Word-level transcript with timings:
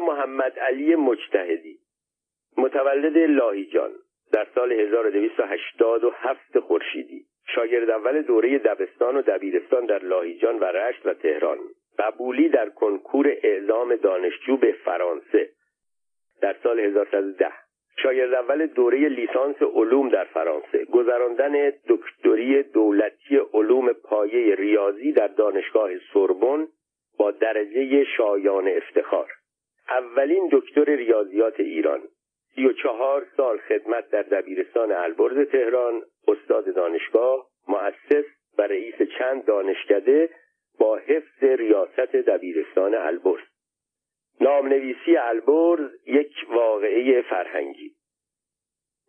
محمد 0.00 0.58
علی 0.58 0.94
مجتهدی 0.94 1.78
متولد 2.56 3.18
لاهیجان 3.18 3.90
در 4.32 4.46
سال 4.54 4.72
1287 4.72 6.58
خورشیدی. 6.58 7.24
شاگرد 7.54 7.90
اول 7.90 8.22
دوره 8.22 8.58
دبستان 8.58 9.16
و 9.16 9.22
دبیرستان 9.22 9.86
در 9.86 10.04
لاهیجان 10.04 10.58
و 10.58 10.64
رشت 10.64 11.06
و 11.06 11.14
تهران. 11.14 11.58
قبولی 11.98 12.48
در 12.48 12.68
کنکور 12.68 13.36
اعزام 13.42 13.96
دانشجو 13.96 14.56
به 14.56 14.72
فرانسه 14.72 15.48
در 16.42 16.56
سال 16.62 16.80
1110 16.80 17.52
شاگرد 18.02 18.34
اول 18.34 18.66
دوره 18.66 19.08
لیسانس 19.08 19.62
علوم 19.62 20.08
در 20.08 20.24
فرانسه. 20.24 20.84
گذراندن 20.84 21.72
دکتری 21.88 22.62
دولتی 22.62 23.36
علوم 23.54 23.92
پایه 23.92 24.54
ریاضی 24.54 25.12
در 25.12 25.28
دانشگاه 25.28 25.90
سوربن 26.12 26.68
با 27.18 27.30
درجه 27.30 28.04
شایان 28.04 28.68
افتخار. 28.68 29.30
اولین 29.90 30.48
دکتر 30.52 30.84
ریاضیات 30.84 31.60
ایران. 31.60 32.00
سی 32.54 32.66
و 32.66 32.72
چهار 32.72 33.26
سال 33.36 33.58
خدمت 33.58 34.10
در 34.10 34.22
دبیرستان 34.22 34.92
البرز 34.92 35.48
تهران 35.48 36.02
استاد 36.28 36.74
دانشگاه 36.74 37.46
مؤسس 37.68 38.24
و 38.58 38.62
رئیس 38.62 38.94
چند 39.18 39.44
دانشکده 39.44 40.30
با 40.78 40.96
حفظ 40.96 41.42
ریاست 41.42 42.16
دبیرستان 42.16 42.94
البرز. 42.94 43.42
نامنویسی 44.40 45.16
البرز 45.16 45.90
یک 46.06 46.32
واقعه 46.48 47.22
فرهنگی. 47.22 47.90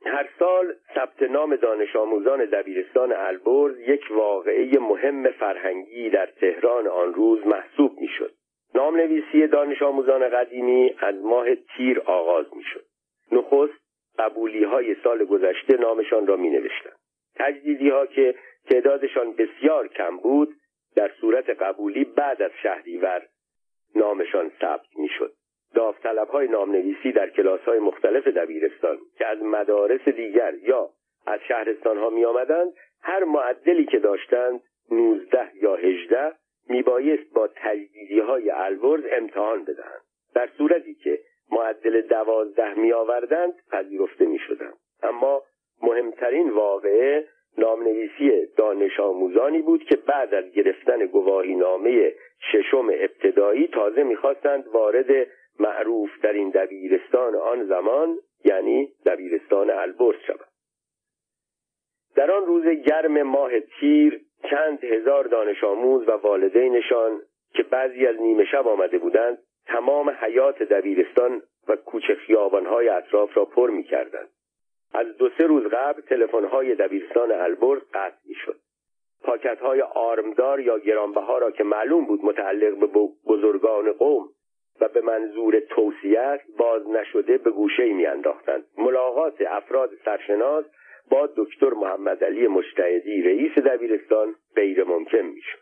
هر 0.06 0.30
سال 0.40 0.74
ثبت 0.96 1.24
نام 1.24 1.56
دانش 1.56 1.96
آموزان 1.96 2.46
دبیرستان 2.46 3.14
البرز 3.14 3.80
یک 3.80 4.04
واقعه 4.12 4.80
مهم 4.80 5.32
فرهنگی 5.32 6.10
در 6.10 6.26
تهران 6.26 6.88
آن 6.88 7.14
روز 7.14 7.48
محسوب 7.48 8.00
می‌شد. 8.00 8.34
نامنویسی 8.76 9.48
دانش 9.48 9.82
آموزان 9.82 10.30
قدیمی 10.30 10.96
از 11.00 11.16
ماه 11.16 11.56
تیر 11.56 12.00
آغاز 12.00 12.46
می‌شد. 12.56 12.86
نخست 13.32 13.82
قبولی 14.20 14.64
های 14.64 14.96
سال 15.04 15.26
گذشته 15.26 15.78
نامشان 15.78 16.28
را 16.28 16.36
می 16.36 16.50
نوشتن. 16.50 16.92
تجدیدی 17.36 17.90
ها 17.90 18.06
که 18.06 18.36
تعدادشان 18.70 19.34
بسیار 19.34 19.88
کم 19.88 20.18
بود 20.18 20.56
در 20.96 21.12
صورت 21.22 21.50
قبولی 21.50 22.04
بعد 22.04 22.42
از 22.42 22.52
شهریور 22.64 23.22
نامشان 23.96 24.52
ثبت 24.62 24.88
می 24.96 25.10
شد. 25.18 25.34
داوطلب 25.74 26.28
های 26.28 26.48
نامنویسی 26.48 27.12
در 27.12 27.30
کلاس 27.30 27.62
های 27.62 27.80
مختلف 27.80 28.28
دبیرستان 28.28 28.98
که 29.18 29.28
از 29.28 29.42
مدارس 29.42 30.02
دیگر 30.02 30.54
یا 30.54 30.90
از 31.28 31.40
شهرستان 31.48 31.98
ها 31.98 32.10
می 32.10 32.26
آمدند 32.26 32.74
هر 33.02 33.24
معدلی 33.24 33.86
که 33.86 34.00
داشتند 34.00 34.62
19 34.92 35.52
یا 35.62 35.76
18 35.76 36.34
میبایست 36.70 37.34
با 37.34 37.50
تجدیدی 37.56 38.20
های 38.20 38.50
الورز 38.50 39.04
امتحان 39.12 39.64
بدهند 39.64 40.02
در 40.36 40.50
صورتی 40.58 40.96
که 40.96 41.20
معدل 41.52 42.02
دوازده 42.02 42.74
می 42.74 42.94
آوردند 42.94 43.54
پذیرفته 43.72 44.26
می 44.26 44.40
شدند. 44.40 44.74
اما 45.04 45.44
مهمترین 45.82 46.50
واقعه 46.50 47.28
نامنویسی 47.58 48.46
دانش 48.58 49.00
آموزانی 49.00 49.62
بود 49.62 49.84
که 49.84 49.96
بعد 49.96 50.34
از 50.34 50.52
گرفتن 50.52 51.06
گواهی 51.06 51.56
نامه 51.56 52.14
ششم 52.52 52.90
ابتدایی 52.90 53.68
تازه 53.68 54.04
می‌خواستند 54.04 54.68
وارد 54.68 55.28
معروف 55.60 56.10
در 56.24 56.34
این 56.34 56.50
دبیرستان 56.50 57.36
آن 57.36 57.66
زمان 57.66 58.18
یعنی 58.46 58.94
دبیرستان 59.06 59.70
البرز 59.70 60.16
شوند 60.28 60.52
در 62.16 62.32
آن 62.32 62.46
روز 62.46 62.66
گرم 62.66 63.24
ماه 63.24 63.60
تیر 63.60 64.22
چند 64.50 64.84
هزار 64.84 65.24
دانش 65.24 65.64
آموز 65.64 66.08
و 66.08 66.12
والدینشان 66.12 67.22
که 67.54 67.64
بعضی 67.64 68.08
از 68.08 68.22
نیمه 68.22 68.46
شب 68.46 68.68
آمده 68.68 68.98
بودند 68.98 69.38
تمام 69.66 70.10
حیات 70.10 70.64
دبیرستان 70.64 71.42
و 71.68 71.76
کوچه 71.76 72.16
خیابانهای 72.16 72.90
اطراف 72.90 73.38
را 73.38 73.46
پر 73.46 73.70
می 73.70 73.84
کردند. 73.84 74.30
از 74.94 75.18
دو 75.18 75.30
سه 75.38 75.48
روز 75.48 75.64
قبل 75.64 76.02
تلفن‌های 76.02 76.76
دبیرستان 76.76 77.32
البرز 77.32 77.82
قطع 77.94 78.18
می‌شد. 78.26 78.56
پاکت‌های 79.24 79.82
آرمدار 79.82 80.60
یا 80.60 80.80
گرانبها 80.80 81.38
را 81.38 81.52
که 81.52 81.64
معلوم 81.64 82.06
بود 82.06 82.26
متعلق 82.26 82.80
به 82.80 82.88
بزرگان 83.28 83.92
قوم 83.92 84.30
و 84.82 84.88
به 84.88 85.02
منظور 85.02 85.60
توصیت 85.60 86.42
باز 86.58 86.90
نشده 86.90 87.38
به 87.38 87.52
گوشه 87.52 87.94
میانداختند 87.94 88.66
ملاقات 88.78 89.42
افراد 89.50 89.90
سرشناس 90.06 90.66
با 91.12 91.30
دکتر 91.38 91.70
محمد 91.70 92.24
علی 92.24 92.48
مجتهدی 92.48 93.22
رئیس 93.22 93.52
دبیرستان 93.52 94.36
غیر 94.56 94.84
ممکن 94.84 95.22
می‌شد. 95.22 95.60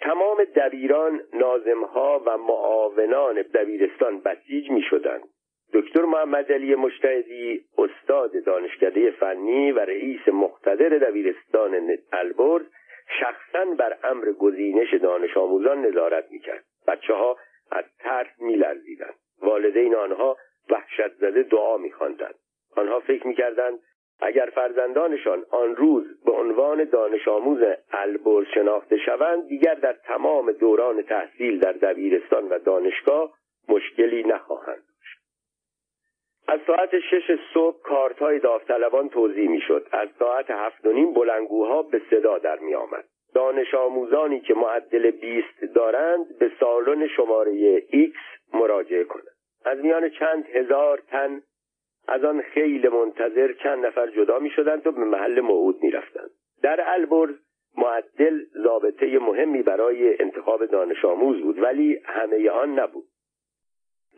تمام 0.00 0.44
دبیران 0.44 1.20
نازمها 1.32 2.22
و 2.26 2.38
معاونان 2.38 3.42
دبیرستان 3.42 4.20
بسیج 4.20 4.70
می 4.70 4.82
شدند. 4.82 5.22
دکتر 5.72 6.02
محمد 6.02 6.52
علی 6.52 6.74
مشتهدی 6.74 7.64
استاد 7.78 8.44
دانشکده 8.44 9.10
فنی 9.10 9.72
و 9.72 9.78
رئیس 9.78 10.28
مقتدر 10.28 10.88
دبیرستان 10.88 11.96
البرز 12.12 12.66
شخصا 13.20 13.64
بر 13.64 13.98
امر 14.04 14.32
گزینش 14.32 14.94
دانش 14.94 15.36
آموزان 15.36 15.86
نظارت 15.86 16.30
می‌کرد. 16.30 16.64
بچه 16.88 17.14
ها 17.14 17.36
از 17.70 17.84
ترس 17.98 18.40
میلرزیدند. 18.40 19.14
والدین 19.42 19.94
آنها 19.94 20.36
وحشت 20.70 21.14
زده 21.14 21.42
دعا 21.42 21.76
میخواندند. 21.76 22.34
آنها 22.76 23.00
فکر 23.00 23.26
می‌کردند 23.26 23.78
اگر 24.20 24.50
فرزندانشان 24.54 25.44
آن 25.50 25.76
روز 25.76 26.24
به 26.24 26.32
عنوان 26.32 26.84
دانش 26.84 27.28
آموز 27.28 27.58
البرز 27.92 28.46
شناخته 28.54 28.96
شوند 28.96 29.48
دیگر 29.48 29.74
در 29.74 29.92
تمام 29.92 30.52
دوران 30.52 31.02
تحصیل 31.02 31.60
در 31.60 31.72
دبیرستان 31.72 32.48
و 32.48 32.58
دانشگاه 32.58 33.32
مشکلی 33.68 34.22
نخواهند 34.22 34.84
از 36.48 36.60
ساعت 36.66 36.98
شش 36.98 37.38
صبح 37.54 37.82
کارت 37.82 38.18
های 38.18 38.38
داوطلبان 38.38 39.08
توضیح 39.08 39.48
می‌شد. 39.48 39.86
از 39.92 40.08
ساعت 40.18 40.50
هفت 40.50 40.86
و 40.86 40.92
نیم 40.92 41.14
بلنگوها 41.14 41.82
به 41.82 42.02
صدا 42.10 42.38
در 42.38 42.58
می 42.58 42.74
آمد 42.74 43.04
دانش 43.34 43.74
آموزانی 43.74 44.40
که 44.40 44.54
معدل 44.54 45.10
بیست 45.10 45.64
دارند 45.74 46.38
به 46.38 46.50
سالن 46.60 47.08
شماره 47.08 47.80
X 47.80 48.16
مراجعه 48.54 49.04
کنند. 49.04 49.34
از 49.64 49.78
میان 49.78 50.08
چند 50.08 50.46
هزار 50.46 51.02
تن 51.10 51.42
از 52.08 52.24
آن 52.24 52.40
خیلی 52.40 52.88
منتظر 52.88 53.52
چند 53.52 53.86
نفر 53.86 54.06
جدا 54.06 54.38
می 54.38 54.50
شدند 54.50 54.86
و 54.86 54.92
به 54.92 55.04
محل 55.04 55.40
موعود 55.40 55.82
می 55.82 55.90
رفتند. 55.90 56.30
در 56.62 56.80
البرز 56.86 57.34
معدل 57.78 58.40
ضابطه 58.62 59.18
مهمی 59.18 59.62
برای 59.62 60.22
انتخاب 60.22 60.66
دانش 60.66 61.04
آموز 61.04 61.40
بود 61.42 61.58
ولی 61.58 62.00
همه 62.04 62.50
آن 62.50 62.78
نبود. 62.78 63.04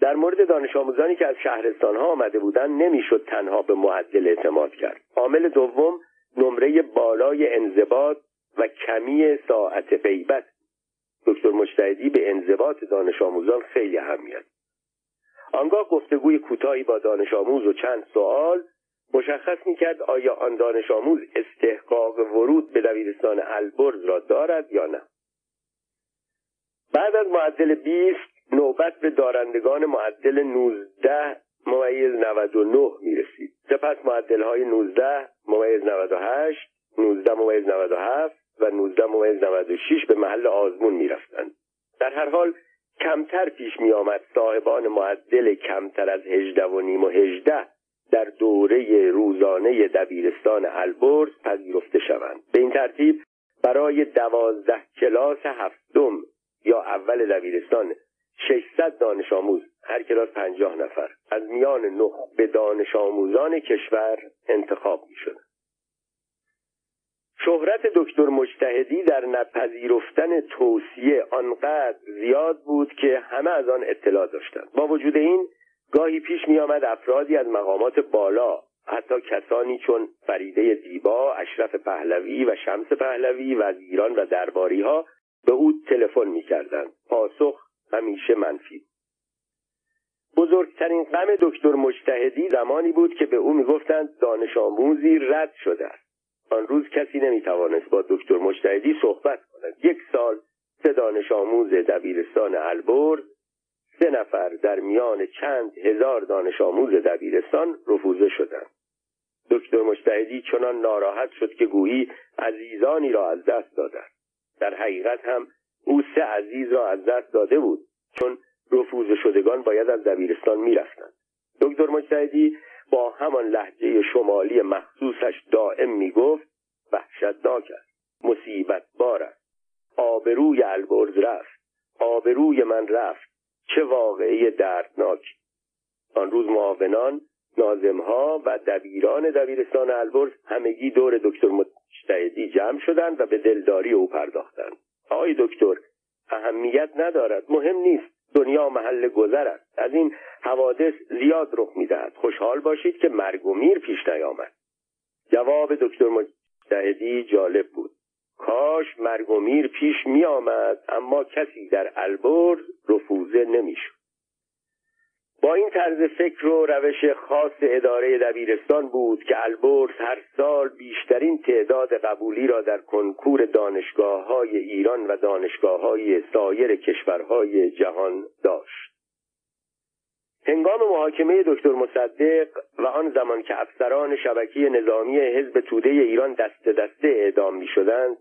در 0.01 0.15
مورد 0.15 0.49
دانش 0.49 0.77
آموزانی 0.77 1.17
که 1.17 1.27
از 1.27 1.37
شهرستان 1.43 1.97
ها 1.97 2.07
آمده 2.07 2.39
بودند 2.39 2.83
نمی‌شد 2.83 3.25
تنها 3.27 3.63
به 3.63 3.75
معدل 3.75 4.29
اعتماد 4.29 4.73
کرد. 4.73 5.01
عامل 5.17 5.49
دوم 5.49 6.01
نمره 6.37 6.83
بالای 6.83 7.55
انضباط 7.55 8.17
و 8.59 8.69
کمی 8.69 9.39
ساعت 9.49 9.93
غیبت. 9.93 10.45
دکتر 11.27 11.51
مجتهدی 11.51 12.11
به 12.11 12.31
انضباط 12.31 12.85
دانش 12.85 13.23
آموزان 13.23 13.61
خیلی 13.61 13.99
اهمیت 13.99 14.45
آنگاه 15.57 15.89
گفتگوی 15.89 16.39
کوتاهی 16.39 16.83
با 16.83 16.99
دانش 16.99 17.35
آموز 17.35 17.67
و 17.67 17.73
چند 17.73 18.07
سوال 18.15 18.63
مشخص 19.15 19.59
می‌کرد 19.67 20.03
آیا 20.03 20.35
آن 20.35 20.57
دانش 20.57 20.91
آموز 20.91 21.21
استحقاق 21.37 22.19
ورود 22.19 22.73
به 22.73 22.81
دبیرستان 22.81 23.43
البرز 23.45 24.05
را 24.05 24.19
دارد 24.19 24.73
یا 24.73 24.87
نه 24.87 25.03
بعد 26.95 27.17
از 27.17 27.27
معدل 27.27 27.75
20 27.75 28.19
نوبت 28.53 29.01
به 29.01 29.11
دارندگان 29.11 29.87
معدل 29.87 30.43
19 30.43 31.37
ممیز 31.67 32.15
99 32.15 32.91
می 33.01 33.15
رسید 33.15 33.53
سپس 33.69 33.97
معدل 34.05 34.43
های 34.43 34.65
19 34.65 35.29
ممیز 35.49 35.85
98 35.85 36.59
19 36.99 37.35
ممیز 37.35 37.69
97 37.69 38.37
و 38.61 38.71
19 38.71 39.07
ممیز 39.07 39.43
96 39.43 40.07
به 40.09 40.15
محل 40.15 40.47
آزمون 40.47 40.95
می 40.95 41.09
رفتند. 41.09 41.51
در 42.01 42.13
هر 42.13 42.29
حال 42.29 42.55
کمتر 43.01 43.49
پیش 43.49 43.81
می 43.81 43.93
آمد 43.93 44.21
صاحبان 44.35 44.89
معدل 44.89 45.55
کمتر 45.55 46.11
از 46.11 46.21
هجده 46.27 46.65
و 46.65 46.81
نیم 46.81 47.05
و 47.05 47.09
هجده 47.09 47.67
در 48.13 48.25
دوره 48.25 49.11
روزانه 49.11 49.89
دبیرستان 49.89 50.67
البرز 50.67 51.31
پذیرفته 51.45 51.99
شوند 51.99 52.41
به 52.53 52.61
این 52.61 52.71
ترتیب 52.71 53.23
برای 53.65 54.05
دوازده 54.05 54.83
کلاس 55.01 55.39
هفتم 55.45 56.19
یا 56.65 56.83
اول 56.83 57.39
دبیرستان 57.39 57.95
600 58.49 58.99
دانش 58.99 59.33
آموز 59.33 59.63
هر 59.85 60.03
کلاس 60.03 60.29
پنجاه 60.29 60.77
نفر 60.77 61.09
از 61.31 61.43
میان 61.51 61.85
نخبه 61.85 62.47
دانش 62.47 62.97
آموزان 62.97 63.61
کشور 63.61 64.19
انتخاب 64.49 65.05
می 65.09 65.17
شدن. 65.17 65.46
شهرت 67.45 67.87
دکتر 67.95 68.27
مجتهدی 68.27 69.03
در 69.03 69.27
نپذیرفتن 69.27 70.41
توصیه 70.41 71.27
آنقدر 71.31 71.99
زیاد 72.07 72.63
بود 72.65 72.93
که 72.93 73.19
همه 73.19 73.51
از 73.51 73.69
آن 73.69 73.85
اطلاع 73.87 74.27
داشتند. 74.27 74.69
با 74.75 74.87
وجود 74.87 75.17
این 75.17 75.47
گاهی 75.93 76.21
پیش 76.21 76.49
می 76.49 76.59
آمد 76.59 76.85
افرادی 76.85 77.37
از 77.37 77.47
مقامات 77.47 77.99
بالا 77.99 78.63
حتی 78.87 79.21
کسانی 79.21 79.79
چون 79.79 80.09
فریده 80.27 80.75
دیبا، 80.75 81.35
اشرف 81.35 81.75
پهلوی 81.75 82.45
و 82.45 82.57
شمس 82.65 82.87
پهلوی 82.87 83.55
وزیران 83.55 84.15
و 84.15 84.27
درباری 84.27 84.83
ها 84.83 85.05
به 85.47 85.53
او 85.53 85.73
تلفن 85.89 86.29
می 86.29 86.43
کردند. 86.43 86.93
پاسخ 87.09 87.61
همیشه 87.93 88.35
منفی 88.35 88.83
بزرگترین 90.37 91.05
غم 91.05 91.37
دکتر 91.41 91.73
مجتهدی 91.73 92.49
زمانی 92.49 92.93
بود 92.93 93.15
که 93.15 93.27
به 93.27 93.37
او 93.37 93.53
می‌گفتند 93.53 94.19
دانش 94.21 94.57
آموزی 94.57 95.19
رد 95.19 95.53
شده 95.65 95.87
است. 95.87 96.06
آن 96.51 96.67
روز 96.67 96.89
کسی 96.89 97.19
نمی‌توانست 97.19 97.91
با 97.91 98.05
دکتر 98.09 98.37
مجتهدی 98.37 98.95
صحبت 99.03 99.41
کند. 99.53 99.75
یک 99.85 99.99
سال 100.13 100.41
سه 100.83 100.93
دانش 100.93 101.33
آموز 101.33 101.71
دبیرستان 101.71 102.55
البرز 102.55 103.25
سه 103.99 104.11
نفر 104.11 104.49
در 104.49 104.81
میان 104.81 105.27
چند 105.27 105.79
هزار 105.79 106.21
دانش 106.21 106.61
آموز 106.61 106.91
دبیرستان 106.91 107.79
رفوزه 107.89 108.29
شدند. 108.29 108.67
دکتر 109.51 109.83
مجتهدی 109.83 110.43
چنان 110.53 110.81
ناراحت 110.81 111.31
شد 111.31 111.55
که 111.55 111.67
گویی 111.67 112.11
عزیزانی 112.39 113.13
را 113.13 113.31
از 113.31 113.45
دست 113.45 113.77
دادند. 113.77 114.11
در 114.61 114.75
حقیقت 114.75 115.25
هم 115.25 115.47
او 115.85 116.03
سه 116.15 116.23
عزیز 116.23 116.73
را 116.73 116.89
از 116.89 117.05
دست 117.05 117.33
داده 117.33 117.59
بود 117.59 117.81
چون 118.13 118.39
رفوزه 118.73 119.15
شدگان 119.23 119.63
باید 119.63 119.91
از 119.91 120.05
دبیرستان 120.05 120.59
می‌رفتند. 120.59 121.13
دکتر 121.61 121.87
مجتهدی 121.87 122.57
با 122.91 123.11
همان 123.11 123.49
لحجه 123.49 124.03
شمالی 124.13 124.63
مخصوصش 124.63 125.43
دائم 125.53 125.91
می‌گفت 125.91 126.49
وحشتناک 126.93 127.71
است 127.71 128.25
مصیبت 128.25 128.87
بار 128.99 129.23
است. 129.23 129.47
آبروی 129.97 130.63
البرز 130.63 131.19
رفت 131.19 131.61
آبروی 132.01 132.63
من 132.63 132.89
رفت 132.89 133.31
چه 133.75 133.85
واقعه 133.85 134.51
دردناک. 134.51 135.21
آن 136.15 136.31
روز 136.31 136.47
معاونان 136.47 137.21
نازمها 137.59 138.43
و 138.45 138.59
دبیران 138.59 139.31
دبیرستان 139.31 139.91
البرز 139.91 140.31
همگی 140.45 140.91
دور 140.91 141.21
دکتر 141.25 141.49
مجتهدی 141.49 142.51
جمع 142.51 142.79
شدند 142.79 143.21
و 143.21 143.27
به 143.27 143.39
دلداری 143.39 143.93
او 143.93 144.09
پرداختند. 144.09 144.77
آقای 145.11 145.35
دکتر 145.39 145.75
اهمیت 146.31 146.91
ندارد 146.97 147.45
مهم 147.49 147.77
نیست 147.77 148.17
دنیا 148.35 148.69
محل 148.69 149.09
گذر 149.09 149.49
است. 149.49 149.79
از 149.79 149.95
این 149.95 150.15
حوادث 150.47 150.95
زیاد 151.09 151.51
رخ 151.53 151.77
می‌دهد. 151.77 152.13
خوشحال 152.15 152.61
باشید 152.61 152.99
که 152.99 153.09
مرگ 153.09 153.47
و 153.47 153.55
میر 153.55 153.79
پیش 153.79 154.09
نیامد. 154.09 154.53
جواب 155.33 155.75
دکتر 155.75 156.09
مجتهدی 156.09 157.25
جالب 157.25 157.67
بود. 157.69 157.91
کاش 158.39 158.87
مرگ 158.99 159.31
و 159.31 159.41
میر 159.41 159.69
پیش 159.69 160.07
می 160.07 160.25
آمد 160.25 160.79
اما 160.89 161.25
کسی 161.25 161.69
در 161.69 161.93
البرز 161.97 162.61
رفوزه 162.89 163.45
نمی‌شد. 163.45 163.97
با 165.43 165.55
این 165.55 165.71
طرز 165.71 166.11
فکر 166.11 166.47
و 166.47 166.67
روش 166.67 167.05
خاص 167.05 167.53
اداره 167.61 168.19
دبیرستان 168.19 168.89
بود 168.89 169.25
که 169.25 169.45
البرز 169.45 169.91
هر 169.99 170.19
سال 170.37 170.69
بیشترین 170.69 171.39
تعداد 171.39 171.95
قبولی 171.95 172.47
را 172.47 172.61
در 172.61 172.79
کنکور 172.79 173.45
دانشگاه 173.45 174.27
های 174.27 174.57
ایران 174.57 175.07
و 175.07 175.17
دانشگاه 175.17 175.81
های 175.81 176.23
سایر 176.33 176.77
کشورهای 176.77 177.71
جهان 177.71 178.25
داشت. 178.45 178.96
هنگام 180.49 180.81
محاکمه 180.81 181.43
دکتر 181.47 181.73
مصدق 181.73 182.49
و 182.79 182.87
آن 182.87 183.11
زمان 183.11 183.43
که 183.43 183.61
افسران 183.61 184.17
شبکه 184.17 184.61
نظامی 184.61 185.21
حزب 185.21 185.61
توده 185.61 185.89
ایران 185.89 186.33
دست 186.33 186.69
دسته 186.69 187.09
اعدام 187.09 187.57
می 187.57 187.67
شدند 187.67 188.17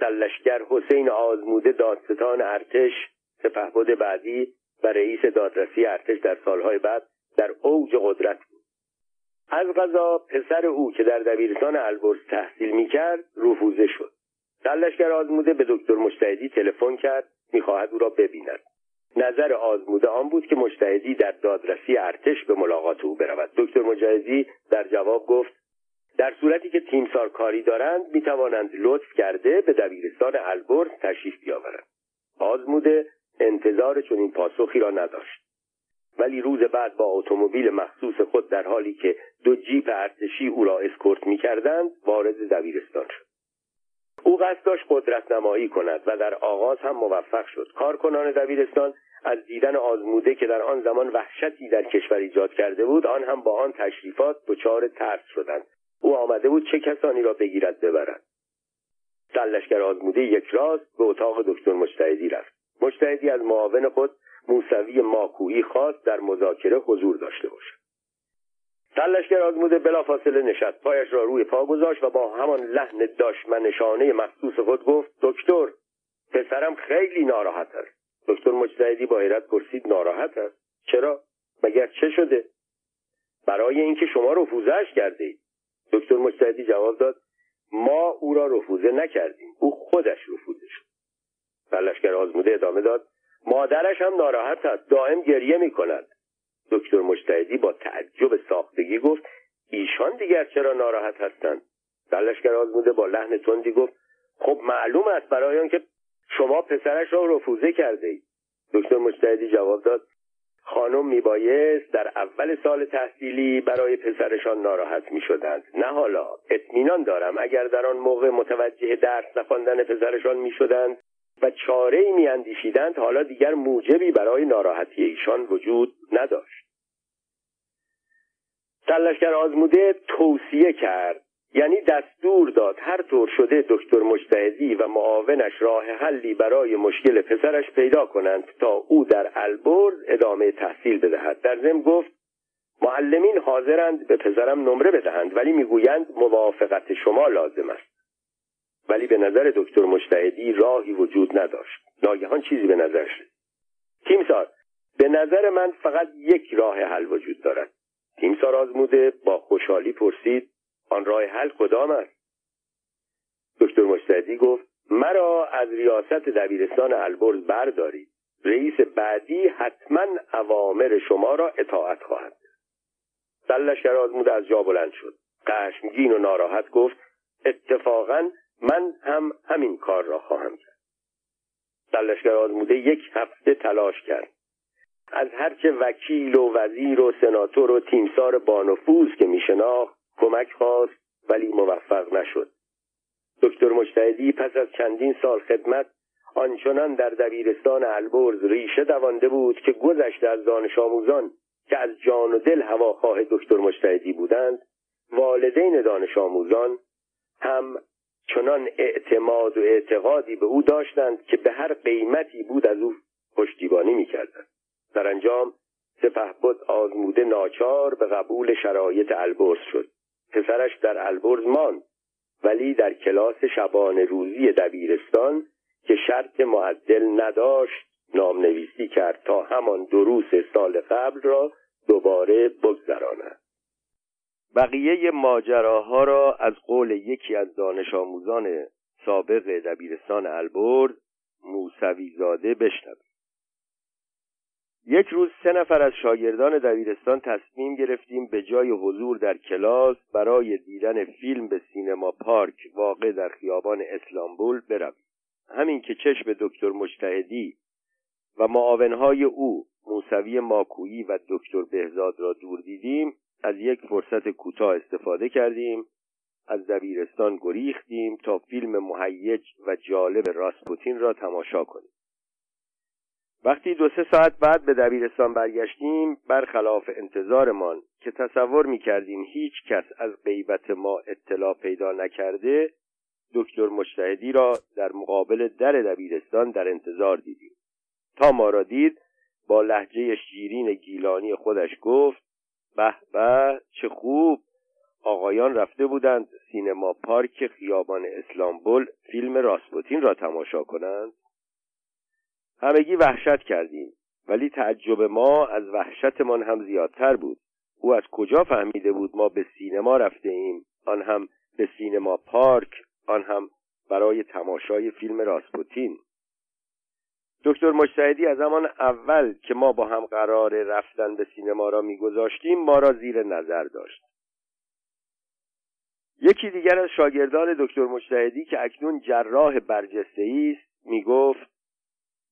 سلشگر 0.00 0.62
حسین 0.68 1.08
آزموده 1.08 1.72
دادستان 1.72 2.40
ارتش 2.40 2.92
سپهبد 3.42 3.98
بعدی 3.98 4.54
و 4.82 4.86
رئیس 4.86 5.20
دادرسی 5.24 5.86
ارتش 5.86 6.18
در 6.18 6.36
سالهای 6.44 6.78
بعد 6.78 7.02
در 7.36 7.50
اوج 7.62 7.90
قدرت 8.00 8.38
بود. 8.38 8.60
از 9.50 9.66
غذا 9.66 10.18
پسر 10.18 10.66
او 10.66 10.92
که 10.92 11.02
در 11.04 11.18
دبیرستان 11.18 11.76
البرز 11.76 12.18
تحصیل 12.30 12.70
می‌کرد 12.70 13.24
رفوزه 13.36 13.86
شد. 13.86 14.10
سلشگر 14.64 15.12
آزموده 15.12 15.54
به 15.54 15.64
دکتر 15.68 15.94
مشتهدی 15.94 16.48
تلفن 16.48 16.96
کرد 16.96 17.24
می‌خواهد 17.52 17.88
او 17.92 17.98
را 17.98 18.08
ببیند. 18.08 18.60
نظر 19.16 19.52
آزموده 19.52 20.08
آن 20.08 20.28
بود 20.28 20.46
که 20.46 20.56
مشتهدی 20.56 21.14
در 21.14 21.30
دادرسی 21.30 21.96
ارتش 21.96 22.44
به 22.44 22.54
ملاقات 22.54 23.04
او 23.04 23.14
برود. 23.14 23.50
دکتر 23.56 23.80
مجاهدی 23.80 24.46
در 24.70 24.88
جواب 24.88 25.26
گفت 25.26 25.52
در 26.18 26.34
صورتی 26.40 26.70
که 26.70 26.80
تیمسار 26.80 27.28
کاری 27.28 27.62
دارند 27.62 28.02
می‌توانند 28.14 28.70
لطف 28.74 29.12
کرده 29.16 29.60
به 29.60 29.72
دبیرستان 29.72 30.32
البرز 30.36 30.90
تشریف 31.02 31.40
بیاورند. 31.40 31.84
آزموده 32.38 33.06
انتظار 33.40 34.00
چنین 34.00 34.32
پاسخی 34.32 34.78
را 34.78 34.90
نداشت. 34.90 35.44
ولی 36.18 36.40
روز 36.40 36.60
بعد 36.60 36.96
با 36.96 37.04
اتومبیل 37.04 37.70
مخصوص 37.70 38.20
خود 38.20 38.50
در 38.50 38.62
حالی 38.62 38.94
که 38.94 39.16
دو 39.44 39.56
جیپ 39.56 39.90
ارتشی 39.92 40.46
او 40.46 40.64
را 40.64 40.78
اسکورت 40.78 41.26
می‌کردند 41.26 41.90
وارد 42.06 42.48
دبیرستان 42.48 43.06
شد. 43.08 43.23
او 44.24 44.36
قصد 44.36 44.64
داشت 44.64 44.84
قدرت 44.88 45.32
نمایی 45.32 45.68
کند 45.68 46.00
و 46.06 46.16
در 46.16 46.34
آغاز 46.34 46.78
هم 46.78 46.96
موفق 46.96 47.46
شد. 47.46 47.68
کارکنان 47.74 48.30
دبیرستان 48.30 48.94
از 49.24 49.46
دیدن 49.46 49.76
آزموده 49.76 50.34
که 50.34 50.46
در 50.46 50.62
آن 50.62 50.82
زمان 50.82 51.08
وحشتی 51.08 51.68
در 51.68 51.82
کشور 51.82 52.16
ایجاد 52.16 52.52
کرده 52.52 52.84
بود 52.84 53.06
آن 53.06 53.24
هم 53.24 53.40
با 53.40 53.62
آن 53.62 53.72
تشریفات 53.72 54.36
دچار 54.46 54.88
ترس 54.88 55.24
شدند. 55.34 55.66
او 56.00 56.16
آمده 56.16 56.48
بود 56.48 56.66
چه 56.70 56.80
کسانی 56.80 57.22
را 57.22 57.32
بگیرد 57.32 57.80
ببرد. 57.80 58.22
سلشگر 59.34 59.82
آزموده 59.82 60.22
یک 60.22 60.44
راست 60.44 60.98
به 60.98 61.04
اتاق 61.04 61.42
دکتر 61.46 61.72
مجتهدی 61.72 62.28
رفت. 62.28 62.54
مجتهدی 62.82 63.30
از 63.30 63.40
معاون 63.40 63.88
خود 63.88 64.10
موسوی 64.48 65.00
ماکویی 65.00 65.62
خواست 65.62 66.06
در 66.06 66.20
مذاکره 66.20 66.78
حضور 66.78 67.16
داشته 67.16 67.48
باشد. 67.48 67.83
سلشگر 68.94 69.42
آزموده 69.42 69.78
بلافاصله 69.78 70.42
نشست. 70.42 70.80
پایش 70.80 71.12
را 71.12 71.24
روی 71.24 71.44
پا 71.44 71.66
گذاشت 71.66 72.04
و 72.04 72.10
با 72.10 72.36
همان 72.36 72.60
لحن 72.60 73.08
داشمنشانه 73.18 74.12
مخصوص 74.12 74.54
خود 74.54 74.84
گفت 74.84 75.10
دکتر 75.22 75.66
پسرم 76.32 76.74
خیلی 76.74 77.24
ناراحت 77.24 77.74
است. 77.74 77.94
دکتر 78.28 78.50
مجتهدی 78.50 79.06
با 79.06 79.18
حیرت 79.18 79.46
پرسید 79.46 79.88
ناراحت 79.88 80.38
است؟ 80.38 80.56
چرا؟ 80.86 81.20
مگر 81.62 81.86
چه 81.86 82.10
شده؟ 82.10 82.44
برای 83.46 83.80
اینکه 83.80 84.06
شما 84.06 84.32
رفوزش 84.32 84.86
کرده 84.96 85.24
اید. 85.24 85.38
دکتر 85.92 86.16
مجتهدی 86.16 86.64
جواب 86.64 86.98
داد 86.98 87.16
ما 87.72 88.08
او 88.08 88.34
را 88.34 88.46
رفوزه 88.46 88.90
نکردیم 88.90 89.54
او 89.60 89.70
خودش 89.70 90.18
رفوزه 90.28 90.66
شد. 90.68 90.84
لشکر 91.72 92.14
آزموده 92.14 92.54
ادامه 92.54 92.80
داد 92.80 93.06
مادرش 93.46 94.02
هم 94.02 94.14
ناراحت 94.16 94.66
است 94.66 94.90
دائم 94.90 95.22
گریه 95.22 95.58
می 95.58 95.70
کند 95.70 96.06
دکتر 96.70 97.00
مجتهدی 97.00 97.56
با 97.56 97.72
تعجب 97.72 98.36
ساختگی 98.48 98.98
گفت 98.98 99.22
ایشان 99.70 100.16
دیگر 100.16 100.44
چرا 100.44 100.72
ناراحت 100.72 101.20
هستند؟ 101.20 101.62
لشکر 102.12 102.54
آزموده 102.54 102.92
با 102.92 103.06
لحن 103.06 103.38
تندی 103.38 103.72
گفت 103.72 103.92
خب 104.38 104.60
معلوم 104.62 105.08
است 105.08 105.28
برای 105.28 105.58
آنکه 105.58 105.82
شما 106.28 106.62
پسرش 106.62 107.12
را 107.12 107.36
رفوزه 107.36 107.72
کرده 107.72 108.06
اید. 108.06 108.22
دکتر 108.74 108.96
مجتهدی 108.96 109.48
جواب 109.48 109.82
داد 109.82 110.02
خانم 110.62 111.06
میبایست 111.06 111.92
در 111.92 112.12
اول 112.16 112.56
سال 112.62 112.84
تحصیلی 112.84 113.60
برای 113.60 113.96
پسرشان 113.96 114.62
ناراحت 114.62 115.12
می‌شدند. 115.12 115.64
نه 115.74 115.86
حالا 115.86 116.28
اطمینان 116.50 117.02
دارم 117.02 117.38
اگر 117.38 117.64
در 117.64 117.86
آن 117.86 117.96
موقع 117.96 118.30
متوجه 118.30 118.96
درس 118.96 119.36
نخواندن 119.36 119.84
پسرشان 119.84 120.36
می‌شدند 120.36 120.96
و 121.42 121.50
چاره 121.50 121.98
ای 121.98 122.12
میاندیشیدند 122.12 122.98
حالا 122.98 123.22
دیگر 123.22 123.54
موجبی 123.54 124.10
برای 124.10 124.44
ناراحتی 124.44 125.04
ایشان 125.04 125.46
وجود 125.50 125.94
نداشت. 126.12 126.64
سلشگر 128.86 129.34
آزموده 129.34 129.94
توصیه 130.08 130.72
کرد 130.72 131.20
یعنی 131.54 131.80
دستور 131.80 132.50
داد 132.50 132.76
هر 132.78 133.02
طور 133.02 133.30
شده 133.36 133.64
دکتر 133.68 133.98
مجتهدی 133.98 134.74
و 134.74 134.86
معاونش 134.88 135.52
راه 135.60 135.84
حلی 135.84 136.34
برای 136.34 136.76
مشکل 136.76 137.22
پسرش 137.22 137.70
پیدا 137.70 138.06
کنند 138.06 138.44
تا 138.60 138.68
او 138.68 139.04
در 139.04 139.30
البرز 139.34 139.94
ادامه 140.08 140.52
تحصیل 140.52 140.98
بدهد. 140.98 141.40
در 141.40 141.56
ضمن 141.56 141.80
گفت 141.82 142.10
معلمین 142.82 143.38
حاضرند 143.38 144.06
به 144.06 144.16
پسرم 144.16 144.60
نمره 144.60 144.90
بدهند 144.90 145.36
ولی 145.36 145.52
می‌گویند 145.52 146.06
موافقت 146.16 146.94
شما 146.94 147.28
لازم 147.28 147.70
است. 147.70 147.94
ولی 148.88 149.06
به 149.06 149.18
نظر 149.18 149.52
دکتر 149.56 149.82
مجتهدی 149.82 150.52
راهی 150.52 150.92
وجود 150.92 151.38
نداشت. 151.38 151.80
ناگهان 152.02 152.42
چیزی 152.42 152.66
به 152.66 152.76
نظر 152.76 153.06
شد 153.06 153.24
تیمسار 154.06 154.48
به 154.98 155.08
نظر 155.08 155.50
من 155.50 155.70
فقط 155.82 156.08
یک 156.16 156.54
راه 156.54 156.78
حل 156.78 157.12
وجود 157.12 157.42
دارد. 157.42 157.70
تیمسار 158.16 158.56
آزموده 158.56 159.12
با 159.24 159.38
خوشحالی 159.38 159.92
پرسید 159.92 160.50
آن 160.90 161.04
راه 161.04 161.24
حل 161.24 161.48
کدام 161.48 161.90
است؟ 161.90 162.14
دکتر 163.60 163.82
مجتهدی 163.82 164.36
گفت 164.36 164.64
مرا 164.90 165.46
از 165.46 165.68
ریاست 165.68 166.12
دبیرستان 166.12 166.92
البرز 166.92 167.46
بردارید. 167.46 168.08
رئیس 168.44 168.80
بعدی 168.80 169.48
حتما 169.48 170.06
اوامر 170.34 170.98
شما 171.08 171.34
را 171.34 171.52
اطاعت 171.58 172.02
خواهد 172.02 172.36
سلش 173.48 173.86
آزموده 173.86 174.32
از 174.32 174.46
جا 174.46 174.62
بلند 174.62 174.92
شد. 174.92 175.14
خشمگین 175.48 176.12
و 176.12 176.18
ناراحت 176.18 176.70
گفت 176.70 176.96
اتفاقا 177.44 178.30
من 178.70 178.94
هم 179.02 179.32
همین 179.44 179.76
کار 179.76 180.04
را 180.04 180.18
خواهم 180.18 180.56
کرد. 180.56 180.78
سلشگر 181.92 182.34
آزموده 182.34 182.74
یک 182.74 183.00
هفته 183.12 183.54
تلاش 183.54 184.02
کرد. 184.02 184.28
از 185.12 185.28
هرچه 185.32 185.70
وکیل 185.70 186.36
و 186.36 186.52
وزیر 186.52 187.00
و 187.00 187.12
سناتور 187.20 187.70
و 187.70 187.80
تیمسار 187.80 188.38
بانفوز 188.38 189.08
که 189.18 189.26
میشناخت 189.26 189.94
کمک 190.16 190.52
خواست 190.52 190.92
ولی 191.28 191.48
موفق 191.48 192.12
نشد. 192.12 192.50
دکتر 193.42 193.68
مجتهدی 193.68 194.32
پس 194.32 194.56
از 194.56 194.68
چندین 194.72 195.16
سال 195.22 195.40
خدمت 195.40 195.86
آنچنان 196.34 196.94
در 196.94 197.10
دبیرستان 197.10 197.84
البرز 197.84 198.44
ریشه 198.44 198.84
دوانده 198.84 199.28
بود 199.28 199.60
که 199.60 199.72
گذشته 199.72 200.28
از 200.28 200.44
دانش 200.44 200.78
آموزان 200.78 201.30
که 201.68 201.78
از 201.78 201.90
جان 202.06 202.32
و 202.32 202.38
دل 202.38 202.62
هواخواه 202.62 203.24
دکتر 203.24 203.56
مجتهدی 203.56 204.12
بودند 204.12 204.58
والدین 205.10 205.82
دانش 205.82 206.18
آموزان 206.18 206.78
هم 207.40 207.78
چنان 208.26 208.68
اعتماد 208.78 209.58
و 209.58 209.60
اعتقادی 209.60 210.36
به 210.36 210.46
او 210.46 210.62
داشتند 210.62 211.24
که 211.26 211.36
به 211.36 211.50
هر 211.50 211.74
قیمتی 211.74 212.42
بود 212.42 212.66
از 212.66 212.78
او 212.78 212.94
پشتیبانی 213.36 213.94
می‌کردند. 213.94 214.46
در 214.94 215.06
انجام 215.06 215.52
سپهبد 216.02 216.62
آزموده 216.66 217.24
ناچار 217.24 217.94
به 217.94 218.06
قبول 218.06 218.54
شرایط 218.62 219.12
البرز 219.12 219.58
شد. 219.72 219.88
پسرش 220.32 220.76
در 220.76 221.06
البرز 221.06 221.46
ماند 221.46 221.82
ولی 222.44 222.74
در 222.74 222.94
کلاس 222.94 223.44
شبان 223.56 223.98
روزی 223.98 224.52
دبیرستان 224.52 225.46
که 225.86 225.96
شرط 226.06 226.40
معدل 226.40 227.20
نداشت 227.20 227.86
نام 228.14 228.40
نویسی 228.40 228.88
کرد 228.88 229.22
تا 229.24 229.42
همان 229.42 229.84
دروس 229.84 230.34
سال 230.54 230.80
قبل 230.80 231.20
را 231.20 231.52
دوباره 231.88 232.48
بگذراند. 232.48 233.43
بقیه 234.56 235.10
ماجراها 235.10 236.04
را 236.04 236.36
از 236.40 236.54
قول 236.54 236.90
یکی 236.90 237.36
از 237.36 237.54
دانش 237.54 237.94
آموزان 237.94 238.66
سابق 239.04 239.58
دبیرستان 239.58 240.26
البرز 240.26 240.94
موسوی 241.44 242.10
زاده 242.18 242.54
بشنوید 242.54 243.14
یک 244.86 245.06
روز 245.06 245.30
سه 245.42 245.52
نفر 245.52 245.82
از 245.82 245.92
شاگردان 246.02 246.58
دبیرستان 246.58 247.20
تصمیم 247.20 247.74
گرفتیم 247.74 248.26
به 248.26 248.42
جای 248.42 248.70
حضور 248.70 249.18
در 249.18 249.36
کلاس 249.36 249.96
برای 250.14 250.58
دیدن 250.58 251.04
فیلم 251.04 251.48
به 251.48 251.60
سینما 251.72 252.10
پارک 252.10 252.54
واقع 252.74 253.12
در 253.12 253.28
خیابان 253.28 253.82
اسلامبول 253.90 254.60
برویم. 254.68 255.04
همین 255.48 255.80
که 255.80 255.94
چشم 255.94 256.32
دکتر 256.40 256.68
مجتهدی 256.68 257.54
و 258.38 258.48
معاونهای 258.48 259.24
او 259.24 259.66
موسوی 259.86 260.40
ماکویی 260.40 261.02
و 261.02 261.18
دکتر 261.28 261.62
بهزاد 261.62 262.20
را 262.20 262.32
دور 262.32 262.60
دیدیم 262.60 263.14
از 263.44 263.56
یک 263.58 263.80
فرصت 263.80 264.28
کوتاه 264.28 264.76
استفاده 264.76 265.28
کردیم 265.28 265.84
از 266.48 266.66
دبیرستان 266.66 267.38
گریختیم 267.42 268.16
تا 268.16 268.38
فیلم 268.38 268.78
مهیج 268.78 269.42
و 269.66 269.76
جالب 269.76 270.24
راسپوتین 270.34 270.98
را 270.98 271.12
تماشا 271.12 271.64
کنیم. 271.64 271.88
وقتی 273.44 273.74
دو 273.74 273.88
سه 273.88 274.06
ساعت 274.10 274.38
بعد 274.38 274.64
به 274.66 274.74
دبیرستان 274.74 275.34
برگشتیم 275.34 276.16
برخلاف 276.28 276.90
انتظارمان 276.96 277.82
که 278.00 278.10
تصور 278.10 278.66
می 278.66 278.78
کردیم 278.78 279.24
هیچ 279.24 279.52
کس 279.68 279.84
از 279.98 280.22
غیبت 280.24 280.70
ما 280.70 280.98
اطلاع 281.06 281.54
پیدا 281.54 281.92
نکرده 281.92 282.70
دکتر 283.34 283.66
مجتهدی 283.66 284.32
را 284.32 284.52
در 284.76 284.92
مقابل 284.92 285.48
در 285.48 285.72
دبیرستان 285.72 286.50
در 286.50 286.68
انتظار 286.68 287.16
دیدیم. 287.16 287.52
تا 288.16 288.32
ما 288.32 288.50
را 288.50 288.62
دید 288.62 289.00
با 289.48 289.62
لحجه 289.62 290.16
شیرین 290.16 290.74
گیلانی 290.74 291.34
خودش 291.34 291.70
گفت 291.80 292.23
به 292.76 292.94
به 293.12 293.60
چه 293.80 293.88
خوب. 293.88 294.40
آقایان 295.02 295.54
رفته 295.54 295.86
بودند 295.86 296.28
سینما 296.52 296.92
پارک 296.92 297.46
خیابان 297.46 298.06
اسلامبول 298.06 298.86
فیلم 299.02 299.36
راسپوتین 299.36 300.02
را 300.02 300.14
تماشا 300.14 300.62
کنند. 300.62 301.12
همگی 302.60 302.96
وحشت 302.96 303.42
کردیم 303.42 303.92
ولی 304.28 304.50
تعجب 304.50 305.02
ما 305.02 305.46
از 305.46 305.68
وحشتمان 305.68 306.42
هم 306.42 306.64
زیادتر 306.64 307.16
بود. 307.16 307.38
او 307.80 307.94
از 307.94 308.02
کجا 308.10 308.44
فهمیده 308.44 308.92
بود 308.92 309.10
ما 309.14 309.28
به 309.28 309.46
سینما 309.58 309.96
رفته 309.96 310.28
ایم 310.28 310.64
آن 310.86 311.02
هم 311.02 311.28
به 311.56 311.68
سینما 311.78 312.16
پارک 312.16 312.70
آن 313.06 313.22
هم 313.22 313.50
برای 313.90 314.22
تماشای 314.22 314.90
فیلم 314.90 315.20
راسپوتین. 315.20 315.98
دکتر 317.44 317.70
مجتهدی 317.70 318.26
از 318.26 318.40
همان 318.40 318.66
اول 318.66 319.34
که 319.42 319.54
ما 319.54 319.72
با 319.72 319.86
هم 319.86 320.06
قرار 320.06 320.62
رفتن 320.62 321.16
به 321.16 321.26
سینما 321.34 321.68
را 321.68 321.80
میگذاشتیم 321.82 322.58
ما 322.58 322.78
را 322.78 322.92
زیر 322.92 323.22
نظر 323.22 323.64
داشت. 323.64 324.02
یکی 326.20 326.50
دیگر 326.50 326.78
از 326.78 326.88
شاگردان 326.96 327.56
دکتر 327.58 327.84
مجتهدی 327.84 328.44
که 328.44 328.62
اکنون 328.62 329.00
جراح 329.00 329.58
برجسته 329.58 330.54
است 330.56 330.86
می‌گفت 330.86 331.50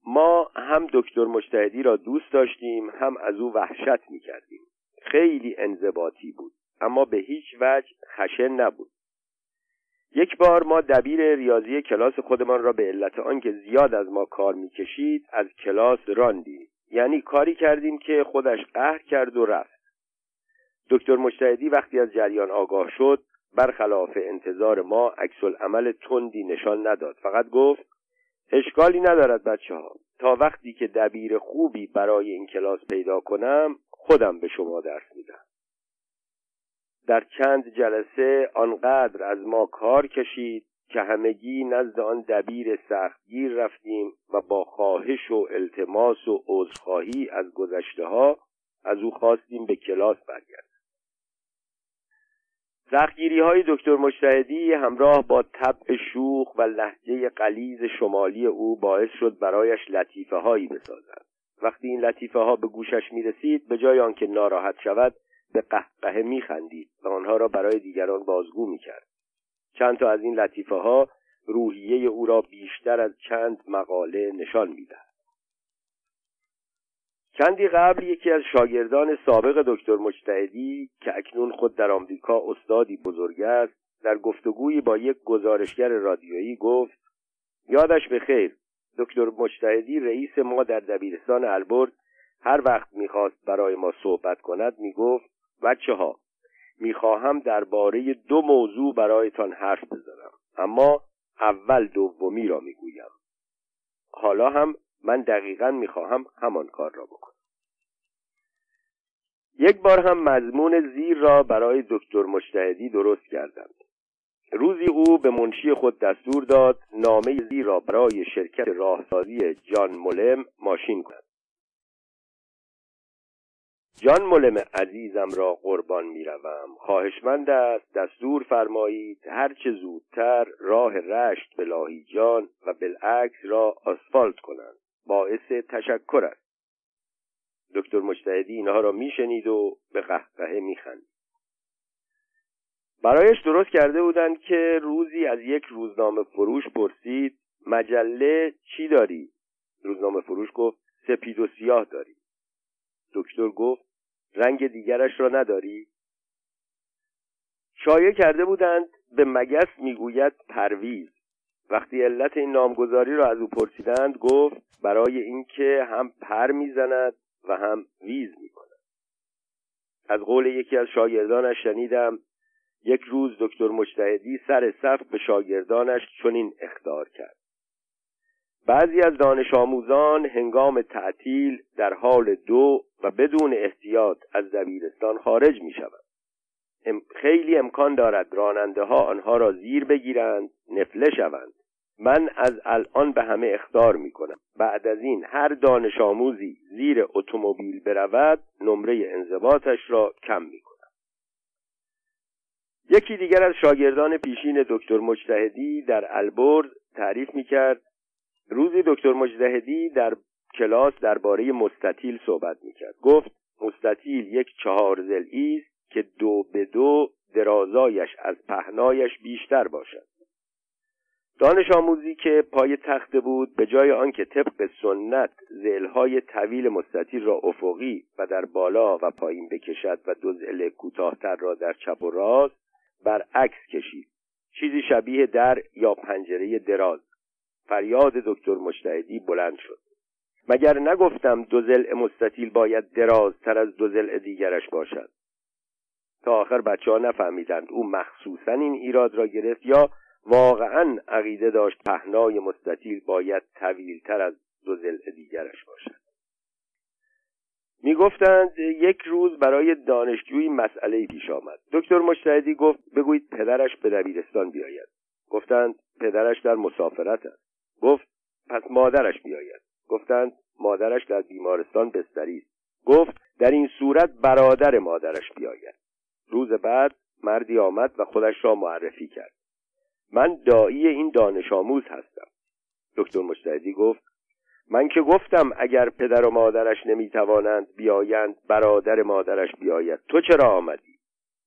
ما 0.06 0.50
هم 0.56 0.86
دکتر 0.92 1.24
مجتهدی 1.24 1.82
را 1.82 1.96
دوست 1.96 2.32
داشتیم 2.32 2.90
هم 2.90 3.16
از 3.16 3.34
او 3.34 3.52
وحشت 3.52 4.10
می‌کردیم. 4.10 4.60
خیلی 5.02 5.54
انضباطی 5.58 6.32
بود 6.32 6.52
اما 6.80 7.04
به 7.04 7.16
هیچ 7.16 7.44
وجه 7.60 7.88
خشن 8.16 8.48
نبود. 8.48 8.90
یک 10.14 10.36
بار 10.36 10.62
ما 10.62 10.80
دبیر 10.80 11.34
ریاضی 11.34 11.82
کلاس 11.82 12.14
خودمان 12.20 12.62
را 12.62 12.72
به 12.72 12.82
علت 12.82 13.18
آنکه 13.18 13.52
زیاد 13.52 13.94
از 13.94 14.08
ما 14.08 14.24
کار 14.24 14.54
می‌کشید 14.54 15.26
از 15.32 15.46
کلاس 15.64 15.98
راندیم. 16.06 16.68
یعنی 16.90 17.20
کاری 17.20 17.54
کردیم 17.54 17.98
که 17.98 18.24
خودش 18.24 18.58
قهر 18.74 18.98
کرد 18.98 19.36
و 19.36 19.46
رفت. 19.46 19.82
دکتر 20.90 21.16
مجتهدی 21.16 21.68
وقتی 21.68 21.98
از 21.98 22.12
جریان 22.12 22.50
آگاه 22.50 22.90
شد 22.98 23.22
برخلاف 23.56 24.10
انتظار 24.16 24.82
ما 24.82 25.08
عکس 25.08 25.60
عمل 25.60 25.92
تندی 25.92 26.44
نشان 26.44 26.86
نداد. 26.86 27.16
فقط 27.22 27.48
گفت 27.48 27.82
اشکالی 28.52 29.00
ندارد 29.00 29.44
بچه 29.44 29.74
ها 29.74 29.94
تا 30.18 30.36
وقتی 30.40 30.72
که 30.72 30.86
دبیر 30.86 31.38
خوبی 31.38 31.86
برای 31.86 32.30
این 32.30 32.46
کلاس 32.46 32.80
پیدا 32.90 33.20
کنم 33.20 33.76
خودم 33.90 34.38
به 34.38 34.48
شما 34.48 34.80
درس 34.80 35.16
میدم. 35.16 35.40
در 37.06 37.24
چند 37.38 37.68
جلسه 37.68 38.50
آنقدر 38.54 39.24
از 39.24 39.38
ما 39.38 39.66
کار 39.66 40.06
کشید 40.06 40.64
که 40.88 41.00
همگی 41.00 41.64
نزد 41.64 42.00
آن 42.00 42.20
دبیر 42.28 42.78
سختگیر 42.88 43.52
رفتیم 43.52 44.12
و 44.32 44.40
با 44.40 44.64
خواهش 44.64 45.30
و 45.30 45.46
التماس 45.50 46.28
و 46.28 46.42
عذرخواهی 46.46 47.28
از 47.30 47.52
گذشته 47.54 48.06
ها 48.06 48.38
از 48.84 48.98
او 48.98 49.10
خواستیم 49.10 49.66
به 49.66 49.76
کلاس 49.76 50.16
برگرد 50.28 50.64
سختگیری 52.90 53.40
های 53.40 53.64
دکتر 53.68 53.96
مجتهدی 53.96 54.72
همراه 54.72 55.26
با 55.28 55.42
طبع 55.42 55.96
شوخ 56.12 56.58
و 56.58 56.62
لحجه 56.62 57.28
قلیز 57.28 57.80
شمالی 57.98 58.46
او 58.46 58.76
باعث 58.76 59.10
شد 59.20 59.38
برایش 59.38 59.80
لطیفه 59.90 60.36
هایی 60.36 60.68
بسازد 60.68 61.24
وقتی 61.62 61.88
این 61.88 62.00
لطیفه 62.00 62.38
ها 62.38 62.56
به 62.56 62.66
گوشش 62.66 63.12
می 63.12 63.22
رسید 63.22 63.68
به 63.68 63.78
جای 63.78 64.00
آنکه 64.00 64.26
ناراحت 64.26 64.74
شود 64.84 65.14
به 65.52 65.60
قهقه 65.60 66.22
میخندید 66.22 66.90
و 67.02 67.08
آنها 67.08 67.36
را 67.36 67.48
برای 67.48 67.78
دیگران 67.78 68.24
بازگو 68.24 68.66
می‌کرد. 68.66 69.06
چند 69.74 69.98
تا 69.98 70.10
از 70.10 70.20
این 70.20 70.40
لطیفه 70.40 70.74
ها 70.74 71.08
روحیه 71.46 72.08
او 72.08 72.26
را 72.26 72.40
بیشتر 72.40 73.00
از 73.00 73.18
چند 73.28 73.62
مقاله 73.68 74.32
نشان 74.34 74.68
می‌دهد. 74.68 75.12
چندی 77.38 77.68
قبل 77.68 78.02
یکی 78.02 78.30
از 78.30 78.42
شاگردان 78.52 79.18
سابق 79.26 79.62
دکتر 79.66 79.96
مجتهدی 79.96 80.90
که 81.00 81.16
اکنون 81.16 81.52
خود 81.52 81.76
در 81.76 81.90
آمریکا 81.90 82.42
استادی 82.46 82.96
بزرگ 82.96 83.42
است 83.42 83.72
در 84.02 84.18
گفتگویی 84.18 84.80
با 84.80 84.96
یک 84.96 85.16
گزارشگر 85.24 85.88
رادیویی 85.88 86.56
گفت 86.56 86.98
یادش 87.68 88.08
به 88.08 88.18
خیر 88.18 88.56
دکتر 88.98 89.24
مجتهدی 89.24 90.00
رئیس 90.00 90.38
ما 90.38 90.64
در 90.64 90.80
دبیرستان 90.80 91.44
البرد 91.44 91.92
هر 92.40 92.60
وقت 92.64 92.88
می‌خواست 92.92 93.44
برای 93.46 93.74
ما 93.74 93.92
صحبت 94.02 94.40
کند 94.40 94.78
می‌گفت 94.78 95.31
بچه 95.64 95.92
ها 95.92 96.16
می‌خواهم 96.78 97.40
درباره 97.40 98.14
دو 98.14 98.42
موضوع 98.42 98.94
برایتان 98.94 99.52
حرف 99.52 99.84
بزنم 99.84 100.30
اما 100.56 101.00
اول 101.40 101.86
دومی 101.86 102.46
را 102.46 102.60
می‌گویم. 102.60 103.10
حالا 104.10 104.50
هم 104.50 104.74
من 105.04 105.22
دقیقا 105.22 105.70
می‌خواهم 105.70 106.24
همان 106.42 106.66
کار 106.66 106.90
را 106.94 107.04
بکنم. 107.04 107.34
یک 109.58 109.76
بار 109.76 110.00
هم 110.00 110.22
مضمون 110.22 110.92
زیر 110.94 111.18
را 111.18 111.42
برای 111.42 111.84
دکتر 111.90 112.22
مجتهدی 112.22 112.88
درست 112.88 113.26
کردند. 113.30 113.74
روزی 114.52 114.86
او 114.86 115.18
به 115.18 115.30
منشی 115.30 115.74
خود 115.74 115.98
دستور 115.98 116.44
داد 116.44 116.78
نامه 116.92 117.48
زیر 117.48 117.64
را 117.64 117.80
برای 117.80 118.24
شرکت 118.34 118.68
راهسازی 118.68 119.54
جان 119.54 119.96
مولم 119.96 120.44
ماشین 120.58 121.02
کند. 121.02 121.22
جان 124.00 124.22
ملم 124.22 124.56
عزیزم 124.74 125.28
را 125.36 125.54
قربان 125.54 126.06
می‌روم. 126.06 126.74
خواهشمند 126.78 127.50
است 127.50 127.94
دستور 127.94 128.42
فرمایید 128.42 129.26
هرچه 129.26 129.72
زودتر 129.72 130.46
راه 130.58 130.98
رشت 130.98 131.56
به 131.56 131.64
لاهیجان 131.64 132.48
و 132.66 132.72
بالعکس 132.72 133.38
را 133.42 133.74
آسفالت 133.84 134.40
کنند. 134.40 134.76
باعث 135.06 135.52
تشکر 135.68 136.24
است. 136.24 136.42
دکتر 137.74 137.98
مجتهدی 137.98 138.52
اینها 138.52 138.80
را 138.80 138.92
میشنید 138.92 139.46
و 139.46 139.78
به 139.92 140.00
قهقهه 140.00 140.60
میخند 140.60 141.02
برایش 143.02 143.42
درست 143.44 143.70
کرده 143.70 144.02
بودند 144.02 144.40
که 144.40 144.80
روزی 144.82 145.26
از 145.26 145.40
یک 145.40 145.64
روزنامه 145.64 146.22
فروش 146.22 146.68
پرسید 146.68 147.38
مجله 147.66 148.54
چی 148.76 148.88
داری؟ 148.88 149.28
روزنامه 149.82 150.20
فروش 150.20 150.48
گفت 150.54 150.78
سپید 151.06 151.38
و 151.38 151.46
سیاه 151.46 151.84
داری 151.84 152.14
دکتر 153.14 153.48
گفت 153.48 153.82
رنگ 154.34 154.66
دیگرش 154.66 155.20
را 155.20 155.28
نداری؟ 155.28 155.86
شایع 157.74 158.12
کرده 158.12 158.44
بودند 158.44 158.88
به 159.16 159.24
مگس 159.24 159.68
می‌گوید 159.78 160.32
پرویز. 160.48 161.08
وقتی 161.70 162.02
علت 162.02 162.36
این 162.36 162.52
نامگذاری 162.52 163.16
را 163.16 163.30
از 163.30 163.38
او 163.38 163.48
پرسیدند 163.48 164.18
گفت 164.18 164.56
برای 164.82 165.22
اینکه 165.22 165.86
هم 165.90 166.12
پر 166.20 166.50
می‌زند 166.50 167.14
و 167.44 167.56
هم 167.56 167.86
ویز 168.00 168.30
می‌کند. 168.40 168.78
از 170.08 170.20
قول 170.20 170.46
یکی 170.46 170.76
از 170.76 170.86
شاگردانش 170.94 171.56
شنیدم 171.62 172.18
یک 172.84 173.00
روز 173.02 173.36
دکتر 173.40 173.68
مجتهدی 173.68 174.40
سر 174.46 174.74
صف 174.82 175.02
به 175.02 175.18
شاگردانش 175.18 176.02
چنین 176.22 176.54
اخطار 176.60 177.08
کرد. 177.08 177.36
بعضی 178.66 179.00
از 179.00 179.16
دانش 179.18 179.54
آموزان 179.54 180.26
هنگام 180.26 180.82
تعطیل 180.82 181.62
در 181.76 181.94
حال 181.94 182.34
دو 182.34 182.84
و 183.02 183.10
بدون 183.10 183.54
احتیاط 183.54 184.18
از 184.32 184.50
دبیرستان 184.50 185.18
خارج 185.18 185.62
می 185.62 185.72
شود. 185.72 186.02
خیلی 187.16 187.56
امکان 187.56 187.94
دارد 187.94 188.34
راننده 188.34 188.82
ها 188.82 188.96
آنها 188.96 189.36
را 189.36 189.52
زیر 189.52 189.84
بگیرند 189.84 190.50
نفله 190.70 191.10
شوند. 191.16 191.52
من 191.98 192.28
از 192.36 192.60
الان 192.64 193.12
به 193.12 193.22
همه 193.22 193.50
اخطار 193.54 193.96
می 193.96 194.10
کنم 194.10 194.36
بعد 194.56 194.86
از 194.86 194.98
این 194.98 195.24
هر 195.24 195.48
دانش 195.48 196.00
آموزی 196.00 196.56
زیر 196.70 197.06
اتومبیل 197.14 197.80
برود 197.80 198.40
نمره 198.60 199.10
انضباطش 199.12 199.78
را 199.88 200.12
کم 200.22 200.42
می 200.42 200.60
کنم 200.60 200.72
یکی 202.90 203.16
دیگر 203.16 203.42
از 203.42 203.54
شاگردان 203.60 204.16
پیشین 204.16 204.64
دکتر 204.68 204.98
مجتهدی 204.98 205.82
در 205.82 206.16
البرز 206.16 206.70
تعریف 206.94 207.34
می 207.34 207.44
کرد 207.44 207.80
روزی 208.52 208.82
دکتر 208.86 209.12
مجتهدی 209.12 209.88
در 209.88 210.16
کلاس 210.58 210.94
درباره 211.00 211.52
مستطیل 211.52 212.18
صحبت 212.26 212.56
می 212.64 212.72
کرد 212.72 212.94
گفت 213.02 213.30
مستطیل 213.60 214.34
یک 214.34 214.46
چهار 214.64 215.02
زلی 215.02 215.56
است 215.56 215.90
که 215.90 216.04
دو 216.18 216.46
به 216.52 216.64
دو 216.64 217.10
درازایش 217.34 218.10
از 218.18 218.36
پهنایش 218.48 219.18
بیشتر 219.22 219.68
باشد. 219.68 220.06
دانش 221.40 221.70
آموزی 221.70 222.14
که 222.14 222.44
پای 222.52 222.76
تخته 222.76 223.20
بود 223.20 223.56
به 223.56 223.66
جای 223.66 223.90
آنکه 223.90 224.24
طبق 224.24 224.70
سنت 224.82 225.30
زلهای 225.50 226.20
طویل 226.20 226.68
مستطیل 226.68 227.24
را 227.24 227.34
افقی 227.34 228.04
و 228.18 228.26
در 228.26 228.44
بالا 228.44 228.98
و 229.02 229.10
پایین 229.10 229.48
بکشد 229.48 230.00
و 230.06 230.14
دو 230.14 230.32
زل 230.32 230.68
کوتاهتر 230.68 231.36
را 231.36 231.54
در 231.54 231.72
چپ 231.72 232.02
و 232.02 232.10
راست 232.10 232.54
برعکس 233.04 233.66
کشید. 233.72 234.08
چیزی 234.60 234.82
شبیه 234.88 235.26
در 235.26 235.62
یا 235.76 235.94
پنجره 235.94 236.58
دراز. 236.58 237.00
فریاد 237.66 238.12
دکتر 238.12 238.54
مجتهدی 238.54 239.18
بلند 239.18 239.58
شد. 239.58 239.78
مگر 240.48 240.78
نگفتم 240.78 241.42
دو 241.42 241.62
زل 241.62 241.92
مستطیل 241.92 242.50
باید 242.50 242.92
درازتر 242.92 243.58
از 243.58 243.76
دو 243.76 243.88
زل 243.88 244.18
دیگرش 244.18 244.68
باشد؟ 244.68 245.10
تا 246.22 246.40
آخر 246.40 246.60
بچه 246.60 246.90
ها 246.90 246.98
نفهمیدند 246.98 247.66
او 247.70 247.86
مخصوصا 247.86 248.52
این 248.52 248.72
ایراد 248.72 249.14
را 249.14 249.26
گرفت 249.26 249.66
یا 249.66 249.90
واقعا 250.26 250.98
عقیده 251.08 251.50
داشت 251.50 251.82
پهنای 251.86 252.38
مستطیل 252.38 253.00
باید 253.00 253.42
طویلتر 253.54 254.20
از 254.20 254.34
دو 254.64 254.76
زل 254.76 254.98
دیگرش 255.14 255.64
باشد. 255.64 256.02
می‌گفتند 257.82 258.58
یک 258.58 259.02
روز 259.02 259.38
برای 259.38 259.74
دانشجویی 259.74 260.48
مسئله 260.48 261.06
پیش 261.06 261.30
آمد. 261.30 261.58
دکتر 261.72 261.98
مجتهدی 261.98 262.54
گفت 262.54 262.78
بگویید 262.96 263.28
پدرش 263.30 263.76
به 263.76 263.90
دبیرستان 263.90 264.50
بیاید. 264.50 264.88
گفتند 265.30 265.74
پدرش 266.00 266.40
در 266.40 266.54
مسافرت 266.54 267.26
است. 267.26 267.51
گفت 267.82 268.08
پس 268.50 268.62
مادرش 268.70 269.22
بیاید 269.22 269.60
گفتند 269.88 270.32
مادرش 270.60 271.04
در 271.04 271.20
بیمارستان 271.20 271.90
بستری 271.90 272.38
است. 272.38 272.52
گفت 272.84 273.10
در 273.38 273.50
این 273.50 273.68
صورت 273.78 274.10
برادر 274.10 274.78
مادرش 274.78 275.32
بیاید. 275.36 275.74
روز 276.28 276.52
بعد 276.52 276.94
مردی 277.22 277.58
آمد 277.58 277.94
و 277.98 278.04
خودش 278.04 278.34
را 278.42 278.54
معرفی 278.54 279.08
کرد. 279.08 279.32
من 280.12 280.38
دایی 280.46 280.88
این 280.88 281.10
دانش 281.10 281.52
آموز 281.52 281.82
هستم. 281.84 282.26
دکتر 282.96 283.20
مجتهدی 283.20 283.72
گفت 283.72 284.02
من 284.70 284.88
که 284.88 285.00
گفتم 285.00 285.50
اگر 285.56 285.90
پدر 285.90 286.26
و 286.26 286.30
مادرش 286.30 286.86
نمی‌توانند 286.86 287.66
بیایند 287.76 288.36
برادر 288.48 289.02
مادرش 289.02 289.52
بیاید. 289.60 290.00
تو 290.08 290.20
چرا 290.20 290.48
آمدی؟ 290.48 290.98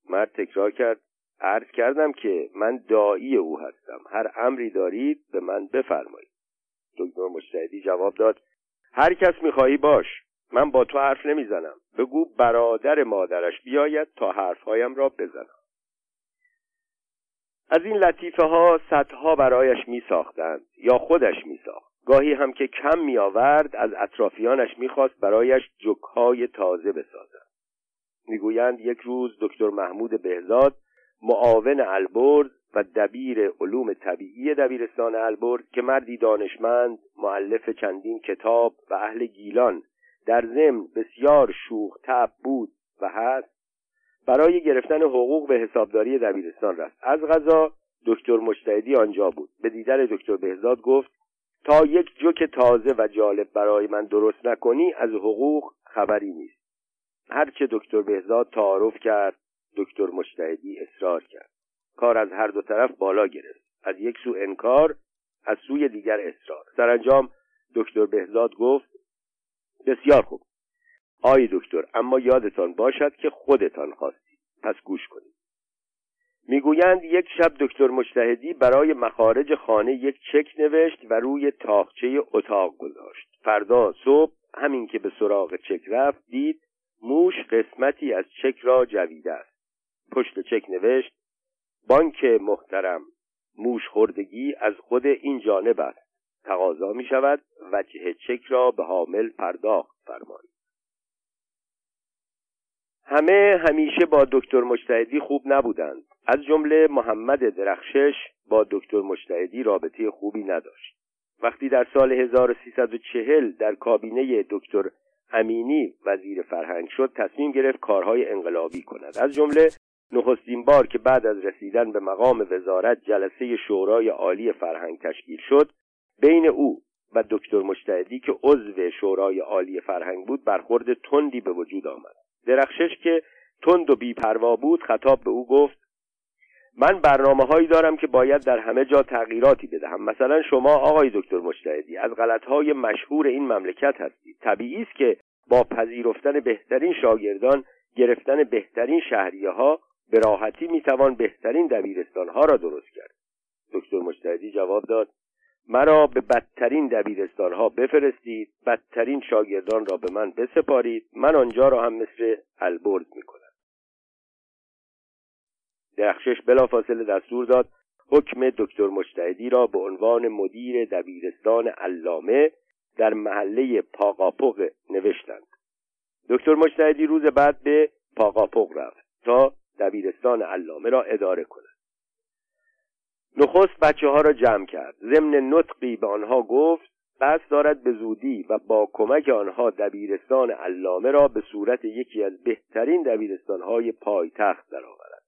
مرد 0.09 0.31
تکرار 0.31 0.71
کرد 0.71 1.01
عرض 1.39 1.67
کردم 1.67 2.11
که 2.11 2.49
من 2.55 2.77
دایی 2.89 3.37
او 3.37 3.59
هستم. 3.59 3.99
هر 4.11 4.31
امری 4.35 4.69
دارید 4.69 5.19
به 5.31 5.39
من 5.39 5.67
بفرمایید. 5.67 6.29
دکتر 6.97 7.27
مجتهدی 7.27 7.81
جواب 7.81 8.15
داد 8.15 8.41
هر 8.93 9.13
کس 9.13 9.43
می‌خواهی 9.43 9.77
باش. 9.77 10.05
من 10.53 10.71
با 10.71 10.85
تو 10.85 10.99
حرف 10.99 11.25
نمی‌زنم. 11.25 11.75
بگو 11.97 12.25
برادر 12.25 13.03
مادرش 13.03 13.61
بیاید 13.61 14.07
تا 14.15 14.31
حرفهایم 14.31 14.95
را 14.95 15.09
بزنم. 15.09 15.55
از 17.69 17.85
این 17.85 17.97
لطیفه 17.97 18.43
ها 18.43 18.79
صدها 18.89 19.35
برایش 19.35 19.87
می 19.87 20.03
ساختند 20.09 20.61
یا 20.77 20.97
خودش 20.97 21.45
می 21.45 21.59
ساخت 21.65 21.91
گاهی 22.05 22.33
هم 22.33 22.53
که 22.53 22.67
کم 22.67 22.99
می 22.99 23.17
آورد 23.17 23.75
از 23.75 23.91
اطرافیانش 23.97 24.77
می‌خواست 24.77 25.19
برایش 25.19 25.63
جکهای 25.77 26.47
تازه 26.47 26.91
بسازند 26.91 27.47
می‌گویند 28.27 28.79
یک 28.79 28.99
روز 28.99 29.37
دکتر 29.41 29.69
محمود 29.69 30.21
بهزاد 30.21 30.75
معاون 31.21 31.81
البرز 31.81 32.51
و 32.73 32.83
دبیر 32.83 33.51
علوم 33.61 33.93
طبیعی 33.93 34.53
دبیرستان 34.53 35.15
البرز 35.15 35.69
که 35.73 35.81
مردی 35.81 36.17
دانشمند 36.17 36.99
معلف 37.17 37.69
چندین 37.69 38.19
کتاب 38.19 38.75
و 38.89 38.93
اهل 38.93 39.25
گیلان 39.25 39.83
در 40.25 40.41
ضمن 40.41 40.87
بسیار 40.95 41.55
شوخ 41.67 41.97
تب 42.03 42.31
بود 42.43 42.69
و 43.01 43.09
هست 43.09 43.55
برای 44.27 44.61
گرفتن 44.61 45.01
حقوق 45.01 45.47
به 45.47 45.55
حسابداری 45.55 46.19
دبیرستان 46.19 46.77
رفت. 46.77 46.97
از 47.01 47.21
غذا 47.21 47.73
دکتر 48.05 48.37
مجتهدی 48.37 48.95
آنجا 48.95 49.29
بود. 49.29 49.49
به 49.61 49.69
دیدن 49.69 50.05
دکتر 50.05 50.35
بهزاد 50.35 50.81
گفت 50.81 51.11
تا 51.63 51.85
یک 51.85 52.15
جوک 52.19 52.43
تازه 52.43 52.95
و 52.97 53.07
جالب 53.07 53.47
برای 53.53 53.87
من 53.87 54.05
درست 54.05 54.45
نکنی 54.45 54.93
از 54.93 55.09
حقوق 55.09 55.73
خبری 55.83 56.31
نیست. 56.31 56.59
هرچه 57.29 57.67
دکتر 57.71 58.01
بهزاد 58.01 58.49
تعارف 58.49 58.99
کرد 58.99 59.35
دکتر 59.77 60.05
مجتهدی 60.05 60.79
اصرار 60.79 61.23
کرد. 61.23 61.49
کار 61.95 62.17
از 62.17 62.31
هر 62.31 62.47
دو 62.47 62.61
طرف 62.61 62.91
بالا 62.91 63.27
گرفت. 63.27 63.65
از 63.83 63.99
یک 63.99 64.17
سو 64.23 64.35
انکار 64.37 64.95
از 65.45 65.57
سوی 65.67 65.89
دیگر 65.89 66.19
اصرار. 66.19 66.65
سرانجام 66.77 67.29
دکتر 67.75 68.05
بهزاد 68.05 68.55
گفت 68.55 68.89
بسیار 69.87 70.21
خوب. 70.21 70.41
آی 71.23 71.49
دکتر 71.51 71.85
اما 71.93 72.19
یادتان 72.19 72.73
باشد 72.73 73.15
که 73.15 73.29
خودتان 73.29 73.91
خواستید. 73.91 74.39
پس 74.63 74.75
گوش 74.83 75.07
کنید. 75.07 75.35
می‌گویند 76.47 77.03
یک 77.03 77.25
شب 77.37 77.53
دکتر 77.59 77.87
مجتهدی 77.87 78.53
برای 78.53 78.93
مخارج 78.93 79.55
خانه 79.55 79.93
یک 79.93 80.15
چک 80.31 80.59
نوشت 80.59 81.05
و 81.09 81.13
روی 81.13 81.51
تاخچه 81.51 82.21
اتاق 82.31 82.77
گذاشت. 82.77 83.27
فردا 83.41 83.93
صبح 84.05 84.33
همین 84.57 84.87
که 84.87 84.99
به 84.99 85.11
سراغ 85.19 85.55
چک 85.55 85.81
رفت 85.87 86.27
دید 86.27 86.61
موش 87.01 87.33
قسمتی 87.49 88.13
از 88.13 88.25
چک 88.41 88.59
را 88.59 88.85
جویده 88.85 89.33
است. 89.33 89.54
پشت 90.11 90.39
چک 90.39 90.69
نوشت 90.69 91.13
بانک 91.87 92.23
محترم 92.23 93.01
موش 93.57 93.87
خوردگی 93.87 94.53
از 94.59 94.73
خود 94.77 95.05
این 95.05 95.39
جانب 95.39 95.79
است. 95.79 96.05
تقاضا 96.43 96.93
می 96.93 97.05
شود 97.05 97.41
وجه 97.71 98.13
چک 98.13 98.43
را 98.47 98.71
به 98.71 98.83
حامل 98.83 99.29
پرداخت 99.29 99.97
فرمایید. 100.05 100.49
همه 103.05 103.61
همیشه 103.69 104.05
با 104.05 104.25
دکتر 104.31 104.61
مجتهدی 104.61 105.19
خوب 105.19 105.41
نبودند. 105.45 106.03
از 106.27 106.43
جمله 106.43 106.87
محمد 106.87 107.49
درخشش 107.49 108.13
با 108.49 108.65
دکتر 108.71 109.01
مجتهدی 109.01 109.63
رابطه 109.63 110.11
خوبی 110.11 110.43
نداشت. 110.43 110.95
وقتی 111.43 111.69
در 111.69 111.87
سال 111.93 112.11
1340 112.11 113.51
در 113.51 113.75
کابینه 113.75 114.45
دکتر 114.49 114.89
امینی 115.33 115.93
وزیر 116.05 116.41
فرهنگ 116.41 116.89
شد 116.89 117.11
تصمیم 117.15 117.51
گرفت 117.51 117.79
کارهای 117.79 118.29
انقلابی 118.29 118.81
کند. 118.81 119.17
از 119.17 119.33
جمله 119.33 119.69
نخستین 120.11 120.65
بار 120.65 120.87
که 120.87 120.97
بعد 120.97 121.25
از 121.25 121.45
رسیدن 121.45 121.91
به 121.91 121.99
مقام 121.99 122.47
وزارت 122.51 123.03
جلسه 123.03 123.57
شورای 123.67 124.09
عالی 124.09 124.51
فرهنگ 124.51 124.99
تشکیل 124.99 125.39
شد 125.49 125.71
بین 126.21 126.47
او 126.47 126.81
و 127.15 127.23
دکتر 127.29 127.57
مجتهدی 127.61 128.19
که 128.19 128.35
عضو 128.43 128.91
شورای 128.99 129.39
عالی 129.39 129.81
فرهنگ 129.81 130.25
بود 130.25 130.43
برخورد 130.43 130.93
تندی 130.93 131.41
به 131.41 131.51
وجود 131.51 131.87
آمد. 131.87 132.15
درخشش 132.47 132.97
که 133.03 133.21
تند 133.63 133.89
و 133.89 133.95
بیپروا 133.95 134.55
بود 134.55 134.83
خطاب 134.83 135.19
به 135.23 135.29
او 135.29 135.47
گفت 135.47 135.77
من 136.77 136.99
برنامه 136.99 137.43
هایی 137.43 137.67
دارم 137.67 137.97
که 137.97 138.07
باید 138.07 138.45
در 138.45 138.59
همه 138.59 138.85
جا 138.85 139.01
تغییراتی 139.01 139.67
بدهم. 139.67 140.01
مثلا 140.01 140.41
شما 140.41 140.73
آقای 140.75 141.11
دکتر 141.13 141.37
مجتهدی 141.37 141.97
از 141.97 142.11
غلط 142.11 142.43
های 142.45 142.73
مشهور 142.73 143.27
این 143.27 143.43
مملکت 143.43 144.01
هستید. 144.01 144.37
طبیعی 144.41 144.81
است 144.81 144.95
که 144.95 145.17
با 145.49 145.63
پذیرفتن 145.63 146.39
بهترین 146.39 146.93
شاگردان 147.01 147.63
گرفتن 147.95 148.43
بهترین 148.43 149.01
شهریه 149.09 149.49
ها 149.49 149.79
به 150.11 150.19
راحتی 150.19 150.67
می‌توان 150.67 151.15
بهترین 151.15 151.67
دبیرستان 151.67 152.29
ها 152.29 152.41
را 152.45 152.57
درست 152.57 152.89
کرد. 152.95 153.15
دکتر 153.73 153.97
مجتهدی 153.97 154.51
جواب 154.51 154.83
داد 154.83 155.09
مرا 155.67 156.07
به 156.07 156.21
بدترین 156.21 156.87
دبیرستان 156.87 157.53
ها 157.53 157.69
بفرستید 157.69 158.53
بدترین 158.65 159.21
شاگردان 159.21 159.85
را 159.85 159.97
به 159.97 160.13
من 160.13 160.31
بسپارید 160.31 161.05
من 161.13 161.35
آنجا 161.35 161.67
را 161.67 161.83
هم 161.83 161.93
مثل 161.93 162.35
البرز 162.59 163.05
می‌کنم. 163.15 163.41
درخشش 165.97 166.41
بلافاصله 166.45 167.03
دستور 167.03 167.45
داد 167.45 167.69
حکم 168.09 168.49
دکتر 168.49 168.87
مجتهدی 168.87 169.49
را 169.49 169.67
به 169.67 169.79
عنوان 169.79 170.27
مدیر 170.27 170.85
دبیرستان 170.85 171.67
علامه 171.67 172.51
در 172.97 173.13
محله 173.13 173.81
پاقاپق 173.81 174.69
نوشتند. 174.89 175.47
دکتر 176.29 176.55
مجتهدی 176.55 177.05
روز 177.05 177.21
بعد 177.21 177.63
به 177.63 177.89
پاقاپق 178.15 178.77
رفت 178.77 179.05
تا 179.23 179.53
دبیرستان 179.79 180.41
علامه 180.41 180.89
را 180.89 181.03
اداره 181.03 181.43
کند. 181.43 181.75
نخست 183.37 183.79
بچه 183.81 184.07
ها 184.07 184.21
را 184.21 184.33
جمع 184.33 184.65
کرد. 184.65 184.95
ضمن 185.01 185.53
نطقی 185.53 185.95
به 185.95 186.07
آنها 186.07 186.41
گفت 186.41 186.89
قصد 187.21 187.49
دارد 187.49 187.83
به 187.83 187.91
زودی 187.91 188.45
و 188.49 188.57
با 188.57 188.89
کمک 188.93 189.29
آنها 189.29 189.69
دبیرستان 189.69 190.51
علامه 190.51 191.11
را 191.11 191.27
به 191.27 191.41
صورت 191.51 191.85
یکی 191.85 192.23
از 192.23 192.43
بهترین 192.43 193.03
دبیرستانهای 193.03 193.91
پایتخت 193.91 194.69
درآورد. 194.69 195.23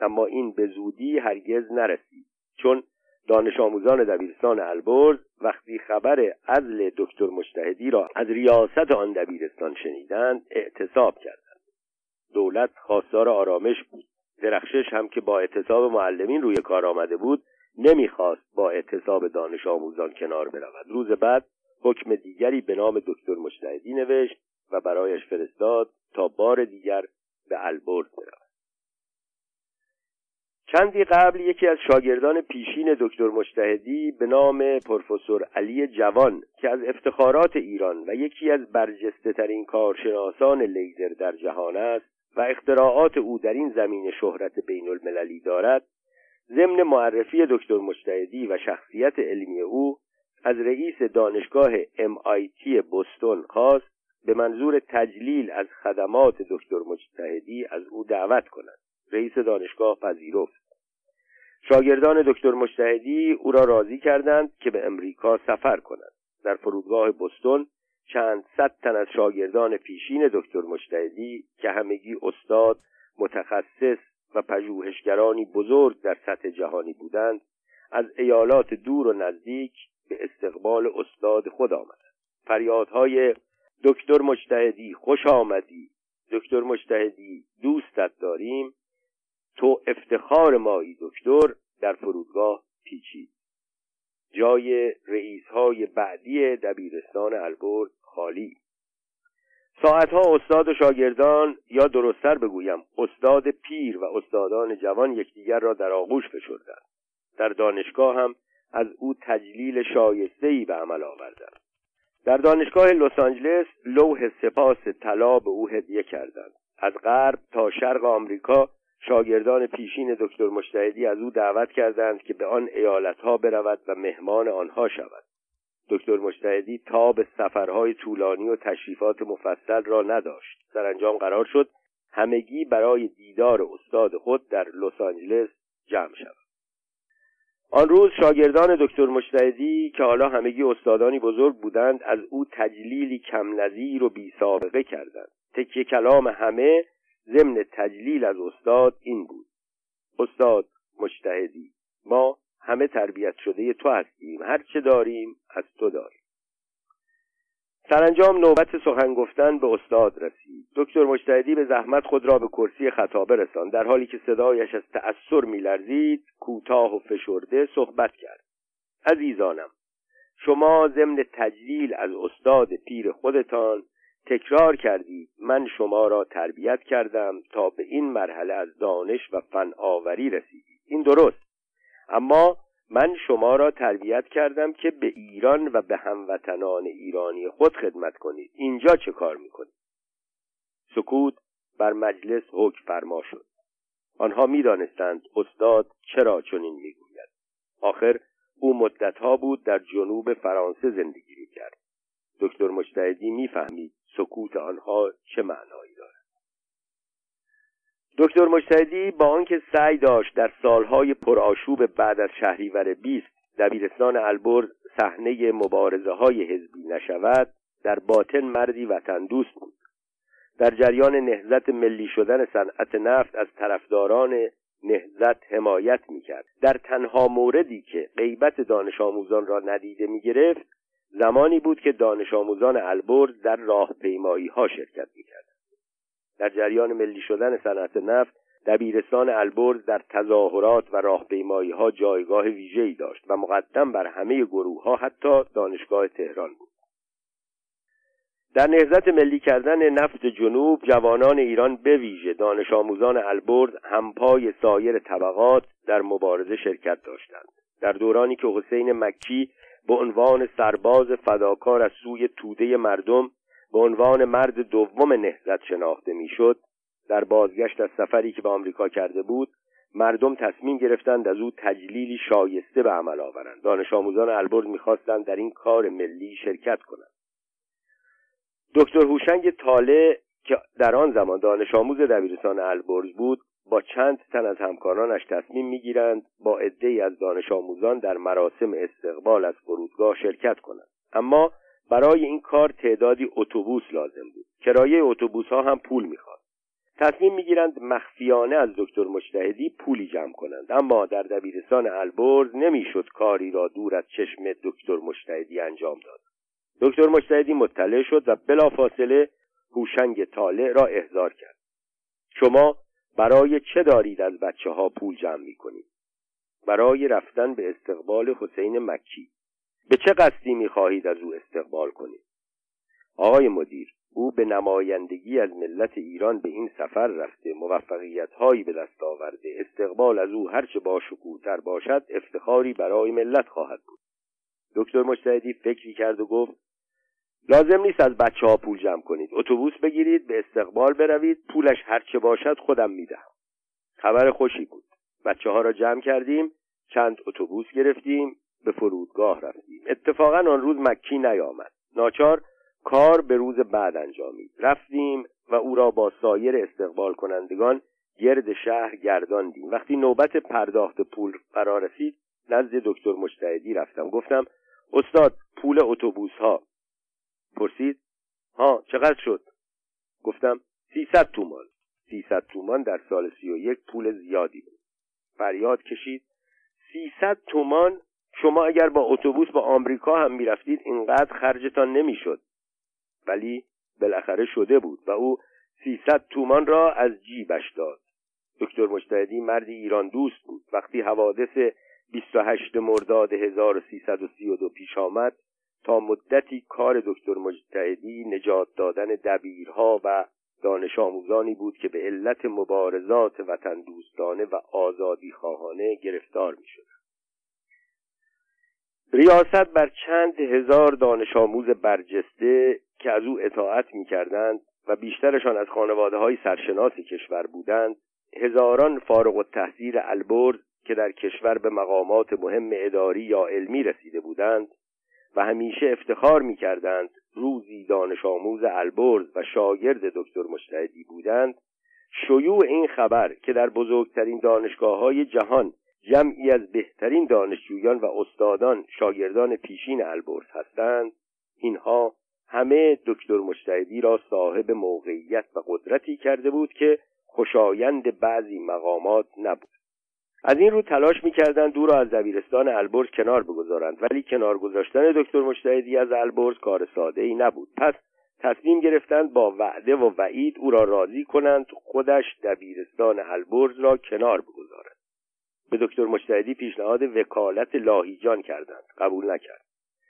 اما 0.00 0.26
این 0.26 0.52
به 0.52 0.66
زودی 0.66 1.18
هرگز 1.18 1.72
نرسید 1.72 2.26
چون 2.56 2.82
دانش 3.28 3.60
آموزان 3.60 4.04
دبیرستان 4.04 4.60
البرز 4.60 5.18
وقتی 5.40 5.78
خبر 5.78 6.34
عزل 6.48 6.90
دکتر 6.96 7.26
مجتهدی 7.26 7.90
را 7.90 8.08
از 8.16 8.26
ریاست 8.26 8.92
آن 8.92 9.12
دبیرستان 9.12 9.74
شنیدند 9.74 10.42
اعتصاب 10.50 11.18
کردند. 11.18 11.47
دولت 12.34 12.70
خواستار 12.76 13.28
آرامش 13.28 13.76
بود. 13.90 14.04
درخشش 14.42 14.92
هم 14.92 15.08
که 15.08 15.20
با 15.20 15.40
اعتصاب 15.40 15.92
معلمین 15.92 16.42
روی 16.42 16.56
کار 16.56 16.86
آمده 16.86 17.16
بود 17.16 17.42
نمی‌خواست 17.78 18.54
با 18.54 18.70
اعتصاب 18.70 19.28
دانش 19.28 19.66
آموزان 19.66 20.14
کنار 20.14 20.48
برود. 20.48 20.86
روز 20.88 21.08
بعد 21.08 21.44
حکم 21.82 22.14
دیگری 22.14 22.60
به 22.60 22.74
نام 22.74 23.02
دکتر 23.06 23.34
مجتهدی 23.34 23.94
نوشت 23.94 24.36
و 24.70 24.80
برایش 24.80 25.24
فرستاد 25.24 25.90
تا 26.14 26.28
بار 26.28 26.64
دیگر 26.64 27.02
به 27.48 27.66
البرز 27.66 28.06
برود. 28.16 28.48
چندی 30.72 31.04
قبل 31.04 31.40
یکی 31.40 31.66
از 31.66 31.78
شاگردان 31.86 32.40
پیشین 32.40 32.96
دکتر 33.00 33.26
مجتهدی 33.28 34.12
به 34.12 34.26
نام 34.26 34.78
پروفسور 34.78 35.44
علی 35.54 35.86
جوان 35.86 36.42
که 36.56 36.70
از 36.70 36.80
افتخارات 36.82 37.56
ایران 37.56 38.04
و 38.08 38.14
یکی 38.14 38.50
از 38.50 38.72
برجسته 38.72 39.32
ترین 39.32 39.64
کارشناسان 39.64 40.62
لیزر 40.62 41.08
در 41.08 41.32
جهان 41.32 41.76
است 41.76 42.17
و 42.36 42.40
اختراعات 42.40 43.16
او 43.16 43.38
در 43.38 43.52
این 43.52 43.70
زمین 43.70 44.10
شهرت 44.20 44.58
بین 44.66 44.88
المللی 44.88 45.40
دارد 45.40 45.86
ضمن 46.48 46.82
معرفی 46.82 47.46
دکتر 47.50 47.76
مجتهدی 47.76 48.46
و 48.46 48.58
شخصیت 48.58 49.18
علمی 49.18 49.60
او 49.60 49.98
از 50.44 50.56
رئیس 50.56 51.02
دانشگاه 51.02 51.82
MIT 51.84 52.82
بوستون 52.90 53.42
خواست 53.42 53.86
به 54.24 54.34
منظور 54.34 54.78
تجلیل 54.88 55.50
از 55.50 55.66
خدمات 55.82 56.42
دکتر 56.50 56.78
مجتهدی 56.86 57.66
از 57.70 57.82
او 57.90 58.04
دعوت 58.04 58.48
کند. 58.48 58.78
رئیس 59.12 59.38
دانشگاه 59.38 59.98
پذیرفت. 60.02 60.68
شاگردان 61.68 62.22
دکتر 62.26 62.50
مجتهدی 62.50 63.32
او 63.32 63.52
را 63.52 63.64
راضی 63.64 63.98
کردند 63.98 64.52
که 64.60 64.70
به 64.70 64.86
امریکا 64.86 65.38
سفر 65.46 65.76
کند 65.76 66.12
در 66.44 66.54
فرودگاه 66.54 67.12
بستون 67.12 67.66
چند 68.12 68.44
صد 68.56 68.74
تن 68.82 68.96
از 68.96 69.06
شاگردان 69.14 69.76
پیشین 69.76 70.30
دکتر 70.32 70.60
مجتهدی 70.60 71.44
که 71.58 71.70
همگی 71.70 72.16
استاد 72.22 72.78
متخصص 73.18 73.98
و 74.34 74.42
پژوهشگرانی 74.42 75.44
بزرگ 75.44 76.00
در 76.00 76.16
سطح 76.26 76.50
جهانی 76.50 76.92
بودند 76.92 77.40
از 77.90 78.04
ایالات 78.18 78.74
دور 78.74 79.06
و 79.06 79.12
نزدیک 79.12 79.72
به 80.08 80.18
استقبال 80.24 80.86
استاد 80.86 81.48
خود 81.48 81.72
آمدند. 81.72 82.14
فریادهای 82.44 83.34
دکتر 83.84 84.22
مجتهدی 84.22 84.94
خوش 84.94 85.26
آمدی 85.26 85.90
دکتر 86.30 86.60
مجتهدی 86.60 87.44
دوستت 87.62 88.12
داریم 88.20 88.74
تو 89.56 89.80
افتخار 89.86 90.56
مایی 90.56 90.96
دکتر 91.00 91.54
در 91.80 91.92
فرودگاه 91.92 92.62
پیچید. 92.84 93.30
جای 94.32 94.94
رئیس 95.06 95.44
های 95.44 95.86
بعدی 95.86 96.56
دبیرستان 96.56 97.34
البرز 97.34 97.90
خالی 98.18 98.56
ساعتها 99.82 100.34
استاد 100.34 100.68
و 100.68 100.74
شاگردان 100.74 101.58
یا 101.70 101.86
درستتر 101.86 102.38
بگویم 102.38 102.82
استاد 102.98 103.50
پیر 103.50 103.98
و 103.98 104.04
استادان 104.04 104.76
جوان 104.76 105.12
یکدیگر 105.12 105.58
را 105.58 105.74
در 105.74 105.92
آغوش 105.92 106.28
فشردند 106.28 106.82
در 107.38 107.48
دانشگاه 107.48 108.16
هم 108.16 108.34
از 108.72 108.86
او 108.98 109.14
تجلیل 109.20 109.82
شایستهای 109.94 110.64
به 110.64 110.74
عمل 110.74 111.02
آوردند. 111.02 111.60
در 112.24 112.36
دانشگاه 112.36 112.86
لس 112.86 113.18
آنجلس 113.18 113.66
لوح 113.84 114.28
سپاس 114.42 114.88
طلا 115.00 115.38
به 115.38 115.50
او 115.50 115.68
هدیه 115.68 116.02
کردند. 116.02 116.52
از 116.78 116.92
غرب 116.92 117.38
تا 117.52 117.70
شرق 117.70 118.04
آمریکا 118.04 118.68
شاگردان 119.00 119.66
پیشین 119.66 120.16
دکتر 120.20 120.46
مشتهدی 120.46 121.06
از 121.06 121.18
او 121.18 121.30
دعوت 121.30 121.72
کردند 121.72 122.22
که 122.22 122.34
به 122.34 122.46
آن 122.46 122.68
ایالتها 122.74 123.36
برود 123.36 123.80
و 123.88 123.94
مهمان 123.94 124.48
آنها 124.48 124.88
شود. 124.88 125.24
دکتر 125.90 126.16
مشتهدی 126.16 126.78
تا 126.78 127.12
به 127.12 127.26
سفرهای 127.38 127.94
طولانی 127.94 128.48
و 128.48 128.56
تشریفات 128.56 129.22
مفصل 129.22 129.84
را 129.84 130.02
نداشت. 130.02 130.58
سرانجام 130.72 131.16
قرار 131.16 131.44
شد 131.44 131.68
همگی 132.12 132.64
برای 132.64 133.08
دیدار 133.08 133.62
استاد 133.62 134.16
خود 134.16 134.48
در 134.48 134.66
لس 134.74 135.00
آنجلس 135.00 135.48
جمع 135.86 136.14
شود 136.14 136.48
آن 137.70 137.88
روز 137.88 138.10
شاگردان 138.20 138.76
دکتر 138.80 139.06
مشتهدی 139.06 139.90
که 139.96 140.02
حالا 140.02 140.28
همگی 140.28 140.62
استادانی 140.62 141.18
بزرگ 141.18 141.56
بودند 141.56 142.02
از 142.02 142.18
او 142.30 142.44
تجلیلی 142.52 143.18
کم 143.18 143.60
نظیر 143.60 144.02
و 144.02 144.08
بی 144.08 144.32
سابقه 144.40 144.82
کردند. 144.82 145.28
تکیه 145.54 145.84
کلام 145.84 146.28
همه 146.28 146.84
ضمن 147.26 147.64
تجلیل 147.72 148.24
از 148.24 148.36
استاد 148.36 148.96
این 149.02 149.24
بود. 149.24 149.46
استاد 150.18 150.66
مجتهدی 151.00 151.70
ما 152.06 152.38
همه 152.68 152.86
تربیت 152.86 153.34
شده 153.44 153.72
تو 153.72 153.88
هستیم. 153.88 154.42
هر 154.42 154.62
چه 154.72 154.80
داریم 154.80 155.36
از 155.50 155.64
تو 155.78 155.90
داریم. 155.90 156.18
سرانجام 157.90 158.38
نوبت 158.38 158.78
سخن 158.84 159.14
گفتن 159.14 159.58
به 159.58 159.66
استاد 159.66 160.24
رسید. 160.24 160.66
دکتر 160.76 161.04
مجتهدی 161.04 161.54
به 161.54 161.64
زحمت 161.64 162.06
خود 162.06 162.26
را 162.26 162.38
به 162.38 162.48
کرسی 162.48 162.90
خطابه 162.90 163.36
رساند. 163.36 163.72
در 163.72 163.84
حالی 163.84 164.06
که 164.06 164.20
صدایش 164.26 164.74
از 164.74 164.82
تأثر 164.92 165.44
میلرزید 165.44 166.24
کوتاه 166.40 166.94
و 166.94 166.98
فشرده 166.98 167.68
صحبت 167.74 168.12
کرد. 168.12 168.40
عزیزانم 169.06 169.68
شما 170.44 170.88
ضمن 170.88 171.24
تجلیل 171.32 171.94
از 171.94 172.10
استاد 172.12 172.74
پیر 172.74 173.12
خودتان 173.12 173.82
تکرار 174.26 174.76
کردید. 174.76 175.28
من 175.38 175.66
شما 175.66 176.08
را 176.08 176.24
تربیت 176.24 176.82
کردم 176.82 177.40
تا 177.50 177.70
به 177.70 177.82
این 177.82 178.04
مرحله 178.04 178.54
از 178.54 178.78
دانش 178.78 179.20
و 179.32 179.40
فن 179.40 179.72
آوری 179.76 180.30
رسیدید. 180.30 180.80
این 180.86 181.02
درست. 181.02 181.47
اما 182.08 182.56
من 182.90 183.16
شما 183.26 183.56
را 183.56 183.70
تربیت 183.70 184.28
کردم 184.28 184.72
که 184.72 184.90
به 184.90 185.06
ایران 185.06 185.68
و 185.72 185.82
به 185.82 185.96
هموطنان 185.96 186.86
ایرانی 186.86 187.48
خود 187.48 187.76
خدمت 187.76 188.16
کنید. 188.16 188.50
اینجا 188.54 188.96
چه 188.96 189.12
کار 189.12 189.36
می‌کنید؟ 189.36 189.74
سکوت 190.94 191.34
بر 191.78 191.92
مجلس 191.92 192.42
حکم 192.52 192.84
فرما 192.86 193.22
شد. 193.30 193.44
آنها 194.18 194.46
می‌دانستند 194.46 195.22
استاد 195.36 195.90
چرا 196.14 196.40
چنین 196.40 196.74
می‌گوید. 196.74 197.28
آخر 197.80 198.20
او 198.60 198.78
مدتها 198.78 199.36
بود 199.36 199.64
در 199.64 199.78
جنوب 199.78 200.34
فرانسه 200.34 200.90
زندگی 200.90 201.34
می‌کرد. 201.40 201.78
دکتر 202.40 202.68
مجتهدی 202.68 203.30
می‌فهمید 203.30 203.94
سکوت 204.16 204.56
آنها 204.56 205.12
چه 205.34 205.42
معنایی 205.42 205.87
دکتر 208.18 208.44
مجتهدی 208.44 209.10
با 209.10 209.26
آنکه 209.26 209.62
سعی 209.72 209.96
داشت 209.96 210.34
در 210.34 210.52
سالهای 210.62 211.14
پرآشوب 211.14 211.86
بعد 211.86 212.20
از 212.20 212.30
شهریور 212.40 212.94
20 212.94 213.26
دبیرستان 213.58 214.16
البرز 214.16 214.68
صحنه 215.00 215.52
مبارزه 215.52 216.12
های 216.12 216.44
حزبی 216.44 216.82
نشود 216.88 217.48
در 217.84 217.98
باطن 217.98 218.40
مردی 218.40 218.84
وطن 218.84 219.26
دوست 219.26 219.54
بود. 219.54 219.72
در 220.58 220.70
جریان 220.70 221.16
نهزت 221.16 221.68
ملی 221.68 222.08
شدن 222.14 222.44
صنعت 222.52 222.94
نفت 222.94 223.34
از 223.34 223.46
طرفداران 223.56 224.48
نهزت 224.82 225.52
حمایت 225.52 226.00
می‌کرد. 226.08 226.44
در 226.62 226.76
تنها 226.84 227.28
موردی 227.28 227.82
که 227.82 228.08
غیبت 228.16 228.60
دانش 228.60 229.00
آموزان 229.00 229.46
را 229.46 229.58
ندیده 229.58 230.06
می‌گرفت 230.06 230.66
زمانی 231.10 231.60
بود 231.60 231.80
که 231.80 231.92
دانش 231.92 232.34
آموزان 232.34 232.76
البرز 232.76 233.42
در 233.42 233.56
راهپیمایی 233.56 234.46
ها 234.46 234.68
شرکت 234.68 235.08
می‌کرد 235.16 235.47
در 236.38 236.48
جریان 236.48 236.92
ملی 236.92 237.20
شدن 237.20 237.56
صنعت 237.56 237.96
نفت 237.96 238.34
دبیرستان 238.66 239.28
البرز 239.28 239.84
در 239.84 240.02
تظاهرات 240.10 240.94
و 240.94 240.96
راهپیمایی 240.96 241.70
ها 241.70 241.90
جایگاه 241.90 242.44
ویژه‌ای 242.44 242.94
داشت 242.94 243.24
و 243.28 243.36
مقدم 243.36 243.92
بر 243.92 244.06
همه 244.06 244.44
گروه 244.44 244.82
ها 244.82 244.96
حتی 244.96 245.42
دانشگاه 245.54 246.08
تهران 246.08 246.48
بود. 246.58 246.68
در 248.54 248.66
نهزت 248.66 249.08
ملی 249.08 249.40
کردن 249.40 249.88
نفت 249.88 250.26
جنوب 250.26 250.82
جوانان 250.82 251.38
ایران 251.38 251.76
به 251.76 251.96
ویژه 251.96 252.34
دانش 252.34 252.72
آموزان 252.72 253.16
البرز 253.16 253.70
همپای 253.84 254.52
سایر 254.62 254.98
طبقات 254.98 255.64
در 255.86 256.02
مبارزه 256.02 256.56
شرکت 256.56 256.98
داشتند. 257.04 257.48
در 257.80 257.92
دورانی 257.92 258.36
که 258.36 258.48
حسین 258.48 258.92
مکی 258.92 259.50
به 259.88 259.94
عنوان 259.94 260.48
سرباز 260.56 261.06
فداکار 261.06 261.82
از 261.82 261.90
سوی 262.02 262.28
توده 262.28 262.76
مردم 262.76 263.30
به 263.72 263.78
عنوان 263.78 264.24
مرد 264.24 264.60
دوم 264.60 265.12
نهزت 265.12 265.64
شناخته 265.64 266.12
می‌شد 266.12 266.56
در 267.08 267.24
بازگشت 267.24 267.80
از 267.80 267.90
سفری 267.96 268.32
که 268.32 268.42
به 268.42 268.48
آمریکا 268.48 268.88
کرده 268.88 269.22
بود 269.22 269.48
مردم 269.94 270.34
تصمیم 270.34 270.78
گرفتند 270.78 271.28
از 271.28 271.36
او 271.36 271.50
تجلیلی 271.56 272.18
شایسته 272.28 272.82
به 272.82 272.90
عمل 272.90 273.20
آورند. 273.20 273.62
دانش 273.62 273.92
آموزان 273.92 274.28
البرز 274.28 274.66
می‌خواستند 274.66 275.24
در 275.24 275.36
این 275.36 275.50
کار 275.50 275.88
ملی 275.88 276.36
شرکت 276.44 276.82
کنند. 276.82 277.10
دکتر 278.74 279.06
هوشنگ 279.06 279.50
تاله 279.50 280.18
که 280.44 280.56
در 280.78 280.96
آن 280.96 281.12
زمان 281.12 281.40
دانش 281.40 281.74
آموز 281.74 282.00
دبیرستان 282.00 282.58
البرز 282.58 283.12
بود 283.12 283.40
با 283.70 283.80
چند 283.80 284.18
تن 284.32 284.46
از 284.46 284.56
همکارانش 284.56 285.24
تصمیم 285.24 285.68
می‌گیرند 285.68 286.22
با 286.40 286.58
عدهای 286.58 287.00
از 287.00 287.18
دانش 287.18 287.52
آموزان 287.52 287.98
در 287.98 288.16
مراسم 288.16 288.72
استقبال 288.74 289.44
از 289.44 289.54
فرودگاه 289.64 290.16
شرکت 290.22 290.60
کنند. 290.60 290.88
اما 291.12 291.52
برای 291.90 292.24
این 292.24 292.40
کار 292.40 292.68
تعدادی 292.68 293.30
اتوبوس 293.36 293.82
لازم 293.92 294.30
بود. 294.34 294.46
کرایه 294.60 295.02
اتوبوس 295.02 295.46
ها 295.46 295.62
هم 295.62 295.78
پول 295.78 296.04
می‌خواد 296.04 296.38
تصمیم 296.96 297.34
می‌گیرند 297.34 297.82
مخفیانه 297.82 298.56
از 298.56 298.70
دکتر 298.76 299.04
مجتهدی 299.04 299.70
پولی 299.70 300.06
جمع 300.06 300.32
کنند. 300.32 300.72
اما 300.72 301.06
در 301.06 301.22
دبیرستان 301.22 301.86
البرز 301.86 302.56
نمی‌شد 302.56 303.08
کاری 303.08 303.50
را 303.50 303.68
دور 303.68 303.94
از 303.94 304.04
چشم 304.16 304.52
دکتر 304.64 304.96
مجتهدی 304.96 305.60
انجام 305.60 306.00
داد. 306.04 306.20
دکتر 306.80 307.06
مجتهدی 307.06 307.52
مطلع 307.52 308.02
شد 308.02 308.22
و 308.26 308.36
بلافاصله 308.46 309.28
هوشنگ 309.70 310.24
طالع 310.24 310.72
را 310.72 310.86
احضار 310.86 311.32
کرد. 311.32 311.56
شما 312.40 312.76
برای 313.16 313.60
چه 313.74 313.82
دارید 313.82 314.20
از 314.20 314.40
بچه 314.40 314.70
ها 314.70 314.88
پول 314.88 315.16
جمع 315.16 315.44
می 315.44 315.54
کنید؟ 315.54 315.84
برای 316.66 317.08
رفتن 317.08 317.54
به 317.54 317.70
استقبال 317.70 318.34
حسین 318.40 318.78
مکی. 318.78 319.28
به 319.88 319.96
چه 319.96 320.12
قصدی 320.12 320.54
می 320.54 320.68
خواهید 320.68 321.06
از 321.06 321.18
او 321.18 321.34
استقبال 321.34 321.90
کنید؟ 321.90 322.20
آقای 323.16 323.48
مدیر 323.48 323.94
او 324.14 324.30
به 324.30 324.44
نمایندگی 324.44 325.40
از 325.40 325.50
ملت 325.50 325.98
ایران 325.98 326.38
به 326.38 326.48
این 326.48 326.70
سفر 326.78 327.06
رفته 327.06 327.54
موفقیت 327.54 328.32
هایی 328.32 328.64
به 328.64 328.72
دست 328.72 329.02
آورده. 329.02 329.66
استقبال 329.66 330.18
از 330.18 330.30
او 330.30 330.50
هرچه 330.50 330.78
با 330.78 331.00
شکوهتر 331.00 331.60
باشد 331.60 332.04
افتخاری 332.10 332.72
برای 332.72 333.10
ملت 333.10 333.48
خواهد 333.48 333.80
بود. 333.86 333.98
دکتر 334.74 335.02
مجتهدی 335.02 335.52
فکری 335.52 335.94
کرد 335.94 336.20
و 336.20 336.26
گفت 336.26 336.52
لازم 337.48 337.80
نیست 337.80 338.00
از 338.00 338.16
بچه 338.16 338.46
ها 338.46 338.56
پول 338.56 338.78
جمع 338.78 339.02
کنید. 339.02 339.30
اتوبوس 339.32 339.72
بگیرید 339.82 340.26
به 340.26 340.38
استقبال 340.38 340.92
بروید 340.92 341.38
پولش 341.48 341.78
هرچه 341.84 342.18
باشد 342.18 342.58
خودم 342.58 342.90
می‌دهم. 342.90 343.30
خبر 343.96 344.30
خوشی 344.30 344.64
بود. 344.64 344.84
بچه 345.24 345.50
ها 345.50 345.60
را 345.60 345.72
جمع 345.72 346.00
کردیم 346.00 346.52
چند 346.88 347.16
اتوبوس 347.26 347.66
گرفتیم. 347.74 348.36
به 348.64 348.72
فرودگاه 348.72 349.40
رفتیم 349.40 349.82
اتفاقا 349.86 350.38
آن 350.38 350.60
روز 350.60 350.76
مکی 350.76 351.18
نیامد. 351.18 351.72
ناچار 351.96 352.42
کار 352.84 353.20
به 353.20 353.36
روز 353.36 353.56
بعد 353.56 353.96
انجامید. 353.96 354.50
رفتیم 354.58 355.24
و 355.48 355.54
او 355.54 355.74
را 355.74 355.90
با 355.90 356.12
سایر 356.22 356.56
استقبال 356.56 357.14
کنندگان 357.14 357.80
گرد 358.18 358.52
شهر 358.52 358.96
گرداندیم. 358.96 359.70
وقتی 359.70 359.96
نوبت 359.96 360.36
پرداخت 360.36 361.00
پول 361.00 361.38
فرا 361.52 361.78
رسید 361.78 362.16
نزد 362.48 362.74
دکتر 362.84 363.12
مجتهدی 363.12 363.74
رفتم. 363.74 364.10
گفتم 364.10 364.44
استاد 364.92 365.36
پول 365.56 365.78
اتوبوس 365.82 366.32
ها 366.32 366.62
پرسید 367.56 367.98
ها 368.54 368.84
چقدر 368.92 369.20
شد؟ 369.24 369.42
گفتم 370.22 370.60
سیصد 370.94 371.30
تومان. 371.30 371.64
سیصد 372.10 372.46
تومان 372.46 372.82
در 372.82 373.00
سال 373.08 373.30
سی 373.40 373.50
و 373.50 373.56
یک 373.56 373.78
پول 373.88 374.12
زیادی 374.12 374.60
بود. 374.60 374.78
فریاد 375.38 375.82
کشید 375.82 376.22
سیصد 376.92 377.38
تومان 377.46 378.00
شما 378.42 378.64
اگر 378.64 378.88
با 378.88 379.00
اتوبوس 379.00 379.50
با 379.50 379.60
آمریکا 379.60 380.16
هم 380.16 380.32
می‌رفتید 380.32 380.80
اینقدر 380.84 381.38
خرجتان 381.38 381.92
نمی‌شد. 381.92 382.40
ولی 383.26 383.64
بالاخره 384.00 384.46
شده 384.46 384.78
بود 384.78 384.98
و 385.06 385.10
او 385.10 385.38
سیصد 385.84 386.24
تومان 386.30 386.66
را 386.66 386.92
از 386.92 387.24
جیبش 387.24 387.72
داد. 387.76 387.98
دکتر 388.60 388.86
مجتهدی 388.86 389.40
مردی 389.40 389.72
ایران 389.72 390.08
دوست 390.08 390.42
بود. 390.46 390.62
وقتی 390.72 391.00
حوادث 391.00 391.58
28 392.12 392.76
مرداد 392.76 393.32
1332 393.32 394.68
پیش 394.68 394.98
آمد 394.98 395.36
تا 395.84 396.00
مدتی 396.00 396.64
کار 396.68 397.02
دکتر 397.06 397.34
مجتهدی 397.34 398.24
نجات 398.24 398.68
دادن 398.76 399.06
دبیرها 399.06 400.00
و 400.04 400.24
دانش 400.62 400.98
آموزانی 400.98 401.54
بود 401.54 401.76
که 401.78 401.88
به 401.88 401.98
علت 401.98 402.44
مبارزات 402.44 403.40
وطن 403.40 403.80
دوستانه 403.80 404.44
و 404.44 404.54
آزادی 404.72 405.30
خواهانه 405.30 405.94
گرفتار 405.94 406.54
می 406.54 406.66
شد. 406.66 406.97
ریاست 409.12 409.72
بر 409.72 409.90
چند 410.06 410.40
هزار 410.40 410.92
دانش 410.92 411.36
آموز 411.36 411.66
برجسته 411.66 412.80
که 412.98 413.10
از 413.10 413.22
او 413.22 413.40
اطاعت 413.40 413.94
می 413.94 414.04
کردند 414.04 414.60
و 414.88 414.96
بیشترشان 414.96 415.56
از 415.56 415.66
خانواده 415.66 416.16
های 416.16 416.38
سرشناس 416.44 416.92
کشور 416.92 417.46
بودند 417.46 417.96
هزاران 418.36 418.98
فارغ 418.98 419.36
و 419.36 419.42
تحصیل 419.42 419.98
البرز 420.04 420.58
که 420.84 420.94
در 420.94 421.12
کشور 421.12 421.58
به 421.58 421.70
مقامات 421.70 422.32
مهم 422.32 422.70
اداری 422.72 423.22
یا 423.22 423.46
علمی 423.46 423.82
رسیده 423.82 424.20
بودند 424.20 424.68
و 425.36 425.44
همیشه 425.44 425.86
افتخار 425.86 426.42
می 426.42 426.56
کردند 426.56 427.10
روزی 427.34 427.84
دانش 427.84 428.24
آموز 428.24 428.64
البرز 428.64 429.26
و 429.36 429.42
شاگرد 429.54 430.00
دکتر 430.14 430.42
مشتهدی 430.50 431.04
بودند 431.04 431.54
شیوع 432.26 432.66
این 432.66 432.86
خبر 432.86 433.34
که 433.42 433.52
در 433.52 433.68
بزرگترین 433.68 434.40
دانشگاه 434.42 434.98
های 434.98 435.24
جهان 435.24 435.72
جمعی 436.02 436.50
از 436.50 436.72
بهترین 436.72 437.26
دانشجویان 437.26 437.98
و 437.98 438.06
استادان 438.06 438.84
شاگردان 438.98 439.56
پیشین 439.56 440.02
البرز 440.02 440.46
هستند. 440.50 441.12
اینها 441.60 442.14
همه 442.48 442.98
دکتر 443.06 443.36
مجتهدی 443.36 444.00
را 444.00 444.20
صاحب 444.30 444.70
موقعیت 444.70 445.44
و 445.56 445.60
قدرتی 445.66 446.16
کرده 446.16 446.50
بود 446.50 446.72
که 446.72 446.98
خوشایند 447.26 448.20
بعضی 448.20 448.58
مقامات 448.58 449.26
نبود. 449.38 449.68
از 450.44 450.58
این 450.58 450.70
رو 450.70 450.82
تلاش 450.82 451.24
می‌کردند 451.24 451.72
دو 451.72 451.86
را 451.86 451.98
از 452.00 452.10
دبیرستان 452.10 452.68
البرز 452.68 453.08
کنار 453.16 453.42
بگذارند 453.42 453.96
ولی 454.02 454.22
کنار 454.22 454.58
گذاشتن 454.58 455.12
دکتر 455.12 455.40
مجتهدی 455.40 455.96
از 455.96 456.12
البرز 456.12 456.58
کار 456.58 456.88
ساده 456.94 457.22
ای 457.22 457.34
نبود. 457.34 457.68
پس 457.76 457.94
تصمیم 458.40 458.80
گرفتند 458.80 459.32
با 459.32 459.50
وعده 459.50 459.96
و 459.96 460.10
وعید 460.18 460.58
او 460.58 460.70
را 460.70 460.84
راضی 460.84 461.24
کنند 461.24 461.66
خودش 461.72 462.24
دبیرستان 462.42 463.20
البرز 463.20 463.78
را 463.80 463.96
کنار 463.96 464.40
بگذارد. 464.40 464.97
به 465.70 465.76
دکتر 465.76 466.04
مجتهدی 466.04 466.54
پیشنهاد 466.54 467.02
وکالت 467.02 467.74
لاهیجان 467.74 468.42
کردند. 468.42 468.84
قبول 468.98 469.30
نکرد. 469.30 469.62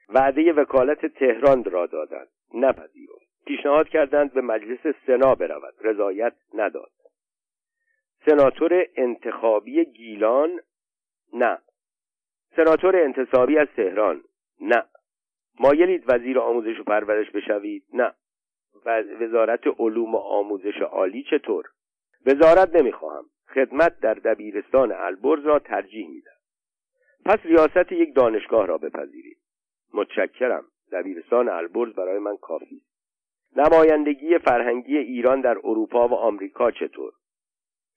وعده 0.09 0.53
وکالت 0.53 1.07
تهران 1.07 1.65
را 1.65 1.87
دادند. 1.87 2.29
نپذیرفت 2.55 3.29
پیشنهاد 3.47 3.89
کردند 3.89 4.33
به 4.33 4.41
مجلس 4.41 4.97
سنا 5.07 5.35
برود. 5.35 5.75
رضایت 5.81 6.33
نداد. 6.55 6.91
سناتور 8.27 8.87
انتخابی 8.97 9.85
گیلان 9.85 10.61
نه. 11.33 11.59
سناتور 12.57 12.97
انتصابی 12.97 13.59
از 13.59 13.69
تهران 13.77 14.23
نه. 14.61 14.85
مایلید 15.61 16.05
وزیر 16.07 16.39
آموزش 16.39 16.81
و 16.81 16.85
پرورش 16.85 17.31
بشوید 17.31 17.85
نه. 17.93 18.15
وزارت 19.21 19.67
علوم 19.79 20.15
و 20.15 20.19
آموزش 20.19 20.83
عالی 20.83 21.23
چطور؟ 21.31 21.65
وزارت 22.27 22.77
نمی‌خواهم. 22.77 23.25
خدمت 23.55 24.01
در 24.01 24.15
دبیرستان 24.15 24.93
البرز 24.93 25.45
را 25.45 25.59
ترجیح 25.59 26.09
میدم 26.09 26.39
پس 27.25 27.39
ریاست 27.45 27.93
یک 27.93 28.15
دانشگاه 28.15 28.67
را 28.67 28.79
بپذیرید. 28.79 29.39
متشکرم. 29.95 30.65
دبیرستان 30.93 31.49
البرز 31.49 31.95
برای 31.95 32.19
من 32.19 32.37
کافی 32.37 32.83
نمایندگی 33.57 34.39
فرهنگی 34.39 34.97
ایران 34.99 35.41
در 35.41 35.59
اروپا 35.65 36.09
و 36.09 36.15
آمریکا 36.15 36.71
چطور؟ 36.71 37.13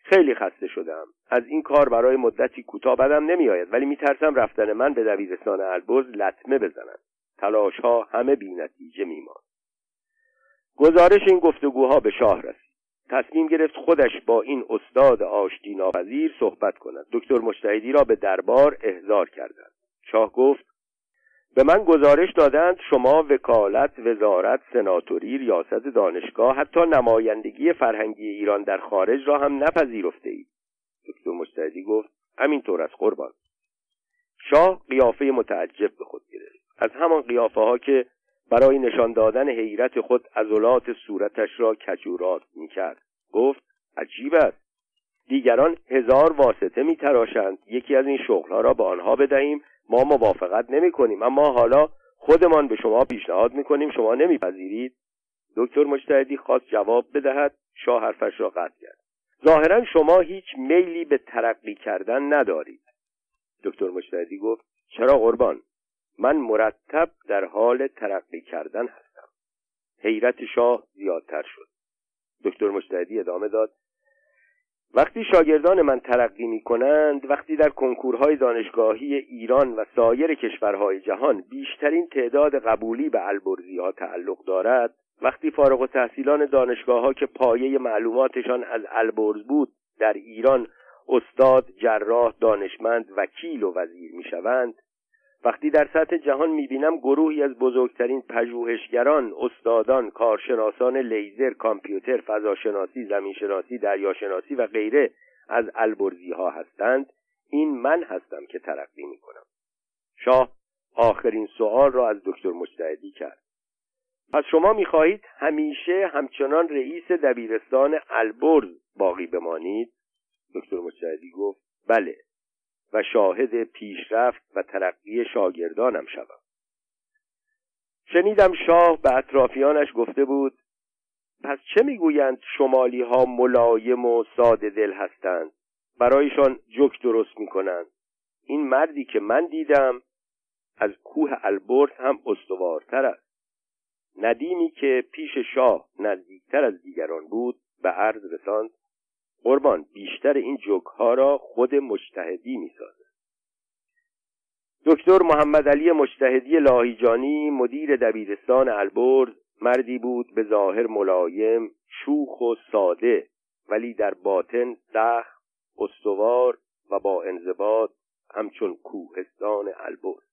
خیلی 0.04 0.36
خسته 0.36 0.68
شدم. 0.68 1.06
از 1.30 1.44
این 1.48 1.62
کار 1.62 1.90
برای 1.90 2.16
مدتی 2.16 2.64
کوتاه 2.64 2.96
بدم 2.96 3.26
نمیآید 3.26 3.74
ولی 3.74 3.86
میترسم 3.86 4.36
رفتن 4.36 4.74
من 4.74 4.94
به 4.94 5.04
دبیرستان 5.04 5.62
البرز 5.62 6.06
لطمه 6.06 6.58
بزنند 6.58 7.00
تلاش 7.38 7.80
ها 7.80 8.08
همه 8.12 8.36
بینتیجه 8.36 9.06
میماند. 9.06 9.44
گزارش 10.76 11.22
این 11.28 11.40
گفتگوها 11.40 12.00
به 12.00 12.12
شاه 12.20 12.42
رسید. 12.42 12.61
تصمیم 13.12 13.48
گرفت 13.48 13.76
خودش 13.76 14.12
با 14.26 14.42
این 14.42 14.66
استاد 14.70 15.24
آشتی 15.24 15.76
ناپذیر 15.76 16.36
صحبت 16.40 16.78
کند. 16.78 17.06
دکتر 17.12 17.40
مجتهدی 17.40 17.92
را 17.92 18.04
به 18.04 18.16
دربار 18.16 18.78
احضار 18.82 19.30
کردند. 19.30 19.72
شاه 20.12 20.32
گفت 20.32 20.66
به 21.56 21.64
من 21.64 21.84
گزارش 21.84 22.34
دادند 22.34 22.78
شما 22.90 23.26
وکالت 23.30 24.00
وزارت 24.00 24.62
سناتوری 24.74 25.38
ریاست 25.38 25.86
دانشگاه 25.96 26.56
حتی 26.56 26.80
نمایندگی 26.80 27.74
فرهنگی 27.74 28.28
ایران 28.28 28.64
در 28.64 28.78
خارج 28.78 29.28
را 29.28 29.40
هم 29.40 29.64
نپذیرفته 29.64 30.30
اید. 30.30 30.48
دکتر 31.08 31.32
مجتهدی 31.32 31.84
گفت 31.84 32.10
همینطور 32.38 32.82
از 32.82 32.90
قربان. 32.98 33.32
شاه 34.50 34.82
قیافه 34.90 35.26
متعجب 35.26 35.98
به 35.98 36.06
خود 36.06 36.22
گرفت. 36.34 36.62
از 36.78 36.92
همان 36.92 37.22
قیافه 37.22 37.60
ها 37.60 37.78
که 37.78 38.06
برای 38.52 38.80
نشان 38.80 39.14
دادن 39.14 39.50
حیرت 39.50 40.02
خود 40.02 40.28
عضلات 40.36 40.94
صورتش 41.08 41.50
را 41.58 41.76
کجوراست 41.88 42.58
می‌کرد. 42.58 43.02
گفت 43.32 43.64
عجیب 43.98 44.34
است. 44.34 44.62
دیگران 45.28 45.78
هزار 45.90 46.34
واسطه 46.34 46.84
میتراشند. 46.84 47.58
یکی 47.68 47.96
از 47.96 48.08
این 48.08 48.18
شغلها 48.28 48.62
را 48.62 48.74
به 48.74 48.84
آنها 48.84 49.16
بدهیم. 49.16 49.62
ما 49.90 50.04
موافقت 50.04 50.70
نمی 50.70 50.92
کنیم 50.92 51.24
اما 51.24 51.52
حالا 51.52 51.90
خودمان 52.18 52.68
به 52.68 52.76
شما 52.76 53.06
پیشنهاد 53.06 53.54
می 53.54 53.64
کنیم 53.64 53.92
شما 53.92 54.16
نمیپذیرید. 54.16 54.94
دکتر 55.56 55.84
مجتهدی 55.84 56.38
خواست 56.38 56.66
جواب 56.66 57.06
بدهد. 57.14 57.56
شاه 57.86 58.02
حرفش 58.02 58.40
را 58.40 58.50
قطع 58.50 58.76
کرد. 58.82 58.98
ظاهرا 59.46 59.86
شما 59.86 60.20
هیچ 60.20 60.46
میلی 60.58 61.06
به 61.06 61.18
ترقی 61.18 61.76
کردن 61.76 62.34
ندارید. 62.34 62.82
دکتر 63.64 63.88
مجتهدی 63.88 64.38
گفت 64.38 64.66
چرا 64.98 65.18
قربان؟ 65.18 65.62
من 66.20 66.36
مرتب 66.36 67.10
در 67.28 67.46
حال 67.46 67.88
ترقی 67.88 68.42
کردن 68.42 68.88
هستم. 68.88 69.28
حیرت 70.00 70.46
شاه 70.56 70.84
زیادتر 70.94 71.44
شد. 71.56 71.68
دکتر 72.44 72.70
مجتهدی 72.70 73.20
ادامه 73.20 73.48
داد. 73.48 73.72
وقتی 74.94 75.24
شاگردان 75.24 75.82
من 75.82 76.00
ترقی 76.00 76.48
می 76.48 76.62
کنند 76.62 77.30
وقتی 77.30 77.56
در 77.56 77.70
کنکورهای 77.70 78.36
دانشگاهی 78.36 79.16
ایران 79.16 79.76
و 79.76 79.86
سایر 79.96 80.34
کشورهای 80.34 81.00
جهان 81.00 81.44
بیشترین 81.50 82.08
تعداد 82.08 82.56
قبولی 82.56 83.10
به 83.10 83.28
البرزی 83.28 83.78
ها 83.78 83.92
تعلق 83.92 84.44
دارد 84.46 84.94
وقتی 85.22 85.52
فارغ 85.52 85.82
و 85.82 85.88
تحصیلان 85.88 86.46
دانشگاه 86.46 87.02
ها 87.02 87.14
که 87.14 87.26
پایه 87.26 87.78
معلوماتشان 87.78 88.64
از 88.64 88.82
البرز 88.90 89.44
بود 89.44 89.70
در 90.00 90.14
ایران 90.14 90.68
استاد، 91.08 91.66
جراح، 91.82 92.34
دانشمند، 92.42 93.06
وکیل 93.18 93.64
و 93.64 93.74
وزیر 93.74 94.12
می 94.16 94.24
شوند 94.24 94.74
وقتی 95.46 95.70
در 95.70 95.90
سطح 95.94 96.18
جهان 96.18 96.50
می‌بینم 96.50 96.98
گروهی 96.98 97.44
از 97.44 97.60
بزرگترین 97.60 98.22
پژوهشگران 98.22 99.34
استادان 99.40 100.10
کارشناسان 100.10 100.98
لیزر 100.98 101.54
کامپیوتر 101.54 102.22
فضاشناسی 102.22 103.06
زمینشناسی 103.06 103.78
دریاشناسی 103.78 104.56
و 104.56 104.68
غیره 104.68 105.12
از 105.50 105.66
البرزی 105.76 106.32
ها 106.32 106.50
هستند 106.50 107.14
این 107.50 107.78
من 107.78 108.04
هستم 108.04 108.46
که 108.46 108.60
ترقی 108.60 109.06
می‌کنم. 109.06 109.44
شاه 110.18 110.52
آخرین 110.96 111.48
سوال 111.58 111.92
را 111.92 112.10
از 112.10 112.22
دکتر 112.26 112.50
مجتهدی 112.50 113.12
کرد. 113.12 113.40
پس 114.34 114.44
شما 114.52 114.74
می‌خواهید 114.74 115.22
همیشه 115.38 116.10
همچنان 116.14 116.70
رئیس 116.70 117.12
دبیرستان 117.12 118.00
البرز 118.10 118.70
باقی 118.96 119.28
بمانید؟ 119.28 119.94
دکتر 120.56 120.78
مجتهدی 120.78 121.32
گفت 121.32 121.62
بله. 121.88 122.16
و 122.94 123.04
شاهد 123.14 123.64
پیشرفت 123.64 124.42
و 124.56 124.64
ترقی 124.64 125.26
شاگردانم 125.34 126.06
شوم. 126.06 126.40
شنیدم 128.14 128.54
شاه 128.68 129.02
به 129.02 129.14
اطرافیانش 129.18 129.88
گفته 129.96 130.26
بود 130.26 130.54
پس 131.44 131.60
چه 131.76 131.84
می‌گویند 131.84 132.40
شمالی 132.58 133.02
ها 133.02 133.26
ملایم 133.26 134.06
و 134.06 134.24
ساده 134.38 134.70
دل 134.70 134.94
هستند؟ 134.94 135.52
برایشان 136.00 136.60
جک 136.78 137.02
درست 137.02 137.40
می‌کنند. 137.40 137.86
این 138.46 138.68
مردی 138.68 139.06
که 139.06 139.20
من 139.20 139.46
دیدم 139.46 140.02
از 140.78 140.92
کوه 141.04 141.32
البرز 141.44 141.92
هم 141.92 142.20
استوارتر 142.26 143.06
است. 143.06 143.32
ندیمی 144.18 144.72
که 144.72 145.04
پیش 145.12 145.38
شاه 145.54 145.88
نزدیکتر 146.00 146.64
از 146.64 146.82
دیگران 146.82 147.28
بود 147.28 147.56
به 147.82 147.90
عرض 147.90 148.34
رساند 148.34 148.70
قربان 149.44 149.86
بیشتر 149.94 150.34
این 150.34 150.58
جوک 150.58 150.84
ها 150.84 151.14
را 151.14 151.38
خود 151.38 151.76
مجتهدی 151.76 152.58
می 152.58 152.72
سازد. 152.78 153.02
دکتر 154.86 155.22
محمد 155.22 155.70
علی 155.70 155.92
مجتهدی 155.92 156.60
لاهیجانی 156.60 157.50
مدیر 157.50 157.96
دبیرستان 157.96 158.70
البرز 158.70 159.34
مردی 159.62 159.98
بود 159.98 160.36
به 160.36 160.44
ظاهر 160.44 160.88
ملایم 160.88 161.72
شوخ 161.88 162.42
و 162.42 162.56
ساده 162.72 163.28
ولی 163.70 163.94
در 163.94 164.14
باطن 164.14 164.76
سخت 164.94 165.42
استوار 165.78 166.58
و 166.92 167.00
با 167.00 167.24
انضباط 167.24 167.92
همچون 168.34 168.76
کوهستان 168.84 169.70
البرز 169.78 170.24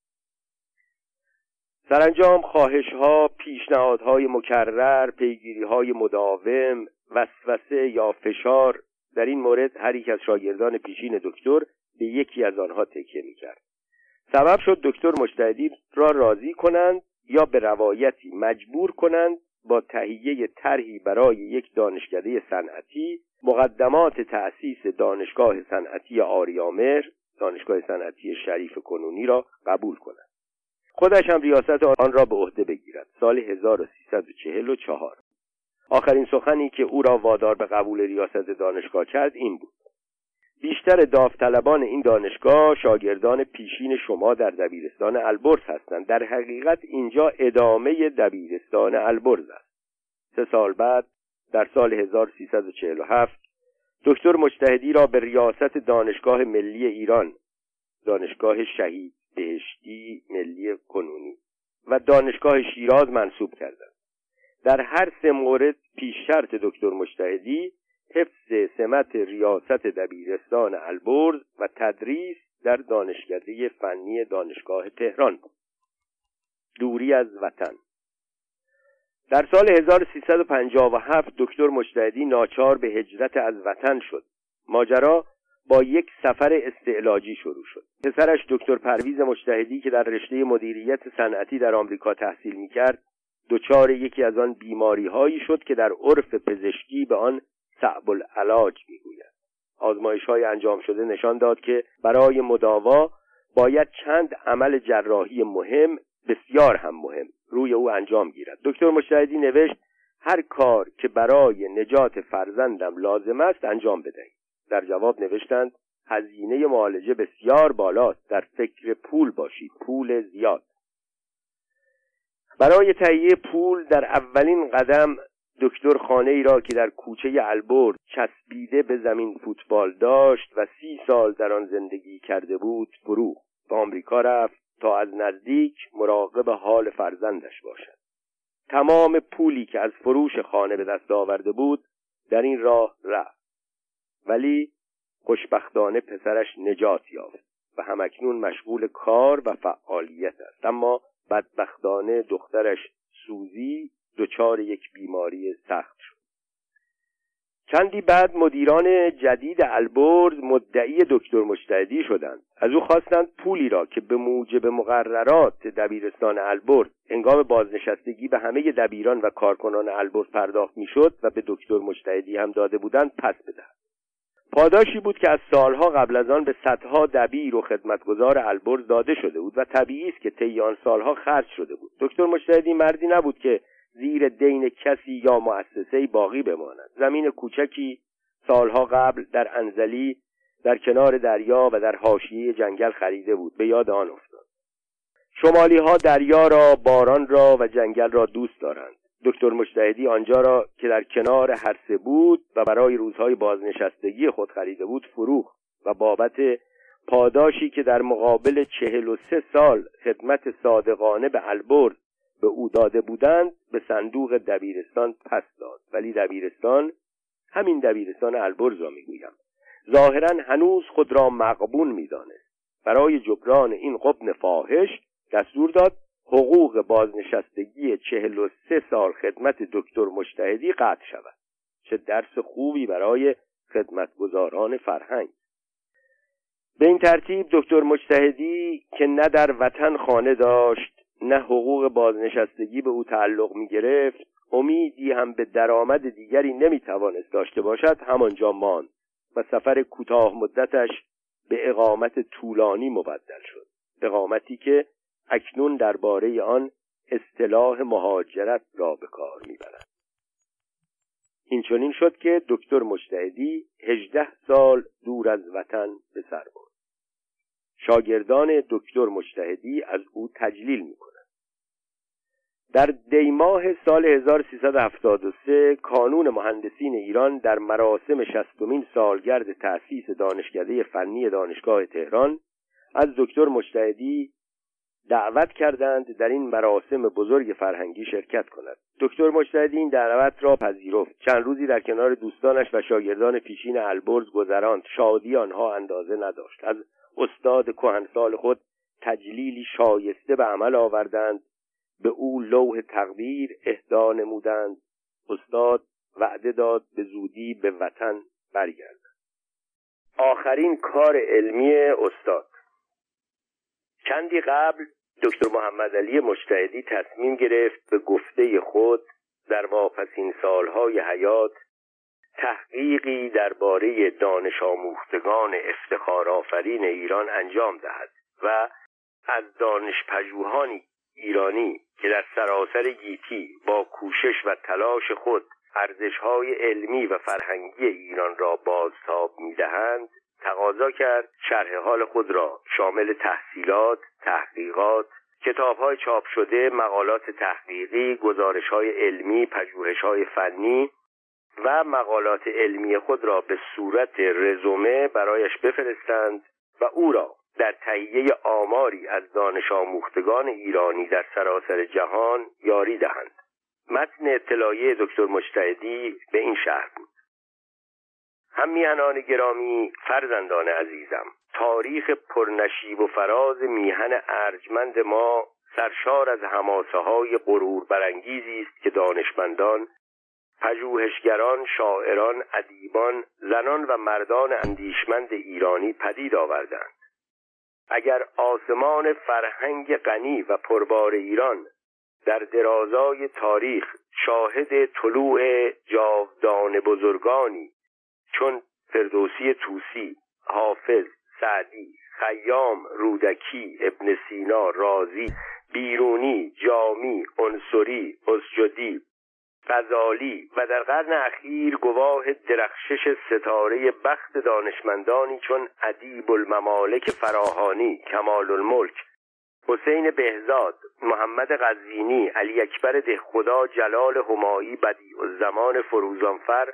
سرانجام 1.89 2.41
خواهش 2.41 2.93
ها 2.93 3.29
پیشنهادهای 3.29 4.27
مکرر 4.27 5.11
پیگیری 5.11 5.63
های 5.63 5.93
مداوم 5.93 6.87
وسوسه 7.11 7.89
یا 7.89 8.13
فشار 8.13 8.83
در 9.17 9.27
این 9.27 9.41
مورد 9.41 9.77
هر 9.77 9.95
یک 9.95 10.09
از 10.09 10.19
شاگردان 10.27 10.79
پیشین 10.79 11.21
دکتر 11.25 11.61
به 11.99 12.05
یکی 12.07 12.45
از 12.45 12.59
آنها 12.59 12.85
تکیه 12.85 13.23
می‌کرد. 13.23 13.61
سبب 14.33 14.59
شد 14.61 14.81
دکتر 14.83 15.13
مجتهدی 15.21 15.71
را 15.95 16.07
راضی 16.07 16.53
کنند 16.53 17.03
یا 17.29 17.45
به 17.45 17.59
روایتی 17.59 18.31
مجبور 18.31 18.91
کنند 18.91 19.39
با 19.65 19.81
تهیه 19.81 20.47
طرحی 20.47 20.99
برای 20.99 21.37
یک 21.37 21.75
دانشکده 21.75 22.43
صنعتی 22.51 23.21
مقدمات 23.43 24.21
تأسیس 24.21 24.87
دانشگاه 24.87 25.63
صنعتی 25.63 26.21
آریامر 26.21 27.03
دانشگاه 27.39 27.81
صنعتی 27.81 28.35
شریف 28.45 28.79
کنونی 28.79 29.27
را 29.27 29.47
قبول 29.67 29.97
کند 29.97 30.29
خودش 30.93 31.31
هم 31.31 31.41
ریاست 31.41 31.83
آن 31.99 32.13
را 32.13 32.25
به 32.25 32.37
عهده 32.37 32.65
بگیرد. 32.65 33.07
سال 33.21 33.39
1344 33.39 35.17
آخرین 35.91 36.27
سخنی 36.31 36.71
که 36.71 36.83
او 36.83 37.03
را 37.03 37.19
وادار 37.19 37.55
به 37.55 37.67
قبول 37.67 38.01
ریاست 38.01 38.51
دانشگاه 38.51 39.05
کرد 39.05 39.37
این 39.37 39.57
بود. 39.57 39.73
بیشتر 40.61 40.97
داوطلبان 40.97 41.83
این 41.83 42.01
دانشگاه 42.01 42.75
شاگردان 42.75 43.45
پیشین 43.45 43.97
شما 44.07 44.35
در 44.35 44.51
دبیرستان 44.51 45.17
البرز 45.17 45.63
هستند. 45.67 46.07
در 46.07 46.23
حقیقت 46.23 46.79
اینجا 46.83 47.33
ادامه 47.39 48.09
دبیرستان 48.09 48.95
البرز 48.95 49.51
است. 49.51 49.69
سه 50.37 50.45
سال 50.51 50.73
بعد 50.73 51.07
در 51.53 51.69
سال 51.75 51.95
1347 51.95 53.41
دکتر 54.05 54.37
مجتهدی 54.37 54.93
را 54.93 55.07
به 55.07 55.21
ریاست 55.21 55.77
دانشگاه 55.79 56.45
ملی 56.45 56.87
ایران 56.87 57.33
دانشگاه 58.07 58.65
شهید 58.65 59.15
بهشتی 59.37 60.23
ملی 60.31 60.77
کنونی 60.89 61.35
و 61.87 61.99
دانشگاه 61.99 62.63
شیراز 62.63 63.09
منصوب 63.09 63.55
کردند. 63.55 63.88
در 64.65 64.81
هر 64.81 65.13
سه 65.23 65.33
مورد 65.33 65.77
پیش 65.97 66.15
شرط 66.27 66.55
دکتر 66.55 66.91
مجتهدی 66.91 67.73
حفظ 68.15 68.71
سمت 68.77 69.17
ریاست 69.17 69.87
دبیرستان 69.87 70.75
البرز 70.75 71.41
و 71.59 71.69
تدریس 71.77 72.37
در 72.65 72.77
دانشکده 72.77 73.69
فنی 73.69 74.25
دانشگاه 74.25 74.89
تهران 74.91 75.37
بود. 75.37 75.51
دوری 76.81 77.13
از 77.13 77.27
وطن. 77.43 77.75
در 79.31 79.47
سال 79.53 79.71
1357 79.71 81.29
دکتر 81.39 81.67
مجتهدی 81.67 82.25
ناچار 82.25 82.79
به 82.79 82.89
هجرت 82.89 83.37
از 83.37 83.55
وطن 83.67 84.01
شد. 84.01 84.25
ماجرا 84.69 85.27
با 85.67 85.83
یک 85.83 86.11
سفر 86.23 86.53
استعلاجی 86.53 87.35
شروع 87.35 87.65
شد. 87.67 87.85
پسرش 88.05 88.41
دکتر 88.49 88.77
پرویز 88.77 89.21
مجتهدی 89.21 89.81
که 89.81 89.91
در 89.91 90.03
رشته 90.03 90.45
مدیریت 90.45 91.17
صنعتی 91.17 91.59
در 91.59 91.75
آمریکا 91.75 92.15
تحصیل 92.15 92.57
می‌کرد 92.57 93.03
دچار 93.51 93.91
یکی 93.91 94.23
از 94.23 94.39
آن 94.39 94.53
بیماری 94.53 95.07
هایی 95.07 95.41
شد 95.41 95.65
که 95.65 95.75
در 95.75 95.93
عرف 96.03 96.35
پزشکی 96.35 97.05
به 97.05 97.15
آن 97.17 97.41
صعب 97.81 98.11
العلاج 98.11 98.75
می‌گوید. 98.89 99.19
آزمایش 99.79 100.25
های 100.25 100.45
انجام 100.45 100.81
شده 100.81 101.05
نشان 101.05 101.39
داد 101.39 101.61
که 101.61 101.85
برای 102.03 102.41
مداوا 102.41 103.11
باید 103.57 103.89
چند 104.05 104.35
عمل 104.47 104.79
جراحی 104.79 105.43
مهم 105.43 105.99
بسیار 106.29 106.77
هم 106.77 106.95
مهم 107.01 107.27
روی 107.49 107.73
او 107.73 107.91
انجام 107.91 108.31
گیرد. 108.31 108.59
دکتر 108.65 108.91
مشاهدی 108.91 109.39
نوشت 109.39 109.77
هر 110.21 110.43
کار 110.43 110.91
که 110.99 111.09
برای 111.09 111.69
نجات 111.69 112.21
فرزندم 112.21 112.97
لازم 112.97 113.41
است 113.41 113.65
انجام 113.65 114.03
بدهید. 114.03 114.33
در 114.71 114.85
جواب 114.85 115.21
نوشتند 115.21 115.73
هزینه 116.07 116.67
معالجه 116.67 117.15
بسیار 117.15 117.73
بالاست 117.73 118.31
در 118.31 118.41
فکر 118.41 118.95
پول 118.95 119.31
باشید 119.31 119.71
پول 119.81 120.23
زیاد. 120.23 120.63
برای 122.59 122.93
تهیه 122.93 123.35
پول 123.53 123.85
در 123.85 124.05
اولین 124.05 124.71
قدم 124.71 125.17
دکتر 125.61 125.99
خانه 125.99 126.31
ای 126.31 126.43
را 126.43 126.61
که 126.61 126.75
در 126.75 126.91
کوچه 126.91 127.33
البرد 127.43 127.97
چسبیده 128.07 128.83
به 128.83 128.97
زمین 128.97 129.39
فوتبال 129.45 129.93
داشت 129.93 130.53
و 130.57 130.67
سی 130.81 131.01
سال 131.07 131.33
در 131.33 131.53
آن 131.53 131.67
زندگی 131.67 132.19
کرده 132.19 132.57
بود 132.57 132.89
فروخت 133.03 133.49
به 133.69 133.77
آمریکا 133.77 134.21
رفت 134.21 134.57
تا 134.81 134.99
از 134.99 135.15
نزدیک 135.15 135.77
مراقب 135.95 136.51
حال 136.51 136.91
فرزندش 136.91 137.61
باشد. 137.63 137.99
تمام 138.69 139.21
پولی 139.21 139.67
که 139.67 139.81
از 139.81 139.91
فروش 139.91 140.39
خانه 140.39 140.77
به 140.77 140.85
دست 140.85 141.11
آورده 141.11 141.53
بود 141.53 141.85
در 142.31 142.43
این 142.43 142.61
راه 142.61 142.95
رفت. 143.05 143.39
ولی 144.27 144.73
خوشبختانه 145.23 146.01
پسرش 146.01 146.47
نجات 146.59 147.13
یافت 147.13 147.45
و 147.79 147.83
همکنون 147.83 148.37
مشغول 148.37 148.87
کار 148.87 149.43
و 149.47 149.53
فعالیت 149.53 150.41
است. 150.41 150.67
اما 150.67 151.01
بدبختانه 151.31 152.23
دخترش 152.23 152.79
سوزی 153.27 153.91
دچار 154.19 154.61
یک 154.61 154.93
بیماری 154.93 155.55
سخت 155.69 155.97
شد. 155.99 156.19
چندی 157.73 158.01
بعد 158.01 158.37
مدیران 158.37 159.17
جدید 159.17 159.63
البرز 159.63 160.39
مدعی 160.43 160.99
دکتر 161.11 161.41
مجتهدی 161.41 162.03
شدند. 162.03 162.43
از 162.57 162.71
او 162.71 162.81
خواستند 162.81 163.29
پولی 163.39 163.69
را 163.69 163.87
که 163.87 164.01
به 164.01 164.17
موجب 164.17 164.67
مقررات 164.67 165.67
دبیرستان 165.67 166.39
البرز 166.39 166.89
انگام 167.11 167.43
بازنشستگی 167.43 168.29
به 168.29 168.39
همه 168.39 168.73
دبیران 168.73 169.21
و 169.21 169.31
کارکنان 169.31 169.89
البرز 169.89 170.31
پرداخت 170.31 170.77
می‌شد 170.79 171.15
و 171.23 171.31
به 171.31 171.43
دکتر 171.47 171.79
مجتهدی 171.79 172.37
هم 172.37 172.53
داده 172.53 172.79
بودند 172.79 173.13
پس 173.19 173.35
بدهد. 173.43 173.75
پاداشی 174.53 175.01
بود 175.01 175.19
که 175.19 175.31
از 175.31 175.39
سالها 175.51 175.91
قبل 175.91 176.17
از 176.17 176.31
آن 176.31 176.45
به 176.45 176.55
صدها 176.65 177.07
دبیر 177.07 177.57
و 177.57 177.63
خدمتگزار 177.63 178.39
البرز 178.39 178.87
داده 178.87 179.15
شده 179.15 179.41
بود 179.41 179.59
و 179.59 179.65
طبیعی 179.65 180.09
است 180.09 180.21
که 180.21 180.31
طی 180.31 180.61
آن 180.61 180.77
سالها 180.85 181.15
خرج 181.15 181.47
شده 181.57 181.75
بود. 181.75 181.91
دکتر 182.01 182.27
مجتهدی 182.27 182.73
مردی 182.73 183.07
نبود 183.07 183.39
که 183.39 183.61
زیر 183.93 184.29
دین 184.29 184.69
کسی 184.69 185.13
یا 185.25 185.39
مؤسسه 185.39 186.07
باقی 186.07 186.43
بماند. 186.43 186.91
زمین 186.99 187.31
کوچکی 187.31 187.99
سالها 188.47 188.85
قبل 188.85 189.25
در 189.33 189.59
انزلی 189.59 190.17
در 190.65 190.79
کنار 190.79 191.19
دریا 191.19 191.71
و 191.73 191.81
در 191.81 191.97
حاشیه 191.97 192.53
جنگل 192.53 192.91
خریده 192.91 193.35
بود. 193.35 193.57
به 193.57 193.67
یاد 193.67 193.91
آن 193.91 194.11
افتاد. 194.11 194.45
شمالی 195.43 195.77
ها 195.77 195.97
دریا 195.97 196.49
را 196.49 196.75
باران 196.85 197.27
را 197.27 197.57
و 197.61 197.67
جنگل 197.67 198.11
را 198.11 198.27
دوست 198.27 198.61
دارند. 198.61 198.97
دکتر 199.25 199.51
مجتهدی 199.51 200.07
آنجا 200.07 200.41
را 200.41 200.67
که 200.79 200.89
در 200.89 201.03
کنار 201.03 201.51
هرسه 201.51 201.97
بود 201.97 202.45
و 202.57 202.65
برای 202.65 202.97
روزهای 202.97 203.35
بازنشستگی 203.35 204.31
خود 204.31 204.53
خریده 204.53 204.85
بود 204.85 205.07
فروخت 205.07 205.57
و 205.87 205.95
بابت 205.95 206.41
پاداشی 207.09 207.71
که 207.71 207.83
در 207.83 208.03
مقابل 208.03 208.65
چهل 208.81 209.09
و 209.09 209.17
سه 209.31 209.43
سال 209.53 209.85
خدمت 210.05 210.41
صادقانه 210.63 211.29
به 211.29 211.49
البرز 211.49 211.97
به 212.41 212.47
او 212.47 212.69
داده 212.69 213.01
بودند 213.01 213.53
به 213.73 213.83
صندوق 213.89 214.37
دبیرستان 214.37 215.15
پس 215.25 215.43
داد. 215.61 215.81
ولی 215.93 216.13
دبیرستان 216.13 216.93
همین 217.53 217.81
دبیرستان 217.81 218.35
البرز 218.35 218.81
را 218.81 218.91
می‌گویم. 218.91 219.33
ظاهرا 219.93 220.43
هنوز 220.47 220.85
خود 220.85 221.13
را 221.13 221.31
مقبون 221.31 221.89
می‌دانست. 221.89 222.49
برای 222.85 223.21
جبران 223.21 223.73
این 223.73 223.97
قبن 223.97 224.33
فاحش 224.33 224.89
دستور 225.33 225.71
داد 225.71 225.93
حقوق 226.29 226.87
بازنشستگی 226.87 227.99
چهل 227.99 228.39
و 228.39 228.49
سه 228.69 228.83
سال 228.91 229.13
خدمت 229.13 229.63
دکتر 229.73 230.05
مشتهدی 230.05 230.73
قطع 230.73 231.05
شود. 231.05 231.35
چه 231.83 231.97
درس 231.97 232.39
خوبی 232.39 232.87
برای 232.87 233.35
خدمتگزاران 233.73 234.77
فرهنگ. 234.77 235.29
به 236.79 236.87
این 236.87 236.99
ترتیب 236.99 237.47
دکتر 237.51 237.81
مجتهدی 237.81 238.85
که 238.99 239.07
نه 239.07 239.29
در 239.29 239.55
وطن 239.61 239.97
خانه 239.97 240.35
داشت 240.35 241.01
نه 241.23 241.39
حقوق 241.39 241.89
بازنشستگی 241.89 242.83
به 242.83 242.91
او 242.91 243.05
تعلق 243.05 243.55
می 243.55 243.69
گرفت 243.69 244.27
امیدی 244.53 245.13
هم 245.13 245.33
به 245.33 245.45
درآمد 245.45 246.09
دیگری 246.09 246.53
نمی 246.53 246.81
توانست 246.81 247.33
داشته 247.33 247.61
باشد 247.61 247.99
همانجا 248.07 248.53
ماند 248.53 248.89
و 249.37 249.43
سفر 249.51 249.83
کوتاه 249.83 250.39
مدتش 250.39 250.91
به 251.49 251.69
اقامت 251.69 252.21
طولانی 252.21 252.91
مبدل 252.91 253.41
شد. 253.45 253.67
اقامتی 254.03 254.57
که 254.57 254.87
اکنون 255.31 255.77
درباره 255.77 256.43
آن 256.43 256.71
اصطلاح 257.11 257.83
مهاجرت 257.83 258.63
را 258.75 258.95
به 258.95 259.07
کار 259.07 259.43
می‌برد. 259.47 259.89
این 261.45 261.63
چنین 261.63 261.93
شد 261.93 262.17
که 262.17 262.43
دکتر 262.49 262.79
مجتهدی 262.79 263.67
هجده 263.83 264.29
سال 264.47 264.83
دور 265.05 265.29
از 265.29 265.41
وطن 265.55 265.89
به 266.15 266.25
سر 266.31 266.45
برد. 266.55 266.73
شاگردان 267.77 268.63
دکتر 268.71 269.05
مجتهدی 269.05 269.83
از 269.83 270.01
او 270.13 270.31
تجلیل 270.35 270.81
می‌کنند. 270.81 271.09
در 272.73 272.87
دیماه 272.87 273.63
سال 273.85 274.05
1373 274.05 275.77
کانون 275.77 276.29
مهندسین 276.29 276.95
ایران 276.95 277.39
در 277.39 277.59
مراسم 277.59 278.25
شستمین 278.25 278.87
سالگرد 278.95 279.53
تأسیس 279.53 280.11
دانشکده 280.11 280.83
فنی 280.83 281.31
دانشگاه 281.31 281.87
تهران 281.87 282.41
از 282.95 283.09
دکتر 283.17 283.45
مجتهدی 283.45 284.33
دعوت 285.09 285.53
کردند 285.53 286.17
در 286.17 286.29
این 286.29 286.43
مراسم 286.51 287.03
بزرگ 287.03 287.57
فرهنگی 287.59 288.05
شرکت 288.05 288.49
کند. 288.49 288.77
دکتر 289.01 289.31
مجتهدی 289.31 289.77
این 289.77 289.89
دعوت 289.89 290.35
را 290.41 290.57
پذیرفت. 290.57 291.19
چند 291.19 291.45
روزی 291.45 291.67
در 291.67 291.81
کنار 291.81 292.15
دوستانش 292.15 292.75
و 292.75 292.83
شاگردان 292.83 293.39
پیشین 293.39 293.79
البرز 293.79 294.31
گذراند. 294.31 294.83
شادی 294.97 295.37
آنها 295.37 295.75
اندازه 295.75 296.17
نداشت. 296.17 296.65
از 296.65 296.77
استاد 297.17 297.71
کهنسال 297.73 298.37
خود 298.37 298.61
تجلیلی 299.01 299.65
شایسته 299.77 300.37
به 300.37 300.45
عمل 300.45 300.75
آوردند. 300.75 301.41
به 302.01 302.09
او 302.09 302.41
لوح 302.41 302.81
تقدیر 302.81 303.51
اهدا 303.67 304.13
نمودند. 304.13 304.77
استاد 305.29 305.83
وعده 306.17 306.53
داد 306.53 306.85
به 306.97 307.03
زودی 307.03 307.55
به 307.55 307.71
وطن 307.71 308.21
برگردد. 308.55 309.09
آخرین 310.19 310.77
کار 310.77 311.17
علمی 311.17 311.75
استاد. 311.75 312.47
چندی 314.09 314.41
قبل 314.41 314.85
دکتر 315.23 315.49
محمد 315.53 315.97
علی 315.97 316.21
مجتهدی 316.21 316.83
تصمیم 316.83 317.37
گرفت 317.37 317.91
به 317.91 317.99
گفته 317.99 318.61
خود 318.61 319.03
در 319.49 319.67
واپسین 319.67 320.35
سالهای 320.43 321.01
حیات 321.01 321.53
تحقیقی 322.35 323.29
درباره 323.29 324.11
دانش 324.11 324.63
آموختگان 324.63 325.55
افتخار 325.55 326.29
آفرین 326.29 326.85
ایران 326.85 327.29
انجام 327.29 327.79
دهد 327.79 328.11
و 328.43 328.69
از 329.27 329.45
دانش 329.59 329.95
پژوهانی 330.09 330.85
ایرانی 331.17 331.81
که 332.01 332.09
در 332.09 332.25
سراسر 332.35 332.83
گیتی 332.83 333.57
با 333.67 333.85
کوشش 333.85 334.35
و 334.45 334.55
تلاش 334.55 335.13
خود 335.13 335.45
ارزشهای 335.75 336.55
علمی 336.55 337.07
و 337.07 337.19
فرهنگی 337.19 337.87
ایران 337.87 338.37
را 338.39 338.57
بازتاب 338.57 339.41
می‌دهند 339.41 340.09
تقاضا 340.41 340.91
کرد 340.91 341.29
شرح 341.49 341.77
حال 341.77 342.05
خود 342.05 342.31
را 342.31 342.61
شامل 342.77 343.13
تحصیلات، 343.13 343.99
تحقیقات، 344.23 345.07
کتابهای 345.45 345.97
چاپ 345.97 346.27
شده، 346.27 346.71
مقالات 346.71 347.31
تحقیقی، 347.31 348.17
گزارشهای 348.17 348.91
علمی، 348.91 349.47
پژوهشهای 349.47 350.25
فنی 350.25 350.91
و 351.65 351.85
مقالات 351.85 352.49
علمی 352.49 352.99
خود 352.99 353.25
را 353.25 353.41
به 353.41 353.59
صورت 353.77 354.21
رزومه 354.21 355.09
برایش 355.09 355.59
بفرستند 355.59 356.43
و 356.81 356.85
او 356.85 357.13
را 357.13 357.35
در 357.59 357.73
تهیه 357.73 358.27
آماری 358.43 359.09
از 359.09 359.33
دانش 359.33 359.73
آموختگان 359.73 360.49
ایرانی 360.49 361.07
در 361.07 361.25
سراسر 361.35 361.85
جهان 361.85 362.47
یاری 362.65 362.99
دهند. 362.99 363.33
متن 363.91 364.35
اطلاعیه 364.35 364.95
دکتر 364.95 365.25
مجتهدی 365.25 366.21
به 366.33 366.39
این 366.39 366.57
شهر 366.65 366.91
بود. 366.97 367.09
هم 368.59 369.21
گرامی 369.21 369.93
فرزندان 370.07 370.69
عزیزم. 370.69 371.27
تاریخ 371.55 372.11
پرنشیب 372.11 373.01
و 373.01 373.07
فراز 373.07 373.63
میهن 373.63 374.23
ارجمند 374.29 374.99
ما 374.99 375.47
سرشار 375.77 376.31
از 376.31 376.43
هماسه 376.43 376.99
های 376.99 377.37
غرور 377.37 377.85
برانگیزی 377.85 378.61
است 378.61 378.83
که 378.83 378.91
دانشمندان 378.91 379.89
پژوهشگران 380.61 381.67
شاعران 381.77 382.45
ادیبان 382.55 383.25
زنان 383.39 383.85
و 383.85 383.97
مردان 383.97 384.53
اندیشمند 384.53 385.33
ایرانی 385.33 385.93
پدید 385.93 386.35
آوردند. 386.35 386.95
اگر 387.91 388.25
آسمان 388.37 389.13
فرهنگ 389.13 389.97
غنی 389.97 390.43
و 390.43 390.57
پربار 390.57 391.13
ایران 391.13 391.67
در 392.27 392.39
درازای 392.39 393.29
تاریخ 393.29 393.95
شاهد 394.27 394.87
طلوع 394.87 395.71
جاودان 395.71 396.81
بزرگانی 396.81 397.73
چون 398.33 398.63
فردوسی 398.93 399.55
توسی 399.55 400.17
حافظ 400.45 401.05
سعدی 401.41 401.95
خیام 402.19 402.87
رودکی 402.87 403.79
ابن 403.81 404.19
سینا 404.29 404.71
رازی 404.71 405.27
بیرونی 405.73 406.53
جامی 406.65 407.25
انصری 407.39 408.19
اسجدی 408.27 409.01
غزالی 409.69 410.51
و 410.57 410.67
در 410.67 410.83
قرن 410.83 411.13
اخیر 411.13 411.77
گواه 411.77 412.25
درخشش 412.33 413.17
ستاره 413.27 413.91
بخت 413.91 414.39
دانشمندانی 414.39 415.39
چون 415.39 415.69
ادیب 415.83 416.31
الممالک 416.31 417.11
فراهانی 417.11 417.99
کمال 417.99 418.51
الملک 418.51 418.95
حسین 419.69 420.11
بهزاد 420.11 420.79
محمد 421.03 421.49
غزینی 421.53 422.29
علی 422.29 422.61
اکبر 422.61 422.93
دهخدا 422.93 423.67
جلال 423.67 424.17
همایی 424.17 424.77
بدیع 424.77 425.21
الزمان 425.23 425.83
فروزانفر 425.83 426.73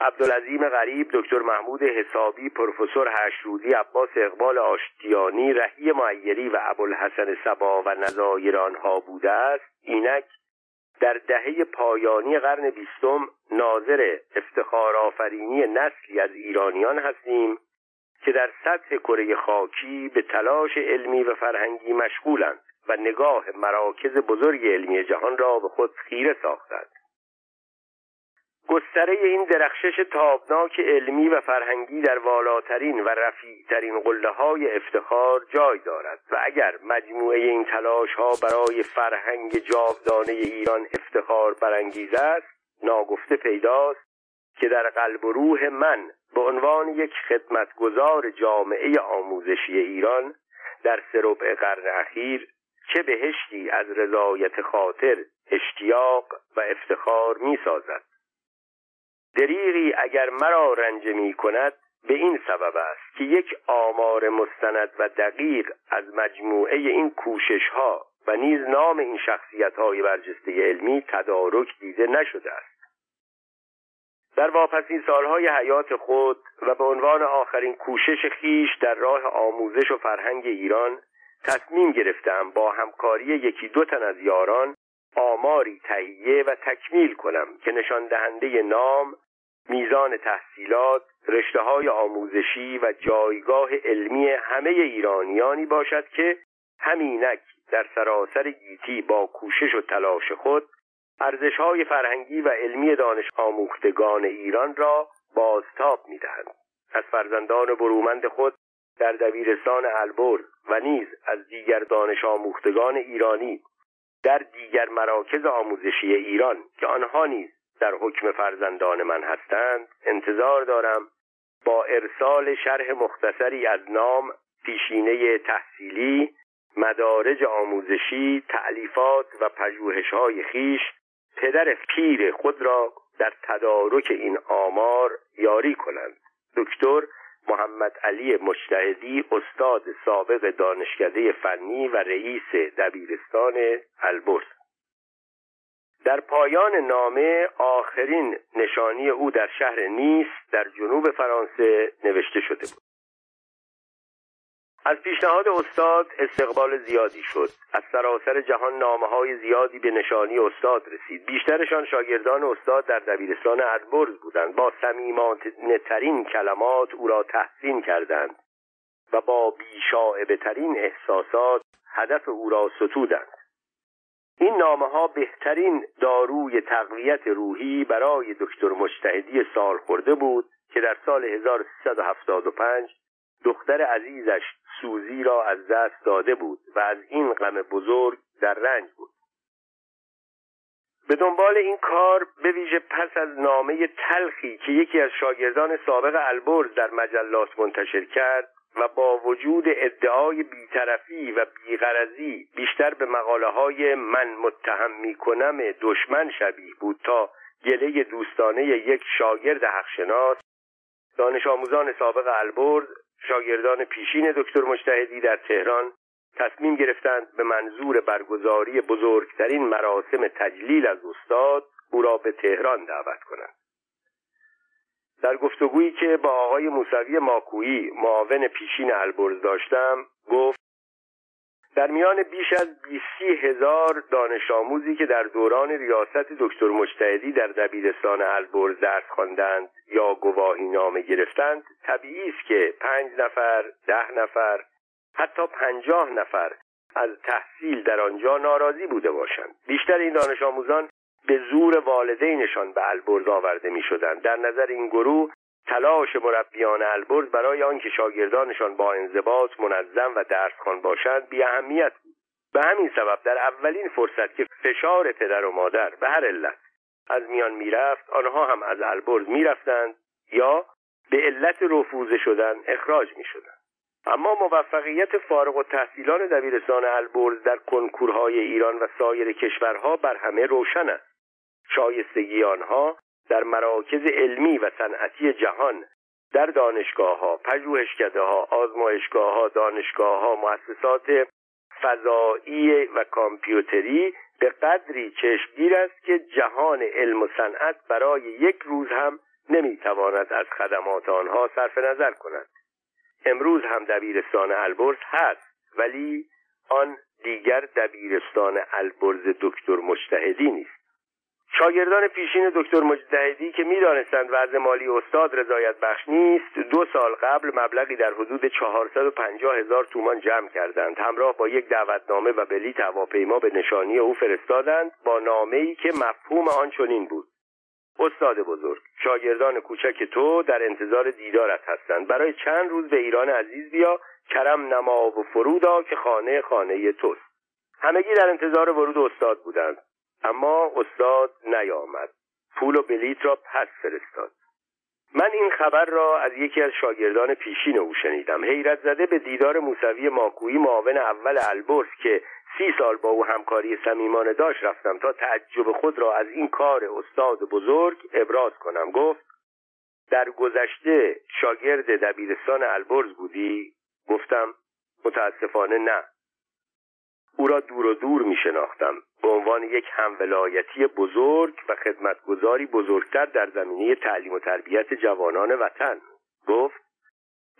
عبدالعظیم 0.00 0.68
غریب 0.68 1.08
دکتر 1.12 1.38
محمود 1.38 1.82
حسابی 1.82 2.48
پروفسور 2.48 3.08
هشرودی 3.18 3.72
عباس 3.72 4.08
اقبال 4.16 4.58
آشتیانی 4.58 5.52
رهی 5.52 5.92
معیری 5.92 6.48
و 6.48 6.58
ابوالحسن 6.62 7.36
سبا 7.44 7.82
و 7.82 7.94
نظایر 7.94 8.56
آنها 8.56 9.00
بوده 9.00 9.30
است. 9.30 9.64
اینک 9.82 10.24
در 11.00 11.20
دهه 11.28 11.64
پایانی 11.64 12.38
قرن 12.38 12.70
بیستم 12.70 13.28
ناظر 13.50 14.18
افتخار 14.36 14.96
آفرینی 14.96 15.66
نسلی 15.66 16.20
از 16.20 16.30
ایرانیان 16.30 16.98
هستیم 16.98 17.58
که 18.24 18.32
در 18.32 18.50
سطح 18.64 18.96
کره 18.96 19.34
خاکی 19.36 20.08
به 20.14 20.22
تلاش 20.22 20.76
علمی 20.76 21.22
و 21.22 21.34
فرهنگی 21.34 21.92
مشغولند 21.92 22.60
و 22.88 22.96
نگاه 22.96 23.44
مراکز 23.54 24.12
بزرگ 24.12 24.66
علمی 24.66 25.04
جهان 25.04 25.38
را 25.38 25.58
به 25.58 25.68
خود 25.68 25.90
خیره 25.94 26.36
ساختند. 26.42 26.95
گستره 28.68 29.12
این 29.12 29.44
درخشش 29.44 29.96
تابناک 30.10 30.80
علمی 30.80 31.28
و 31.28 31.40
فرهنگی 31.40 32.00
در 32.00 32.18
والاترین 32.18 33.00
و 33.00 33.08
رفیعترین 33.08 34.00
قله 34.00 34.28
های 34.28 34.76
افتخار 34.76 35.40
جای 35.54 35.78
دارد 35.78 36.18
و 36.30 36.36
اگر 36.44 36.74
مجموعه 36.84 37.38
این 37.38 37.64
تلاش 37.64 38.14
ها 38.14 38.32
برای 38.42 38.82
فرهنگ 38.82 39.52
جاودانه 39.52 40.32
ایران 40.32 40.86
افتخار 40.94 41.54
برانگیز 41.54 42.14
است 42.14 42.46
ناگفته 42.82 43.36
پیداست 43.36 44.06
که 44.60 44.68
در 44.68 44.90
قلب 44.90 45.24
و 45.24 45.32
روح 45.32 45.68
من 45.68 46.10
به 46.34 46.40
عنوان 46.40 46.88
یک 46.88 47.12
خدمتگزار 47.28 48.30
جامعه 48.30 49.00
آموزشی 49.00 49.78
ایران 49.78 50.34
در 50.84 51.02
سربع 51.12 51.54
قرن 51.54 52.00
اخیر 52.00 52.48
چه 52.92 53.02
بهشتی 53.02 53.70
از 53.70 53.86
رضایت 53.90 54.62
خاطر 54.62 55.16
اشتیاق 55.50 56.26
و 56.56 56.60
افتخار 56.60 57.38
می 57.38 57.58
سازد 57.64 58.15
دریغی 59.36 59.94
اگر 59.98 60.30
مرا 60.30 60.72
رنج 60.72 61.06
می 61.06 61.34
کند 61.34 61.72
به 62.08 62.14
این 62.14 62.38
سبب 62.46 62.76
است 62.76 63.16
که 63.18 63.24
یک 63.24 63.56
آمار 63.66 64.28
مستند 64.28 64.90
و 64.98 65.08
دقیق 65.08 65.72
از 65.90 66.14
مجموعه 66.14 66.76
این 66.76 67.10
کوشش 67.10 67.68
ها 67.68 68.06
و 68.26 68.36
نیز 68.36 68.60
نام 68.60 68.98
این 68.98 69.18
شخصیت 69.18 69.76
های 69.76 70.02
برجسته 70.02 70.62
علمی 70.62 71.04
تدارک 71.08 71.68
دیده 71.80 72.06
نشده 72.06 72.52
است. 72.52 72.76
در 74.36 74.50
واپسین 74.50 75.02
سالهای 75.06 75.48
حیات 75.48 75.96
خود 75.96 76.38
و 76.62 76.74
به 76.74 76.84
عنوان 76.84 77.22
آخرین 77.22 77.74
کوشش 77.74 78.26
خیش 78.40 78.68
در 78.80 78.94
راه 78.94 79.22
آموزش 79.22 79.90
و 79.90 79.96
فرهنگ 79.96 80.46
ایران 80.46 80.98
تصمیم 81.44 81.92
گرفتم 81.92 82.50
با 82.50 82.72
همکاری 82.72 83.24
یکی 83.24 83.68
دو 83.68 83.84
تن 83.84 84.02
از 84.02 84.20
یاران 84.20 84.74
آماری 85.16 85.80
تهیه 85.84 86.42
و 86.42 86.54
تکمیل 86.54 87.14
کنم 87.14 87.46
که 87.64 87.72
نشان 87.72 88.06
دهنده 88.06 88.62
نام 88.62 89.16
میزان 89.68 90.16
تحصیلات 90.16 91.02
رشته 91.28 91.60
های 91.60 91.88
آموزشی 91.88 92.78
و 92.78 92.92
جایگاه 93.00 93.70
علمی 93.84 94.28
همه 94.28 94.70
ایرانیانی 94.70 95.66
باشد 95.66 96.08
که 96.08 96.38
همینک 96.78 97.40
در 97.70 97.86
سراسر 97.94 98.50
گیتی 98.50 99.02
با 99.02 99.26
کوشش 99.26 99.74
و 99.74 99.80
تلاش 99.80 100.32
خود 100.32 100.68
ارزش 101.20 101.56
های 101.56 101.84
فرهنگی 101.84 102.40
و 102.40 102.48
علمی 102.48 102.96
دانش 102.96 103.24
آموختگان 103.36 104.24
ایران 104.24 104.76
را 104.76 105.08
بازتاب 105.34 106.08
می‌دهند. 106.08 106.54
از 106.92 107.04
فرزندان 107.04 107.74
برومند 107.74 108.26
خود 108.26 108.54
در 108.98 109.12
دبیرستان 109.12 109.86
البرز 109.86 110.44
و 110.68 110.80
نیز 110.80 111.08
از 111.26 111.48
دیگر 111.48 111.78
دانش 111.78 112.24
آموختگان 112.24 112.96
ایرانی 112.96 113.60
در 114.24 114.38
دیگر 114.38 114.88
مراکز 114.88 115.44
آموزشی 115.44 116.14
ایران 116.14 116.56
که 116.78 116.86
آنها 116.86 117.26
نیز 117.26 117.50
در 117.80 117.94
حکم 117.94 118.32
فرزندان 118.32 119.02
من 119.02 119.24
هستند 119.24 119.88
انتظار 120.06 120.64
دارم 120.64 121.08
با 121.64 121.84
ارسال 121.84 122.54
شرح 122.54 122.92
مختصری 122.92 123.66
از 123.66 123.80
نام 123.90 124.32
پیشینه 124.64 125.38
تحصیلی 125.38 126.34
مدارج 126.76 127.44
آموزشی 127.44 128.44
تعلیفات 128.48 129.26
و 129.40 129.48
پژوهش‌های 129.48 130.42
خیش 130.42 130.80
پدر 131.36 131.76
پیر 131.88 132.32
خود 132.32 132.62
را 132.62 132.92
در 133.18 133.32
تدارک 133.42 134.06
این 134.10 134.38
آمار 134.48 135.10
یاری 135.38 135.74
کنند. 135.74 136.16
دکتر 136.56 137.02
محمد 137.48 137.98
علی 138.04 138.36
مجتهدی 138.36 139.24
استاد 139.32 139.82
سابق 140.04 140.50
دانشکده 140.50 141.32
فنی 141.32 141.88
و 141.88 141.96
رئیس 141.96 142.54
دبیرستان 142.78 143.54
البرز. 144.02 144.55
در 146.06 146.20
پایان 146.20 146.74
نامه 146.74 147.48
آخرین 147.58 148.38
نشانی 148.56 149.10
او 149.10 149.30
در 149.30 149.48
شهر 149.58 149.86
نیس 149.86 150.26
در 150.52 150.68
جنوب 150.68 151.10
فرانسه 151.10 151.92
نوشته 152.04 152.40
شده 152.40 152.66
بود. 152.66 152.82
از 154.84 154.96
پیشنهاد 154.96 155.48
استاد 155.48 156.06
استقبال 156.18 156.78
زیادی 156.78 157.22
شد. 157.22 157.48
از 157.72 157.82
سراسر 157.92 158.40
جهان 158.40 158.78
نامه 158.78 159.06
های 159.06 159.36
زیادی 159.36 159.78
به 159.78 159.90
نشانی 159.90 160.38
استاد 160.38 160.82
رسید. 160.88 161.26
بیشترشان 161.26 161.86
شاگردان 161.86 162.44
استاد 162.44 162.86
در 162.86 162.98
دبیرستان 162.98 163.60
ادبرز 163.60 164.18
بودند. 164.18 164.56
با 164.56 164.72
صمیمانهترین 164.80 166.24
کلمات 166.24 166.94
او 166.94 167.08
را 167.08 167.22
تحسین 167.22 167.82
کردند 167.82 168.36
و 169.12 169.20
با 169.20 169.50
بیشاعبه 169.50 170.36
ترین 170.36 170.78
احساسات 170.78 171.62
هدف 171.94 172.28
او 172.28 172.50
را 172.50 172.70
ستودند. 172.76 173.45
این 174.38 174.56
نامه 174.56 174.86
ها 174.86 175.06
بهترین 175.06 175.86
داروی 176.00 176.60
تقویت 176.60 177.26
روحی 177.26 177.84
برای 177.84 178.34
دکتر 178.34 178.68
مجتهدی 178.68 179.46
سال 179.54 179.78
خورده 179.78 180.14
بود 180.14 180.44
که 180.72 180.80
در 180.80 180.96
سال 181.06 181.24
1375 181.24 182.90
دختر 183.44 183.82
عزیزش 183.82 184.42
سوزی 184.80 185.22
را 185.22 185.44
از 185.44 185.68
دست 185.68 186.04
داده 186.04 186.34
بود 186.34 186.58
و 186.76 186.80
از 186.80 186.98
این 187.08 187.32
غم 187.32 187.62
بزرگ 187.62 188.18
در 188.40 188.54
رنج 188.54 188.90
بود. 188.96 189.10
به 191.08 191.16
دنبال 191.16 191.56
این 191.56 191.76
کار 191.76 192.26
به 192.42 192.52
ویژه 192.52 192.78
پس 192.78 193.16
از 193.16 193.38
نامه 193.38 193.86
تلخی 193.86 194.58
که 194.58 194.72
یکی 194.72 195.00
از 195.00 195.10
شاگردان 195.20 195.78
سابق 195.86 196.16
البرز 196.18 196.74
در 196.74 196.90
مجلات 196.90 197.58
منتشر 197.58 198.04
کرد 198.04 198.48
و 198.76 198.88
با 198.88 199.18
وجود 199.18 199.64
ادعای 199.66 200.42
بیطرفی 200.42 201.32
و 201.32 201.46
بیغرزی 201.66 202.48
بیشتر 202.56 202.94
به 202.94 203.06
مقاله 203.06 203.46
های 203.46 203.94
من 203.94 204.34
متهم 204.34 205.00
می 205.00 205.14
کنم 205.14 205.72
دشمن 205.80 206.30
شبیه 206.38 206.74
بود 206.80 207.00
تا 207.04 207.30
گله 207.64 208.04
دوستانه 208.04 208.64
یک 208.64 209.02
شاگرد 209.18 209.64
حقشناس 209.64 210.36
دانش 211.16 211.46
آموزان 211.46 211.94
سابق 211.98 212.28
البرز 212.40 212.86
شاگردان 213.28 213.84
پیشین 213.84 214.32
دکتر 214.36 214.60
مجتهدی 214.60 215.20
در 215.20 215.36
تهران 215.36 215.92
تصمیم 216.36 216.76
گرفتند 216.76 217.36
به 217.36 217.42
منظور 217.42 218.00
برگزاری 218.00 218.80
بزرگترین 218.80 219.62
مراسم 219.62 220.28
تجلیل 220.28 220.86
از 220.86 220.98
استاد 221.04 221.64
او 221.90 222.02
را 222.02 222.16
به 222.16 222.32
تهران 222.32 222.84
دعوت 222.84 223.22
کنند. 223.22 223.54
در 225.22 225.36
گفتگویی 225.36 225.92
که 225.92 226.16
با 226.16 226.30
آقای 226.30 226.68
موسوی 226.68 227.18
ماکویی 227.18 227.90
معاون 227.90 228.48
پیشین 228.48 228.92
البرز 228.92 229.40
داشتم 229.42 230.06
گفت 230.30 230.56
در 231.76 231.90
میان 231.90 232.22
بیش 232.22 232.52
از 232.52 232.82
بیسی 232.82 233.46
هزار 233.46 234.04
دانش 234.10 234.50
آموزی 234.50 234.96
که 234.96 235.06
در 235.06 235.22
دوران 235.22 235.68
ریاست 235.70 236.32
دکتر 236.38 236.66
مجتهدی 236.66 237.32
در 237.32 237.46
دبیرستان 237.46 238.22
البرز 238.22 238.80
درس 238.80 239.04
خواندند 239.08 239.68
یا 239.86 240.14
گواهی 240.14 240.68
نامه 240.68 241.02
گرفتند 241.02 241.64
طبیعی 241.82 242.28
است 242.28 242.48
که 242.48 242.74
پنج 242.80 243.12
نفر 243.18 243.64
ده 243.86 244.12
نفر 244.18 244.64
حتی 245.14 245.46
پنجاه 245.46 246.10
نفر 246.10 246.52
از 246.96 247.10
تحصیل 247.24 247.82
در 247.82 248.00
آنجا 248.00 248.38
ناراضی 248.38 248.86
بوده 248.86 249.10
باشند. 249.10 249.54
بیشتر 249.66 249.98
این 249.98 250.12
دانش 250.12 250.42
آموزان 250.42 250.88
به 251.26 251.40
زور 251.50 251.78
والدینشان 251.78 252.72
به 252.72 252.88
البرز 252.88 253.28
آورده 253.28 253.70
می 253.70 253.82
شدند 253.82 254.22
در 254.22 254.36
نظر 254.36 254.66
این 254.66 254.88
گروه 254.88 255.32
تلاش 255.66 256.16
مربیان 256.16 256.82
البرز 256.82 257.30
برای 257.30 257.62
آنکه 257.62 257.88
شاگردانشان 257.88 258.76
با 258.76 258.92
انضباط 258.92 259.60
منظم 259.60 260.12
و 260.16 260.24
درسخوان 260.24 260.80
باشند 260.80 261.28
بی 261.28 261.42
اهمیت 261.42 261.92
بود. 262.02 262.14
به 262.52 262.60
همین 262.62 262.90
سبب 262.96 263.18
در 263.24 263.38
اولین 263.38 263.88
فرصت 263.88 264.36
که 264.36 264.46
فشار 264.62 265.12
پدر 265.12 265.44
و 265.44 265.52
مادر 265.52 265.90
به 265.90 266.08
هر 266.08 266.26
علت 266.26 266.58
از 267.10 267.22
میان 267.30 267.52
می‌رفت 267.52 268.10
آنها 268.10 268.46
هم 268.46 268.62
از 268.62 268.80
البرز 268.80 269.28
می‌رفتند 269.28 269.94
یا 270.32 270.66
به 271.10 271.16
علت 271.16 271.62
رفوزه 271.62 272.18
شدن 272.18 272.54
اخراج 272.66 273.08
می 273.16 273.24
شدند. 273.24 273.56
اما 274.06 274.34
موفقیت 274.34 275.18
فارغ 275.18 275.56
و 275.56 275.62
تحصیلان 275.62 276.26
دبیرستان 276.26 276.84
البرز 276.84 277.42
در 277.42 277.56
کنکورهای 277.56 278.38
ایران 278.38 278.78
و 278.78 278.86
سایر 278.98 279.32
کشورها 279.32 279.96
بر 279.96 280.16
همه 280.16 280.46
روشن 280.46 280.88
است. 280.88 281.05
شایستگی 281.74 282.44
آنها 282.44 282.96
در 283.28 283.42
مراکز 283.42 284.06
علمی 284.06 284.58
و 284.58 284.70
صنعتی 284.78 285.32
جهان 285.32 285.84
در 286.32 286.46
دانشگاه 286.46 287.18
ها 287.18 287.36
پژوهشکده 287.36 288.20
ها 288.20 288.48
آزمایشگاه 288.50 289.34
ها 289.34 289.48
دانشگاه 289.48 290.20
ها 290.20 290.34
مؤسسات 290.34 291.28
فضایی 291.82 292.84
و 292.84 293.04
کامپیوتری 293.04 294.14
به 294.40 294.48
قدری 294.48 295.10
چشمگیر 295.10 295.74
است 295.76 296.02
که 296.04 296.18
جهان 296.18 296.82
علم 296.82 297.22
و 297.22 297.28
صنعت 297.36 297.76
برای 297.88 298.22
یک 298.22 298.62
روز 298.64 298.88
هم 298.88 299.18
نمی‌تواند 299.50 300.32
از 300.32 300.46
خدمات 300.58 301.08
آنها 301.08 301.50
صرف 301.54 301.78
نظر 301.78 302.10
کند. 302.10 302.46
امروز 303.24 303.62
هم 303.64 303.84
دبیرستان 303.84 304.52
البرز 304.52 304.96
هست 305.00 305.76
ولی 305.78 306.26
آن 306.68 306.96
دیگر 307.24 307.60
دبیرستان 307.60 308.60
البرز 308.72 309.36
دکتر 309.40 309.76
مجتهدی 309.76 310.50
نیست. 310.50 310.75
شاگردان 311.58 312.08
پیشین 312.08 312.52
دکتر 312.54 312.80
مجتهدی 312.80 313.52
که 313.52 313.64
می‌دانستند 313.64 314.28
وضع 314.30 314.58
مالی 314.58 314.88
استاد 314.88 315.36
رضایت 315.36 315.76
بخش 315.80 316.08
نیست 316.08 316.58
دو 316.58 316.86
سال 316.92 317.14
قبل 317.14 317.50
مبلغی 317.54 317.96
در 317.96 318.12
حدود 318.14 318.46
450 318.46 319.56
هزار 319.56 319.84
تومان 319.84 320.20
جمع 320.20 320.48
کردند. 320.48 320.98
همراه 320.98 321.36
با 321.36 321.48
یک 321.48 321.68
دعوتنامه 321.68 322.30
و 322.30 322.44
بلیط 322.44 322.80
هواپیما 322.80 323.38
به 323.38 323.50
نشانی 323.54 323.98
او 323.98 324.14
فرستادند 324.14 324.92
با 325.04 325.18
نامه 325.18 325.56
ای 325.56 325.74
که 325.74 325.88
مفهوم 325.88 326.48
آن 326.48 326.70
چنین 326.70 327.06
بود. 327.06 327.26
استاد 327.98 328.38
بزرگ 328.38 328.82
شاگردان 329.04 329.60
کوچک 329.60 330.04
تو 330.04 330.42
در 330.42 330.64
انتظار 330.64 331.10
دیدارت 331.10 331.60
هستند. 331.68 332.08
برای 332.08 332.32
چند 332.32 332.70
روز 332.70 332.88
به 332.88 332.96
ایران 332.96 333.28
عزیز 333.28 333.70
بیا 333.70 334.00
کرم 334.30 334.74
نما 334.74 335.10
و 335.10 335.22
فرودا 335.22 335.82
که 335.82 335.96
خانه 335.96 336.40
خانه 336.40 336.92
توست. 336.92 337.20
همگی 337.80 338.14
در 338.14 338.28
انتظار 338.28 338.70
ورود 338.70 338.98
استاد 338.98 339.42
بودند. 339.42 339.76
اما 340.24 340.72
استاد 340.76 341.34
نیامد. 341.46 342.10
پول 342.56 342.76
و 342.76 342.82
بلیت 342.82 343.24
را 343.24 343.36
پس 343.36 343.68
فرستاد. 343.82 344.32
من 345.14 345.30
این 345.32 345.50
خبر 345.50 345.84
را 345.84 346.18
از 346.18 346.32
یکی 346.32 346.62
از 346.62 346.70
شاگردان 346.80 347.34
پیشین 347.34 347.78
او 347.78 347.94
شنیدم. 347.94 348.44
حیرت 348.44 348.80
زده 348.82 349.06
به 349.06 349.18
دیدار 349.18 349.58
موسوی 349.58 350.08
ماکویی 350.08 350.58
معاون 350.58 350.96
اول 350.96 351.38
البرز 351.48 351.88
که 352.02 352.22
سی 352.58 352.74
سال 352.78 352.96
با 352.96 353.08
او 353.08 353.24
همکاری 353.24 353.78
صمیمانه 353.84 354.32
داشت 354.32 354.64
رفتم 354.64 354.98
تا 354.98 355.12
تعجب 355.12 355.72
خود 355.72 355.98
را 355.98 356.16
از 356.16 356.28
این 356.28 356.48
کار 356.48 356.84
استاد 356.84 357.38
بزرگ 357.38 357.98
ابراز 358.12 358.52
کنم. 358.52 358.90
گفت 358.90 359.26
در 360.10 360.30
گذشته 360.30 361.20
شاگرد 361.40 361.90
دبیرستان 362.04 362.62
البرز 362.62 363.12
بودی؟ 363.12 363.72
گفتم 364.08 364.54
متاسفانه 365.04 365.78
نه. 365.78 366.04
او 367.36 367.46
را 367.46 367.60
دور 367.60 367.86
و 367.86 367.94
دور 367.94 368.22
می 368.22 368.36
شناختم 368.42 368.94
به 369.22 369.28
عنوان 369.28 369.62
یک 369.62 369.84
همولایتی 369.92 370.86
بزرگ 370.86 371.54
و 371.68 371.76
خدمتگذاری 371.76 372.66
بزرگتر 372.66 373.24
در 373.24 373.50
زمینه 373.50 373.94
تعلیم 373.94 374.32
و 374.32 374.38
تربیت 374.38 374.94
جوانان 374.94 375.52
وطن. 375.52 376.00
گفت 376.48 376.80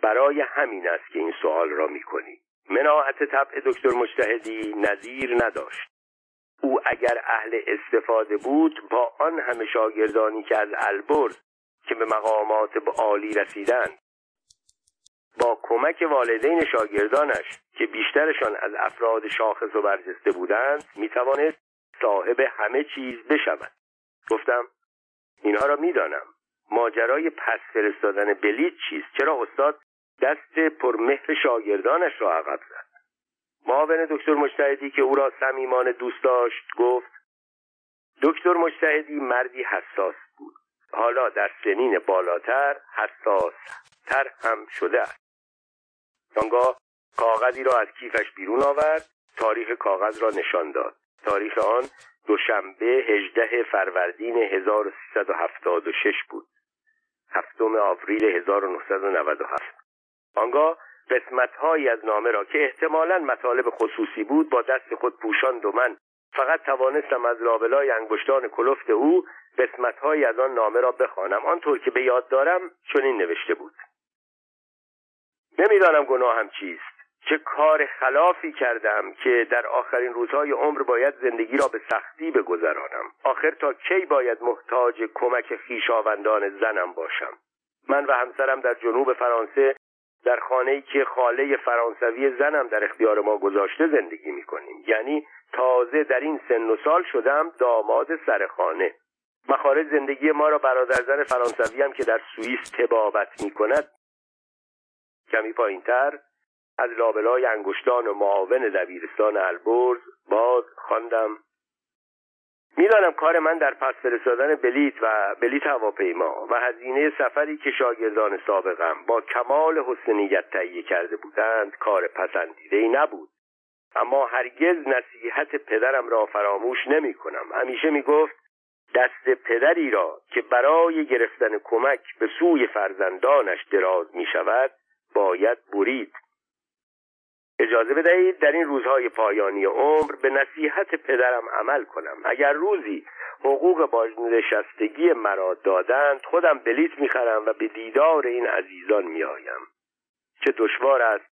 برای 0.01 0.41
همین 0.41 0.89
است 0.89 1.13
که 1.13 1.19
این 1.19 1.33
سوال 1.41 1.69
را 1.69 1.87
می 1.87 2.01
کنی 2.01 2.39
مناعت 2.69 3.23
طبع 3.23 3.59
دکتر 3.65 3.89
مجتهدی 3.89 4.73
نظیر 4.77 5.45
نداشت. 5.45 5.89
او 6.61 6.79
اگر 6.85 7.21
اهل 7.25 7.61
استفاده 7.67 8.37
بود 8.37 8.89
با 8.91 9.13
آن 9.19 9.39
همه 9.39 9.65
شاگردانی 9.65 10.43
که 10.43 10.57
از 10.57 10.69
البرز 10.77 11.37
که 11.87 11.95
به 11.95 12.05
مقامات 12.05 12.71
عالی 12.97 13.33
رسیدند 13.33 13.99
کمک 15.77 16.01
والدین 16.01 16.65
شاگردانش 16.65 17.59
که 17.77 17.85
بیشترشان 17.85 18.55
از 18.55 18.73
افراد 18.79 19.27
شاخص 19.27 19.75
و 19.75 19.81
برجسته 19.81 20.31
بودند 20.31 20.85
می‌توانست 20.95 21.57
صاحب 22.01 22.39
همه 22.39 22.83
چیز 22.95 23.27
بشود. 23.27 23.71
گفتم 24.29 24.67
اینها 25.43 25.65
را 25.65 25.75
می‌دانم. 25.75 26.25
ماجرای 26.71 27.29
پس 27.29 27.59
فرستادن 27.73 28.33
بلیت 28.33 28.73
چیست؟ 28.89 29.07
چرا 29.17 29.41
استاد 29.41 29.79
دست 30.21 30.59
پرمهر 30.59 31.33
شاگردانش 31.43 32.21
را 32.21 32.33
عقب 32.33 32.59
زد؟ 32.69 32.87
معاون 33.67 34.05
دکتر 34.05 34.33
مجتهدی 34.33 34.91
که 34.91 35.01
او 35.01 35.15
را 35.15 35.31
صمیمانه 35.39 35.91
دوست 35.91 36.23
داشت 36.23 36.65
گفت 36.77 37.11
دکتر 38.23 38.53
مجتهدی 38.53 39.19
مردی 39.19 39.63
حساس 39.63 40.15
بود. 40.37 40.53
حالا 40.91 41.29
در 41.29 41.51
سنین 41.63 41.99
بالاتر 41.99 42.75
حساس 42.95 43.53
تر 44.07 44.31
هم 44.43 44.65
شده 44.79 45.01
است. 45.01 45.26
آنگاه 46.37 46.77
کاغذی 47.17 47.63
را 47.63 47.79
از 47.79 47.87
کیفش 47.99 48.31
بیرون 48.35 48.63
آورد 48.63 49.05
تاریخ 49.37 49.71
کاغذ 49.71 50.23
را 50.23 50.29
نشان 50.29 50.71
داد. 50.71 50.95
تاریخ 51.23 51.57
آن 51.57 51.83
دوشنبه 52.27 52.85
18 52.85 53.63
فروردین 53.71 54.37
1376 54.37 56.13
بود. 56.29 56.47
هفتم 57.31 57.75
آوریل 57.75 58.25
1997 58.25 59.63
آنگاه 60.35 60.77
قسمتهایی 61.09 61.89
از 61.89 62.05
نامه 62.05 62.31
را 62.31 62.45
که 62.45 62.63
احتمالا 62.63 63.17
مطالب 63.17 63.69
خصوصی 63.69 64.23
بود 64.23 64.49
با 64.49 64.61
دست 64.61 64.95
خود 64.95 65.19
پوشاند 65.19 65.65
و 65.65 65.71
من 65.71 65.97
فقط 66.33 66.63
توانستم 66.63 67.25
از 67.25 67.41
لابلای 67.41 67.91
انگشتان 67.91 68.47
کلفت 68.47 68.89
او 68.89 69.25
قسمتهایی 69.57 70.25
از 70.25 70.39
آن 70.39 70.53
نامه 70.53 70.79
را 70.79 70.91
بخوانم. 70.91 71.45
آنطور 71.45 71.79
که 71.79 71.91
به 71.91 72.03
یاد 72.03 72.27
دارم 72.27 72.61
چنین 72.93 73.17
نوشته 73.17 73.53
بود. 73.53 73.73
نمی‌دانم 75.59 76.03
گناهم 76.03 76.49
چیست. 76.49 76.97
چه 77.29 77.37
کار 77.37 77.85
خلافی 77.85 78.51
کردم 78.51 79.13
که 79.23 79.47
در 79.51 79.67
آخرین 79.67 80.13
روزهای 80.13 80.51
عمر 80.51 80.83
باید 80.83 81.13
زندگی 81.21 81.57
را 81.57 81.67
به 81.67 81.81
سختی 81.89 82.31
بگذرانم. 82.31 83.11
آخر 83.23 83.51
تا 83.51 83.73
کی 83.73 84.05
باید 84.05 84.43
محتاج 84.43 85.09
کمک 85.13 85.55
خیشاوندان 85.55 86.49
زنم 86.49 86.93
باشم؟ 86.93 87.33
من 87.89 88.05
و 88.05 88.11
همسرم 88.11 88.61
در 88.61 88.73
جنوب 88.73 89.13
فرانسه 89.13 89.75
در 90.25 90.39
خانه‌ای 90.39 90.81
که 90.81 91.05
خاله 91.05 91.57
فرانسوی 91.57 92.37
زنم 92.39 92.67
در 92.67 92.83
اختیار 92.83 93.21
ما 93.21 93.37
گذاشته 93.37 93.87
زندگی 93.87 94.31
می‌کنیم. 94.31 94.83
یعنی 94.87 95.27
تازه 95.53 96.03
در 96.03 96.19
این 96.19 96.39
سن 96.49 96.69
و 96.69 96.77
سال 96.83 97.03
شدم 97.11 97.51
داماد 97.59 98.07
سرخانه 98.25 98.93
مخارج 99.49 99.87
زندگی 99.87 100.31
ما 100.31 100.49
را 100.49 100.57
برادر 100.57 101.03
زن 101.03 101.23
فرانسوی 101.23 101.81
هم 101.81 101.93
که 101.93 102.03
در 102.03 102.21
سوئیس 102.35 102.59
تبابت 102.77 103.43
می‌کند 103.43 103.87
کمی 105.31 105.53
پایینتر 105.53 106.19
از 106.77 106.91
لابلای 106.91 107.45
انگشتان 107.45 108.07
و 108.07 108.13
معاون 108.13 108.69
دبیرستان 108.69 109.37
البرز 109.37 109.99
باز 110.29 110.63
خواندم. 110.75 111.37
می‌دانم 112.77 113.11
کار 113.11 113.39
من 113.39 113.57
در 113.57 113.73
پس 113.73 113.95
فرستادن 113.95 114.55
بلیت 114.55 114.93
و 115.01 115.35
بلیت 115.41 115.67
هواپیما 115.67 116.47
و 116.49 116.59
هزینه 116.59 117.11
سفری 117.17 117.57
که 117.57 117.71
شاگردان 117.71 118.39
سابقم 118.47 118.95
با 119.07 119.21
کمال 119.21 119.79
حسن 119.79 120.11
نیت 120.11 120.49
تهیه 120.49 120.83
کرده 120.83 121.17
بودند 121.17 121.75
کار 121.77 122.07
پسندیده 122.07 122.77
ای 122.77 122.89
نبود. 122.89 123.29
اما 123.95 124.25
هرگز 124.25 124.87
نصیحت 124.87 125.55
پدرم 125.55 126.09
را 126.09 126.25
فراموش 126.25 126.87
نمی 126.87 127.13
کنم 127.13 127.45
همیشه 127.53 127.89
می 127.89 128.01
گفت 128.01 128.35
دست 128.95 129.29
پدری 129.29 129.89
را 129.91 130.21
که 130.33 130.41
برای 130.41 131.05
گرفتن 131.05 131.57
کمک 131.63 132.01
به 132.19 132.29
سوی 132.39 132.67
فرزندانش 132.67 133.65
دراز 133.71 134.15
می 134.15 134.25
شود 134.33 134.71
باید 135.17 135.57
برید. 135.73 136.13
اجازه 137.59 137.93
بدهید 137.93 138.39
در 138.39 138.51
این 138.51 138.63
روزهای 138.63 139.09
پایانی 139.09 139.65
عمر 139.65 140.15
به 140.21 140.29
نصیحت 140.29 140.95
پدرم 140.95 141.49
عمل 141.49 141.83
کنم. 141.83 142.17
اگر 142.25 142.53
روزی 142.53 143.05
حقوق 143.39 143.89
بازنشستگی 143.89 145.13
مرا 145.13 145.53
دادند 145.53 146.25
خودم 146.25 146.57
بلیت 146.57 146.99
می‌خرم 146.99 147.45
و 147.45 147.53
به 147.53 147.67
دیدار 147.67 148.27
این 148.27 148.47
عزیزان 148.47 149.05
میآیم. 149.05 149.67
چه 150.45 150.53
دشوار 150.57 151.01
است. 151.01 151.25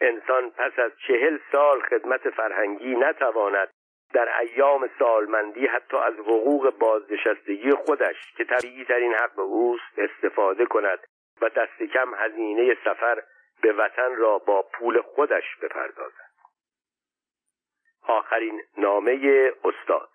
انسان 0.00 0.50
پس 0.50 0.78
از 0.78 0.92
چهل 1.06 1.38
سال 1.52 1.80
خدمت 1.80 2.30
فرهنگی 2.30 2.96
نتواند 2.96 3.68
در 4.12 4.38
ایام 4.40 4.90
سالمندی 4.98 5.66
حتی 5.66 5.96
از 5.96 6.14
حقوق 6.14 6.78
بازنشستگی 6.78 7.70
خودش 7.70 8.34
که 8.36 8.44
طبیعی 8.44 8.84
ترین 8.84 9.14
حق 9.14 9.38
اوست 9.38 9.98
استفاده 9.98 10.66
کند. 10.66 10.98
و 11.40 11.48
دست 11.48 11.82
کم 11.82 12.14
هزینه 12.14 12.76
سفر 12.84 13.22
به 13.62 13.72
وطن 13.72 14.16
را 14.16 14.38
با 14.38 14.62
پول 14.62 15.00
خودش 15.00 15.56
بپردازد. 15.62 16.28
آخرین 18.02 18.62
نامه 18.78 19.52
استاد. 19.64 20.08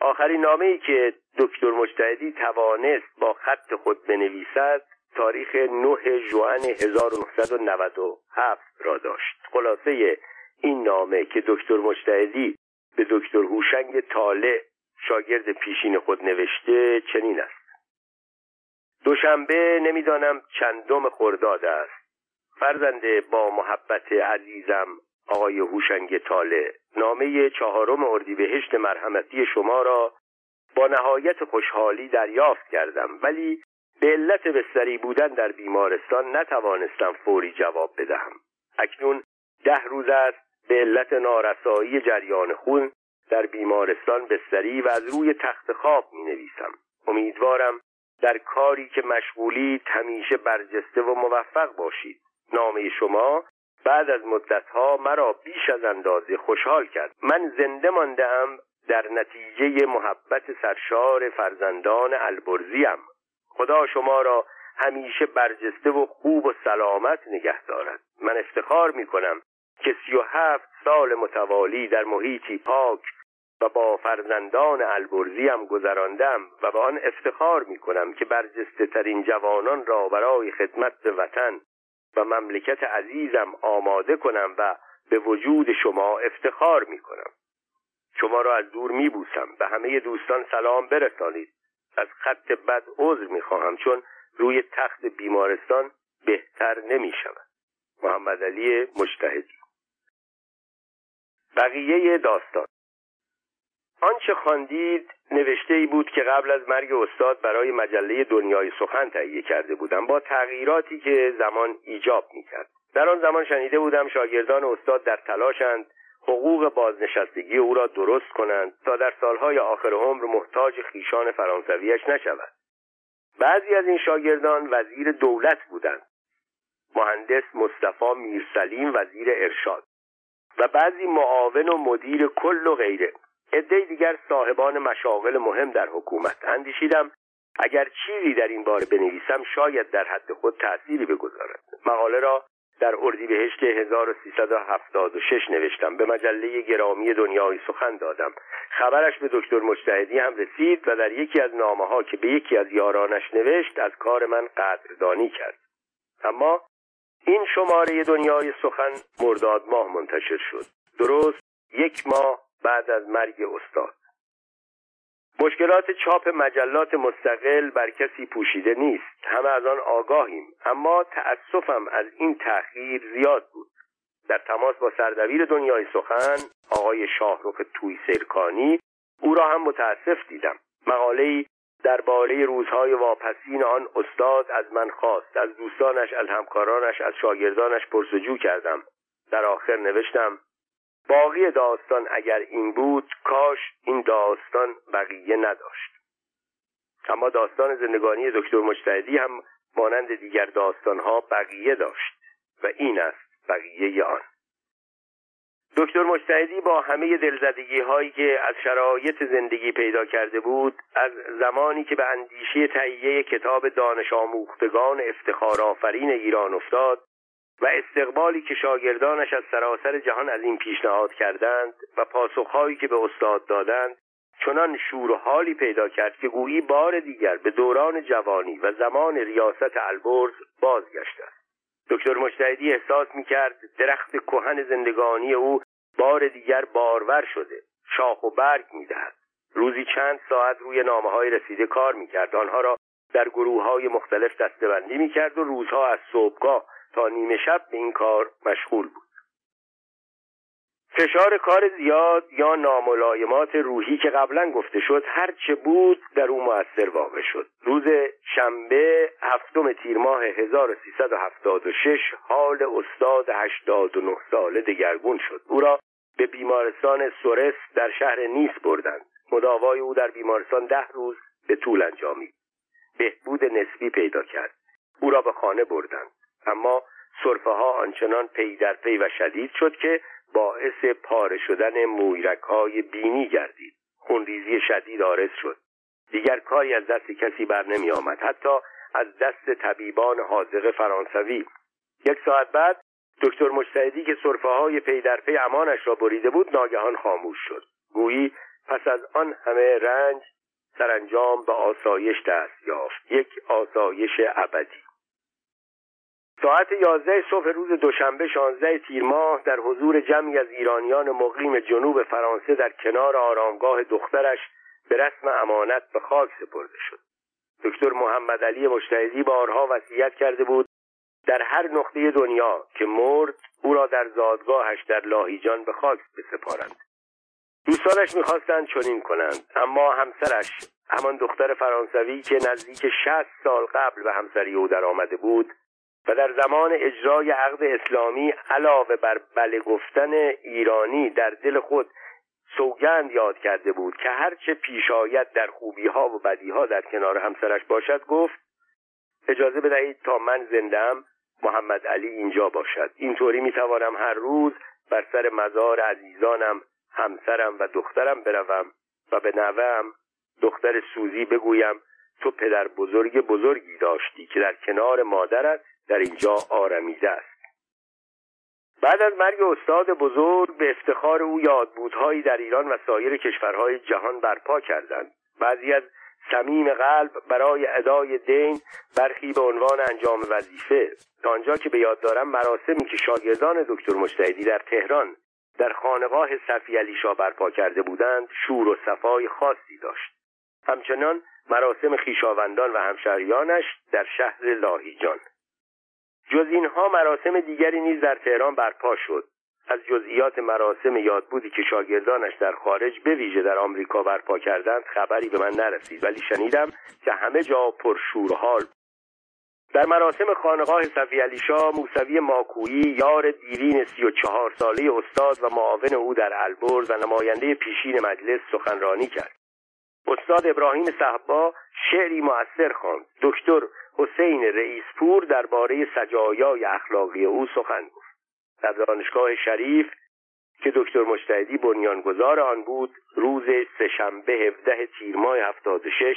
آخرین 0.00 0.40
نامه 0.40 0.64
ای 0.64 0.78
که 0.78 1.14
دکتر 1.38 1.70
مجتهدی 1.70 2.32
توانست 2.32 3.06
با 3.18 3.32
خط 3.32 3.74
خود 3.74 4.06
بنویسد 4.06 4.82
تاریخ 5.14 5.54
9 5.54 6.20
جوان 6.30 6.60
1997 6.60 8.62
را 8.78 8.98
داشت. 8.98 9.36
خلاصه 9.52 10.18
این 10.62 10.82
نامه 10.82 11.24
که 11.24 11.44
دکتر 11.46 11.76
مجتهدی 11.76 12.56
به 12.96 13.06
دکتر 13.10 13.38
هوشنگ 13.38 14.00
طالع 14.00 14.60
شاگرد 15.08 15.52
پیشین 15.52 15.98
خود 15.98 16.24
نوشته 16.24 17.02
چنین 17.12 17.40
است. 17.40 17.59
دوشنبه 19.04 19.80
نمی‌دانم 19.82 20.42
چندم 20.58 21.10
خرداد 21.10 21.64
است. 21.64 22.00
فرزنده 22.60 23.20
با 23.20 23.50
محبت 23.50 24.12
عزیزم 24.12 24.86
آقای 25.28 25.58
هوشنگ 25.58 26.18
تاله 26.18 26.74
نامه 26.96 27.50
چهارم 27.50 28.04
اردیبهشت 28.04 28.74
مرحمتی 28.74 29.46
شما 29.46 29.82
را 29.82 30.12
با 30.76 30.86
نهایت 30.86 31.44
خوشحالی 31.44 32.08
دریافت 32.08 32.68
کردم 32.72 33.18
ولی 33.22 33.62
به 34.00 34.06
علت 34.06 34.46
بستری 34.48 34.98
بودن 34.98 35.28
در 35.28 35.52
بیمارستان 35.52 36.36
نتوانستم 36.36 37.12
فوری 37.12 37.52
جواب 37.52 37.90
بدهم. 37.98 38.32
اکنون 38.78 39.22
ده 39.64 39.84
روز 39.84 40.08
است 40.08 40.38
به 40.68 40.74
علت 40.74 41.12
نارسایی 41.12 42.00
جریان 42.00 42.54
خون 42.54 42.92
در 43.30 43.46
بیمارستان 43.46 44.26
بستری 44.26 44.80
و 44.80 44.88
از 44.88 45.14
روی 45.14 45.34
تخت 45.34 45.72
خواب 45.72 46.04
می 46.12 46.22
نویسم 46.24 46.72
امیدوارم 47.06 47.80
در 48.22 48.38
کاری 48.38 48.88
که 48.88 49.02
مشغولی 49.02 49.80
همیشه 49.86 50.36
برجسته 50.36 51.02
و 51.02 51.14
موفق 51.14 51.76
باشید. 51.76 52.20
نامه 52.52 52.88
شما 52.88 53.44
بعد 53.84 54.10
از 54.10 54.24
مدتها 54.24 54.96
مرا 54.96 55.32
بیش 55.32 55.70
از 55.70 55.84
اندازه 55.84 56.36
خوشحال 56.36 56.86
کرد. 56.86 57.14
من 57.22 57.52
زنده 57.58 57.90
ماندم 57.90 58.58
در 58.88 59.06
نتیجه 59.12 59.86
محبت 59.86 60.42
سرشار 60.62 61.30
فرزندان 61.30 62.14
البرزیم. 62.14 62.98
خدا 63.48 63.86
شما 63.86 64.22
را 64.22 64.46
همیشه 64.76 65.26
برجسته 65.26 65.90
و 65.90 66.06
خوب 66.06 66.46
و 66.46 66.52
سلامت 66.64 67.20
نگه 67.26 67.64
دارد. 67.64 68.00
من 68.22 68.36
افتخار 68.36 68.90
می 68.90 69.06
کنم 69.06 69.42
که 69.84 69.96
سی 70.06 70.16
و 70.16 70.22
هفت 70.22 70.68
سال 70.84 71.14
متوالی 71.14 71.88
در 71.88 72.04
محیطی 72.04 72.58
پاک 72.58 73.00
و 73.60 73.68
با 73.68 73.96
فرزندان 73.96 74.82
البرزیم 74.82 75.66
گذراندم 75.66 76.48
و 76.62 76.70
به 76.70 76.78
آن 76.78 77.00
افتخار 77.02 77.64
می 77.64 77.78
کنم 77.78 78.12
که 78.12 78.24
برجسته 78.24 78.86
ترین 78.86 79.22
جوانان 79.24 79.86
را 79.86 80.08
برای 80.08 80.50
خدمت 80.50 81.00
به 81.02 81.12
وطن 81.12 81.60
و 82.16 82.24
مملکت 82.24 82.82
عزیزم 82.82 83.54
آماده 83.62 84.16
کنم 84.16 84.54
و 84.58 84.76
به 85.10 85.18
وجود 85.18 85.72
شما 85.82 86.18
افتخار 86.18 86.84
می 86.84 86.98
کنم 86.98 87.30
شما 88.20 88.40
را 88.40 88.56
از 88.56 88.70
دور 88.70 88.90
می 88.90 89.08
بوسم 89.08 89.48
به 89.58 89.66
همه 89.66 90.00
دوستان 90.00 90.44
سلام 90.50 90.86
برسانید. 90.86 91.48
از 91.96 92.08
خط 92.18 92.52
بد 92.52 92.82
عذر 92.98 93.26
می 93.26 93.40
خواهم 93.40 93.76
چون 93.76 94.02
روی 94.36 94.62
تخت 94.62 95.06
بیمارستان 95.06 95.90
بهتر 96.26 96.80
نمی 96.80 97.12
شود 97.22 97.46
محمد 98.02 98.44
علی 98.44 98.86
مجتهدی 98.96 99.54
بقیه 101.56 102.18
داستان 102.18 102.66
آنچه 104.00 104.34
خواندید 104.34 105.10
نوشته 105.30 105.74
ای 105.74 105.86
بود 105.86 106.10
که 106.10 106.22
قبل 106.22 106.50
از 106.50 106.68
مرگ 106.68 106.92
استاد 106.92 107.40
برای 107.40 107.70
مجله 107.70 108.24
دنیای 108.24 108.72
سخن 108.78 109.08
تهیه 109.08 109.42
کرده 109.42 109.74
بودم 109.74 110.06
با 110.06 110.20
تغییراتی 110.20 111.00
که 111.00 111.34
زمان 111.38 111.76
ایجاب 111.84 112.24
می‌کرد. 112.34 112.66
در 112.94 113.08
آن 113.08 113.20
زمان 113.20 113.44
شنیده 113.44 113.78
بودم 113.78 114.08
شاگردان 114.08 114.64
استاد 114.64 115.04
در 115.04 115.16
تلاشند 115.16 115.86
حقوق 116.22 116.74
بازنشستگی 116.74 117.56
او 117.56 117.74
را 117.74 117.86
درست 117.86 118.28
کنند 118.28 118.72
تا 118.84 118.96
در 118.96 119.12
سالهای 119.20 119.58
آخر 119.58 119.92
عمر 119.92 120.24
محتاج 120.24 120.74
خیشان 120.80 121.32
فرانسویش 121.32 122.08
نشود. 122.08 122.48
بعضی 123.38 123.74
از 123.74 123.86
این 123.86 123.98
شاگردان 123.98 124.68
وزیر 124.70 125.12
دولت 125.12 125.58
بودند. 125.70 126.02
مهندس 126.96 127.44
مصطفی 127.54 128.14
میرسلیم 128.16 128.94
وزیر 128.94 129.28
ارشاد 129.30 129.84
و 130.58 130.68
بعضی 130.68 131.06
معاون 131.06 131.68
و 131.68 131.78
مدیر 131.78 132.26
کل 132.26 132.66
و 132.66 132.74
غیره. 132.74 133.12
عده 133.52 133.80
دیگر 133.80 134.18
صاحبان 134.28 134.78
مشاغل 134.78 135.38
مهم 135.38 135.70
در 135.70 135.86
حکومت 135.86 136.36
اندیشیدم. 136.44 137.10
اگر 137.58 137.88
چیزی 138.06 138.34
در 138.34 138.48
این 138.48 138.64
باره 138.64 138.86
بنویسم 138.86 139.42
شاید 139.54 139.90
در 139.90 140.04
حد 140.04 140.32
خود 140.32 140.56
تأثیری 140.60 141.06
بگذارد. 141.06 141.60
مقاله 141.86 142.20
را 142.20 142.44
در 142.80 142.94
اردیبهشت 143.02 143.62
1376 143.62 145.50
نوشتم. 145.50 145.96
به 145.96 146.06
مجله 146.06 146.60
گرامی 146.60 147.14
دنیای 147.14 147.60
سخن 147.66 147.96
دادم. 147.96 148.32
خبرش 148.70 149.18
به 149.18 149.28
دکتر 149.32 149.58
مجتهدی 149.58 150.18
هم 150.18 150.36
رسید 150.36 150.88
و 150.88 150.96
در 150.96 151.12
یکی 151.12 151.40
از 151.40 151.54
نامه 151.54 151.86
ها 151.86 152.02
که 152.02 152.16
به 152.16 152.28
یکی 152.28 152.56
از 152.56 152.72
یارانش 152.72 153.34
نوشت 153.34 153.78
از 153.78 153.92
کار 153.98 154.26
من 154.26 154.48
قدردانی 154.56 155.28
کرد. 155.28 155.58
اما 156.24 156.62
این 157.26 157.46
شماره 157.54 158.04
دنیای 158.04 158.52
سخن 158.62 158.92
مرداد 159.20 159.62
ماه 159.68 159.94
منتشر 159.94 160.38
شد. 160.50 160.64
درست 160.98 161.40
یک 161.72 162.06
ماه 162.06 162.49
بعد 162.64 162.90
از 162.90 163.08
مرگ 163.08 163.42
استاد. 163.42 163.94
مشکلات 165.40 165.90
چاپ 165.90 166.28
مجلات 166.28 166.94
مستقل 166.94 167.70
بر 167.70 167.90
کسی 167.90 168.26
پوشیده 168.26 168.74
نیست. 168.74 169.24
همه 169.24 169.48
از 169.48 169.66
آن 169.66 169.78
آگاهیم. 169.78 170.46
اما 170.64 171.04
تأسفم 171.04 171.88
از 171.88 172.06
این 172.16 172.34
تأخیر 172.34 173.02
زیاد 173.14 173.48
بود. 173.52 173.68
در 174.28 174.38
تماس 174.38 174.76
با 174.76 174.92
سردبیر 174.96 175.44
دنیای 175.44 175.86
سخن 175.92 176.36
آقای 176.70 177.08
شاهرخ 177.18 177.60
توی 177.74 177.98
سرکانی 178.06 178.80
او 179.20 179.34
را 179.34 179.48
هم 179.48 179.62
متاسف 179.62 180.28
دیدم. 180.28 180.58
مقاله‌ای 180.86 181.46
درباره 181.82 182.44
روزهای 182.44 182.92
واپسین 182.94 183.64
آن 183.64 183.88
استاد 183.96 184.50
از 184.50 184.72
من 184.72 184.90
خواست. 184.90 185.36
از 185.36 185.56
دوستانش 185.56 186.12
از 186.12 186.28
همکارانش 186.28 187.00
از 187.00 187.14
شاگردانش 187.22 187.86
پرسجو 187.86 188.36
کردم. 188.36 188.82
در 189.30 189.44
آخر 189.44 189.76
نوشتم 189.76 190.38
باقی 191.08 191.50
داستان 191.50 192.08
اگر 192.10 192.38
این 192.38 192.72
بود 192.72 193.14
کاش 193.24 193.58
این 193.84 194.00
داستان 194.00 194.74
بقیه 194.92 195.36
نداشت. 195.36 195.90
اما 197.08 197.28
داستان 197.28 197.74
زندگانی 197.74 198.30
دکتر 198.30 198.56
مجتهدی 198.56 199.18
هم 199.18 199.42
مانند 199.76 200.14
دیگر 200.14 200.46
داستانها 200.46 201.20
بقیه 201.20 201.74
داشت 201.74 202.12
و 202.62 202.66
این 202.76 203.00
است 203.00 203.48
بقیه 203.48 204.04
آن. 204.04 204.20
دکتر 205.76 206.02
مجتهدی 206.02 206.60
با 206.60 206.80
همه 206.80 207.16
دلزدگی 207.16 207.80
هایی 207.80 208.10
که 208.10 208.40
از 208.48 208.54
شرایط 208.64 209.24
زندگی 209.24 209.72
پیدا 209.72 210.04
کرده 210.04 210.40
بود 210.40 210.74
از 210.94 211.12
زمانی 211.38 211.84
که 211.84 211.94
به 211.94 212.10
اندیشه 212.10 212.66
تهیه 212.66 213.22
کتاب 213.22 213.68
دانش 213.68 214.12
آموختگان 214.12 215.00
افتخار 215.00 215.60
آفرین 215.60 216.10
ایران 216.10 216.54
افتاد 216.54 217.02
و 217.60 217.66
استقبالی 217.66 218.42
که 218.42 218.54
شاگردانش 218.54 219.32
از 219.32 219.42
سراسر 219.50 219.98
جهان 219.98 220.28
از 220.28 220.42
این 220.42 220.58
پیشنهاد 220.58 221.12
کردند 221.12 221.74
و 221.96 222.04
پاسخهایی 222.04 222.76
که 222.76 222.88
به 222.88 222.96
استاد 223.04 223.46
دادند 223.46 223.96
چنان 224.44 224.78
شور 224.90 225.10
و 225.10 225.16
حالی 225.16 225.54
پیدا 225.54 225.88
کرد 225.88 226.16
که 226.16 226.28
گویی 226.28 226.60
بار 226.60 227.00
دیگر 227.00 227.36
به 227.36 227.50
دوران 227.50 228.04
جوانی 228.04 228.58
و 228.58 228.72
زمان 228.72 229.16
ریاست 229.16 229.76
البرز 229.76 230.34
بازگشت 230.60 231.20
است. 231.20 231.40
دکتر 231.90 232.14
مجتهدی 232.14 232.72
احساس 232.72 233.08
می‌کرد 233.14 233.56
درخت 233.78 234.10
کهن 234.10 234.62
زندگانی 234.62 235.34
او 235.34 235.62
بار 235.98 236.28
دیگر 236.28 236.64
بارور 236.64 237.24
شده 237.34 237.62
شاخ 237.96 238.22
و 238.22 238.30
برگ 238.30 238.64
می‌دهد. 238.72 239.14
روزی 239.54 239.84
چند 239.94 240.20
ساعت 240.28 240.58
روی 240.60 240.82
نامه 240.82 241.10
های 241.10 241.30
رسیده 241.30 241.66
کار 241.66 241.94
می‌کرد. 241.94 242.36
آنها 242.36 242.60
را 242.60 242.76
در 243.12 243.28
گروه 243.28 243.62
های 243.62 243.88
مختلف 243.88 244.40
دستبندی 244.40 244.98
می‌کرد 244.98 245.38
و 245.38 245.44
روزها 245.44 245.86
از 245.86 245.98
صبحگاه 246.12 246.64
تا 246.94 247.08
نیمه 247.08 247.36
شب 247.36 247.62
به 247.70 247.76
این 247.76 247.92
کار 247.92 248.30
مشغول 248.46 248.88
بود. 248.88 249.10
فشار 250.92 251.38
کار 251.38 251.70
زیاد 251.76 252.32
یا 252.32 252.54
ناملایمات 252.54 253.54
روحی 253.54 253.98
که 253.98 254.10
قبلا 254.10 254.50
گفته 254.50 254.80
شد 254.80 255.04
هر 255.06 255.30
چه 255.46 255.54
بود 255.54 256.02
در 256.14 256.26
او 256.26 256.42
موثر 256.42 256.88
واقع 256.88 257.22
شد. 257.32 257.46
روز 257.62 257.82
شنبه 258.34 259.12
هفتم 259.22 259.72
تیر 259.72 259.98
ماه 259.98 260.24
1376 260.24 261.98
حال 262.20 262.58
استاد 262.62 263.28
89 263.28 264.16
ساله 264.30 264.60
دگرگون 264.60 265.20
شد. 265.28 265.40
او 265.48 265.60
را 265.60 265.78
به 266.16 266.26
بیمارستان 266.26 267.12
سورس 267.22 267.54
در 267.74 267.90
شهر 267.98 268.26
نیس 268.26 268.50
بردند. 268.62 269.06
مداوای 269.32 269.80
او 269.80 269.94
در 269.94 270.08
بیمارستان 270.08 270.66
ده 270.66 270.86
روز 270.92 271.16
به 271.48 271.56
طول 271.56 271.82
انجامید. 271.82 272.34
بهبود 272.98 273.44
نسبی 273.44 273.90
پیدا 273.90 274.22
کرد. 274.22 274.54
او 275.00 275.10
را 275.10 275.22
به 275.22 275.32
خانه 275.32 275.64
بردند. 275.64 276.10
اما 276.46 276.82
صرفه 277.22 277.50
ها 277.50 277.70
آنچنان 277.70 278.26
پی 278.26 278.56
در 278.56 278.72
پی 278.72 278.98
و 278.98 279.08
شدید 279.18 279.50
شد 279.54 279.76
که 279.76 280.00
باعث 280.32 280.84
پاره 281.02 281.38
شدن 281.38 281.84
مویرک 281.84 282.40
های 282.40 282.82
بینی 282.82 283.28
گردید. 283.28 283.74
خونریزی 283.98 284.60
شدید 284.68 285.02
آرز 285.02 285.30
شد. 285.42 285.56
دیگر 286.10 286.38
کاری 286.38 286.74
از 286.74 286.86
دست 286.86 287.10
کسی 287.10 287.44
بر 287.44 287.66
نمی 287.66 287.90
آمد. 287.90 288.18
حتی 288.20 288.58
از 288.94 289.18
دست 289.18 289.50
طبیبان 289.50 290.20
حاضق 290.20 290.70
فرانسوی. 290.70 291.44
یک 292.04 292.18
ساعت 292.24 292.52
بعد 292.52 292.80
دکتر 293.22 293.48
مجتهدی 293.48 294.04
که 294.04 294.16
صرفه 294.22 294.48
های 294.48 294.80
پی 294.80 295.00
در 295.00 295.16
پی 295.16 295.36
امانش 295.36 295.86
را 295.86 295.94
بریده 295.94 296.30
بود 296.30 296.56
ناگهان 296.56 296.96
خاموش 296.96 297.38
شد. 297.48 297.64
گویی 297.92 298.32
پس 298.68 298.88
از 298.88 299.06
آن 299.14 299.34
همه 299.44 299.78
رنج 299.78 300.22
سرانجام 300.78 301.44
به 301.44 301.52
آسایش 301.52 302.22
دست 302.26 302.66
یافت. 302.66 303.12
یک 303.12 303.28
آسایش 303.48 304.10
ابدی. 304.36 304.82
ساعت 306.42 306.72
یازده 306.72 307.24
صبح 307.30 307.48
روز 307.48 307.80
دوشنبه 307.80 308.28
شانزده 308.28 308.78
تیر 308.78 309.02
ماه 309.02 309.42
در 309.44 309.56
حضور 309.56 310.00
جمعی 310.00 310.38
از 310.38 310.50
ایرانیان 310.50 311.10
مقیم 311.10 311.60
جنوب 311.60 312.02
فرانسه 312.02 312.54
در 312.54 312.70
کنار 312.70 313.16
آرامگاه 313.16 313.82
دخترش 313.82 314.38
به 314.88 314.96
رسم 314.96 315.28
امانت 315.28 315.82
به 315.92 316.00
خاک 316.00 316.30
سپرده 316.40 316.78
شد. 316.90 316.98
دکتر 317.64 317.90
محمد 317.90 318.44
علی 318.44 318.66
مجتهدی 318.66 319.22
بارها 319.22 319.68
وصیت 319.70 320.14
کرده 320.14 320.44
بود 320.44 320.66
در 321.26 321.42
هر 321.42 321.68
نقطه 321.68 322.10
دنیا 322.10 322.66
که 322.78 322.86
مرد 322.86 323.34
او 323.62 323.74
را 323.74 323.86
در 323.86 324.08
زادگاهش 324.08 324.84
در 324.88 325.00
لاهیجان 325.06 325.64
به 325.64 325.72
خاک 325.72 325.98
بسپارند. 326.18 326.76
دوستانش 327.66 328.14
می‌خواستند 328.16 328.66
چنین 328.66 329.00
کنند 329.00 329.46
اما 329.56 329.92
همسرش 329.92 330.50
همان 330.88 331.16
دختر 331.16 331.54
فرانسوی 331.54 332.22
که 332.22 332.34
نزدیک 332.34 332.86
شست 333.04 333.30
سال 333.44 333.66
قبل 333.66 334.02
به 334.02 334.12
همسری 334.12 334.54
او 334.54 334.68
در 334.68 334.84
آمده 334.84 335.16
بود 335.16 335.52
و 336.10 336.14
در 336.14 336.32
زمان 336.32 336.72
اجرای 336.72 337.30
عقد 337.30 337.62
اسلامی 337.62 338.34
علاوه 338.50 338.96
بر 338.96 339.20
بله 339.34 339.60
گفتن 339.60 340.12
ایرانی 340.42 341.10
در 341.10 341.30
دل 341.30 341.60
خود 341.60 341.90
سوگند 342.56 343.12
یاد 343.12 343.38
کرده 343.38 343.72
بود 343.72 343.96
که 343.96 344.10
هرچه 344.10 344.54
پیش 344.54 344.90
آید 344.90 345.32
در 345.32 345.46
خوبی 345.46 345.86
ها 345.86 346.08
و 346.08 346.18
بدی 346.18 346.50
ها 346.50 346.66
در 346.66 346.80
کنار 346.80 347.18
همسرش 347.18 347.64
باشد 347.64 348.04
گفت 348.06 348.40
اجازه 349.28 349.60
بدهید 349.60 349.96
تا 350.04 350.18
من 350.18 350.46
زندم 350.50 351.04
محمد 351.42 351.86
علی 351.86 352.08
اینجا 352.08 352.48
باشد. 352.48 352.90
اینطوری 352.96 353.40
می‌توانم 353.40 353.96
هر 353.96 354.14
روز 354.14 354.52
بر 354.90 355.06
سر 355.12 355.28
مزار 355.28 355.80
عزیزانم 355.80 356.60
همسرم 356.92 357.56
و 357.58 357.66
دخترم 357.66 358.22
بروم 358.22 358.66
و 359.12 359.20
به 359.20 359.32
نوهم 359.34 359.94
دختر 360.42 360.82
سوزی 360.94 361.24
بگویم 361.24 361.80
تو 362.20 362.30
پدر 362.30 362.68
بزرگ 362.68 363.20
بزرگی 363.26 363.78
داشتی 363.78 364.26
که 364.26 364.40
در 364.40 364.54
کنار 364.66 365.02
مادرت 365.02 365.60
در 365.90 365.98
اینجا 365.98 366.36
آرمیده 366.50 367.10
است. 367.10 367.40
بعد 368.82 369.02
از 369.02 369.12
مرگ 369.18 369.42
استاد 369.42 369.90
بزرگ 369.90 370.56
به 370.56 370.70
افتخار 370.70 371.22
او 371.22 371.40
یادبودهایی 371.40 372.22
در 372.22 372.36
ایران 372.36 372.68
و 372.68 372.76
سایر 372.86 373.16
کشورهای 373.16 373.78
جهان 373.78 374.20
برپا 374.20 374.60
کردند. 374.60 375.12
بعضی 375.40 375.72
از 375.72 375.82
صمیم 376.30 376.74
قلب 376.74 377.10
برای 377.28 377.66
ادای 377.66 378.18
دین 378.18 378.60
برخی 378.96 379.32
به 379.32 379.40
عنوان 379.40 379.80
انجام 379.90 380.20
وظیفه. 380.30 380.96
تا 381.22 381.30
آنجا 381.30 381.54
که 381.54 381.68
به 381.68 381.78
یاد 381.78 382.00
دارم 382.00 382.28
مراسمی 382.28 382.84
که 382.84 382.96
شاگردان 382.96 383.62
دکتر 383.68 383.96
مجتهدی 383.96 384.44
در 384.44 384.58
تهران 384.58 385.16
در 385.58 385.72
خانقاه 385.72 386.28
صفی 386.46 386.76
علی 386.76 386.94
شاه 387.02 387.16
برپا 387.16 387.50
کرده 387.50 387.82
بودند 387.82 388.28
شور 388.46 388.68
و 388.68 388.76
صفای 388.86 389.28
خاصی 389.28 389.78
داشت. 389.82 390.12
همچنان 390.66 391.22
مراسم 391.50 391.96
خیشاوندان 391.96 392.72
و 392.72 392.78
همشهریانش 392.78 393.64
در 393.92 394.06
شهر 394.16 394.54
لاهیجان 394.54 395.18
جز 396.30 396.46
اینها 396.50 396.88
مراسم 396.88 397.40
دیگری 397.40 397.80
نیز 397.80 398.00
در 398.00 398.14
تهران 398.14 398.54
برپا 398.54 398.96
شد. 399.06 399.24
از 399.68 399.80
جزئیات 399.84 400.38
مراسم 400.38 400.96
یادبودی 400.96 401.50
که 401.50 401.62
شاگردانش 401.70 402.32
در 402.40 402.52
خارج 402.52 403.00
به 403.00 403.14
ویژه 403.14 403.42
در 403.42 403.58
آمریکا 403.58 404.02
برپا 404.02 404.38
کردند 404.38 404.84
خبری 404.84 405.28
به 405.28 405.38
من 405.38 405.50
نرسید 405.50 406.04
ولی 406.04 406.20
شنیدم 406.28 406.72
که 407.04 407.12
همه 407.12 407.42
جا 407.42 407.70
پرشورحال. 407.70 408.62
در 409.74 409.86
مراسم 409.86 410.34
خانقاه 410.34 410.82
صفی 410.82 411.20
علی 411.20 411.38
شاه 411.38 411.72
موسوی 411.76 412.20
ماکویی 412.20 412.96
یار 412.98 413.30
دیرین 413.30 413.84
سی 413.84 414.04
و 414.04 414.10
چهار 414.10 414.52
ساله 414.58 414.92
استاد 414.98 415.42
و 415.42 415.54
معاون 415.54 415.94
او 415.94 416.14
در 416.14 416.32
البرز 416.34 416.90
و 416.90 416.96
نماینده 416.96 417.54
پیشین 417.54 418.06
مجلس 418.06 418.40
سخنرانی 418.52 419.06
کرد. 419.06 419.32
استاد 420.06 420.46
ابراهیم 420.46 420.84
صحبا 420.84 421.54
شعری 421.90 422.20
مؤثر 422.20 422.72
خواند. 422.72 423.06
دکتر 423.22 423.60
حسین 424.00 424.44
رئیسپور 424.44 425.24
درباره 425.24 425.88
سجایای 425.94 426.64
اخلاقی 426.64 427.24
او 427.24 427.46
سخن 427.54 427.82
گفت. 427.82 428.10
در 428.62 428.72
دانشگاه 428.72 429.34
شریف 429.34 429.86
که 430.62 430.72
دکتر 430.74 431.02
مجتهدی 431.02 431.56
بنیانگذار 431.56 432.40
آن 432.40 432.62
بود 432.62 432.90
روز 433.14 433.42
سهشنبه 433.78 434.32
17 434.32 434.86
تیر 434.98 435.16
ماه 435.16 435.38
76 435.38 436.16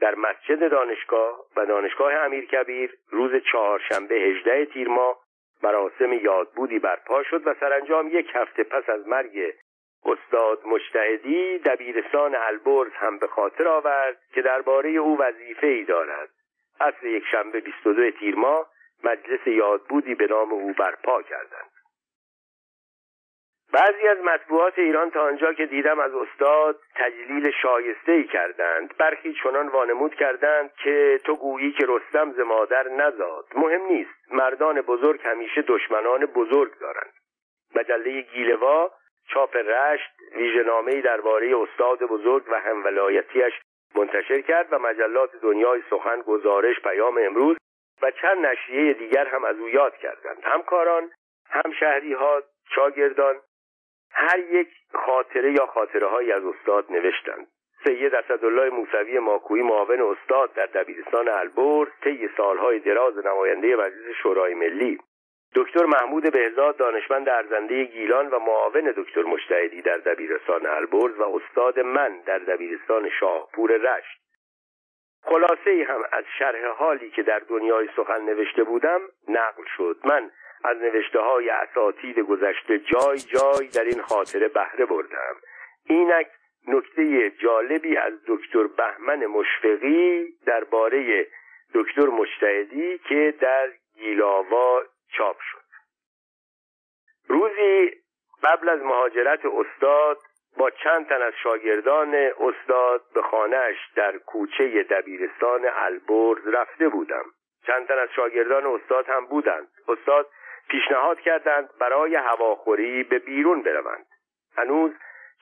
در 0.00 0.14
مسجد 0.14 0.70
دانشگاه 0.70 1.46
و 1.56 1.66
دانشگاه 1.66 2.14
امیرکبیر 2.14 2.94
روز 3.10 3.42
چهارشنبه 3.52 4.14
18 4.14 4.64
تیر 4.64 4.88
ماه 4.88 5.18
مراسم 5.62 6.12
یادبودی 6.12 6.78
برپا 6.78 7.22
شد 7.22 7.46
و 7.46 7.54
سرانجام 7.60 8.08
یک 8.08 8.30
هفته 8.34 8.64
پس 8.64 8.88
از 8.88 9.08
مرگ 9.08 9.54
استاد 10.04 10.66
مجتهدی 10.66 11.58
دبیرستان 11.58 12.34
البرز 12.34 12.92
هم 12.92 13.18
به 13.18 13.26
خاطر 13.26 13.68
آورد 13.68 14.16
که 14.34 14.42
درباره 14.42 14.90
او 14.90 15.18
وظیفه 15.18 15.66
ای 15.66 15.84
دارد. 15.84 16.28
اصل 16.80 17.06
یک 17.06 17.24
شنبه 17.30 17.60
22 17.60 18.10
تیر 18.10 18.34
ماه 18.34 18.70
مجلس 19.04 19.46
یادبودی 19.46 20.14
به 20.14 20.26
نام 20.26 20.52
او 20.52 20.72
برپا 20.72 21.22
کردند. 21.22 21.70
بعضی 23.72 24.08
از 24.08 24.18
مطبوعات 24.18 24.78
ایران 24.78 25.10
تا 25.10 25.22
آنجا 25.22 25.52
که 25.52 25.66
دیدم 25.66 26.00
از 26.00 26.14
استاد 26.14 26.80
تجلیل 26.94 27.50
شایسته 27.62 28.12
ای 28.12 28.24
کردند 28.24 28.96
برخی 28.98 29.34
چنان 29.42 29.68
وانمود 29.68 30.14
کردند 30.14 30.70
که 30.84 31.20
تو 31.24 31.34
گویی 31.34 31.72
که 31.72 31.86
رستم 31.88 32.32
ز 32.32 32.40
مادر 32.40 32.88
نزاد. 32.88 33.46
مهم 33.54 33.82
نیست 33.82 34.32
مردان 34.32 34.80
بزرگ 34.80 35.20
همیشه 35.24 35.62
دشمنان 35.62 36.26
بزرگ 36.26 36.78
دارند. 36.78 37.12
مجله 37.74 38.20
گیلوا 38.20 38.90
چاپ 39.28 39.56
رشت 39.56 40.10
ویژهنامهای 40.36 41.02
درباره 41.02 41.56
استاد 41.56 41.98
بزرگ 41.98 42.44
و 42.48 42.60
همولایتیش 42.60 43.52
منتشر 43.96 44.40
کرد 44.40 44.72
و 44.72 44.78
مجلات 44.78 45.30
دنیای 45.42 45.82
سخن 45.90 46.22
گزارش 46.22 46.80
پیام 46.80 47.18
امروز 47.18 47.56
و 48.02 48.10
چند 48.10 48.46
نشریه 48.46 48.92
دیگر 48.92 49.26
هم 49.26 49.44
از 49.44 49.58
او 49.58 49.68
یاد 49.68 49.96
کردند. 49.96 50.38
همکاران 50.42 51.10
هم 51.50 51.72
شهری 51.80 52.12
ها 52.12 52.42
شاگردان 52.74 53.34
هر 54.10 54.38
یک 54.38 54.68
خاطره 54.94 55.52
یا 55.52 55.66
خاطره 55.66 56.06
هایی 56.06 56.32
از 56.32 56.42
استاد 56.44 56.84
نوشتند. 56.90 57.46
سید 57.84 58.14
اسدالله 58.14 58.70
موسوی 58.70 59.18
ماکویی 59.18 59.62
معاون 59.62 60.00
استاد 60.00 60.52
در 60.52 60.66
دبیرستان 60.66 61.28
البرز 61.28 61.88
طی 62.04 62.28
سالهای 62.36 62.78
دراز 62.78 63.26
نماینده 63.26 63.76
مجلس 63.76 64.16
شورای 64.22 64.54
ملی. 64.54 64.98
دکتر 65.56 65.84
محمود 65.84 66.32
بهزاد 66.32 66.76
دانشمند 66.76 67.28
ارزنده 67.28 67.84
گیلان 67.84 68.28
و 68.28 68.38
معاون 68.38 68.92
دکتر 68.96 69.22
مشتهدی 69.22 69.82
در 69.82 69.96
دبیرستان 69.96 70.66
البرز 70.66 71.18
و 71.18 71.22
استاد 71.22 71.80
من 71.80 72.20
در 72.26 72.38
دبیرستان 72.38 73.10
شاهپور 73.20 73.70
رشت. 73.70 74.20
خلاصه 75.22 75.70
ای 75.70 75.82
هم 75.82 76.00
از 76.12 76.24
شرح 76.38 76.66
حالی 76.66 77.10
که 77.10 77.22
در 77.22 77.38
دنیای 77.38 77.88
سخن 77.96 78.22
نوشته 78.22 78.64
بودم 78.64 79.00
نقل 79.28 79.64
شد. 79.76 79.96
من 80.04 80.30
از 80.64 80.76
نوشته 80.76 81.18
های 81.20 81.50
اساتید 81.50 82.18
گذشته 82.18 82.78
جای 82.78 83.18
جای 83.18 83.68
در 83.68 83.84
این 83.84 84.02
خاطره 84.02 84.48
بهره 84.48 84.86
بردم. 84.86 85.36
اینک 85.84 86.26
نکته 86.68 87.30
جالبی 87.30 87.96
از 87.96 88.12
دکتر 88.28 88.66
بهمن 88.66 89.26
مشفقی 89.26 90.26
درباره 90.46 91.26
دکتر 91.74 92.06
مجتهدی 92.06 92.98
که 92.98 93.34
در 93.40 93.68
گیلاوا 93.94 94.82
چاپ 95.18 95.36
شد. 95.40 95.66
روزی 97.28 97.90
قبل 98.42 98.68
از 98.68 98.80
مهاجرت 98.80 99.40
استاد 99.44 100.18
با 100.56 100.70
چند 100.70 101.08
تن 101.08 101.22
از 101.22 101.32
شاگردان 101.42 102.14
استاد 102.14 103.02
به 103.14 103.22
خانهش 103.22 103.76
در 103.96 104.18
کوچه 104.18 104.82
دبیرستان 104.82 105.66
البرز 105.74 106.46
رفته 106.46 106.88
بودم. 106.88 107.24
چند 107.66 107.86
تن 107.86 107.98
از 107.98 108.08
شاگردان 108.16 108.66
استاد 108.66 109.08
هم 109.08 109.26
بودند. 109.26 109.68
استاد 109.88 110.28
پیشنهاد 110.68 111.20
کردند 111.20 111.70
برای 111.80 112.14
هواخوری 112.16 113.02
به 113.02 113.18
بیرون 113.18 113.62
بروند. 113.62 114.06
هنوز 114.56 114.92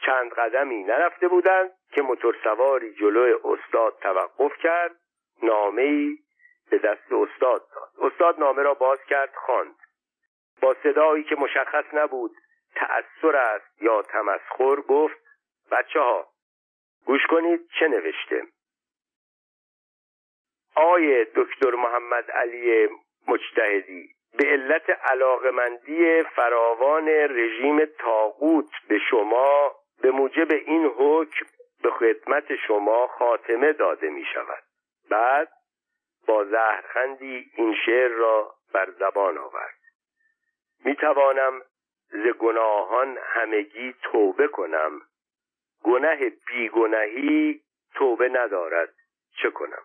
چند 0.07 0.33
قدمی 0.33 0.85
نرفته 0.85 1.29
بودند 1.29 1.71
که 1.93 2.03
موتورسواری 2.03 2.95
جلوی 2.95 3.35
استاد 3.45 3.99
توقف 4.03 4.57
کرد. 4.63 4.97
نامه 5.43 6.17
به 6.71 6.79
دست 6.79 7.13
استاد 7.13 7.69
داد. 7.75 8.13
استاد 8.13 8.41
نامه 8.41 8.63
را 8.63 8.75
باز 8.75 8.99
کرد 9.09 9.35
خواند. 9.35 9.75
با 10.61 10.77
صدایی 10.83 11.25
که 11.25 11.35
مشخص 11.35 11.85
نبود 11.93 12.31
تأثیر 12.75 13.37
است 13.37 13.83
یا 13.83 14.03
تمسخر 14.03 14.81
گفت 14.81 15.17
بچه 15.71 16.01
ها 16.01 16.29
گوش 17.07 17.27
کنید 17.27 17.69
چه 17.79 17.89
نوشته. 17.89 18.47
آقای 20.77 21.25
دکتر 21.25 21.71
محمد 21.71 22.31
علی 22.31 22.89
مجتهدی 23.29 24.15
به 24.39 24.49
علت 24.49 24.91
علاقمندی 24.91 26.23
فراوان 26.23 27.09
رژیم 27.09 27.85
تاغوت 27.85 28.71
به 28.89 28.99
شما 29.11 29.75
به 30.03 30.11
موجب 30.11 30.53
این 30.53 30.87
حکم 30.87 31.47
به 31.83 31.91
خدمت 31.91 32.57
شما 32.57 33.07
خاتمه 33.07 33.73
داده 33.73 34.11
می 34.11 34.25
شود 34.35 34.63
بعد 35.11 35.49
با 36.27 36.45
زهرخندی 36.45 37.51
این 37.57 37.75
شعر 37.87 38.09
را 38.09 38.55
بر 38.73 38.91
زبان 38.91 39.39
آورد. 39.39 39.75
می 40.85 40.97
توانم 40.97 41.63
ز 42.09 42.27
گناهان 42.39 43.19
همگی 43.23 43.95
توبه 44.03 44.49
کنم. 44.49 45.01
گناه 45.83 46.17
بیگناهی 46.47 47.61
توبه 47.95 48.29
ندارد. 48.29 48.95
چه 49.43 49.51
کنم؟ 49.51 49.83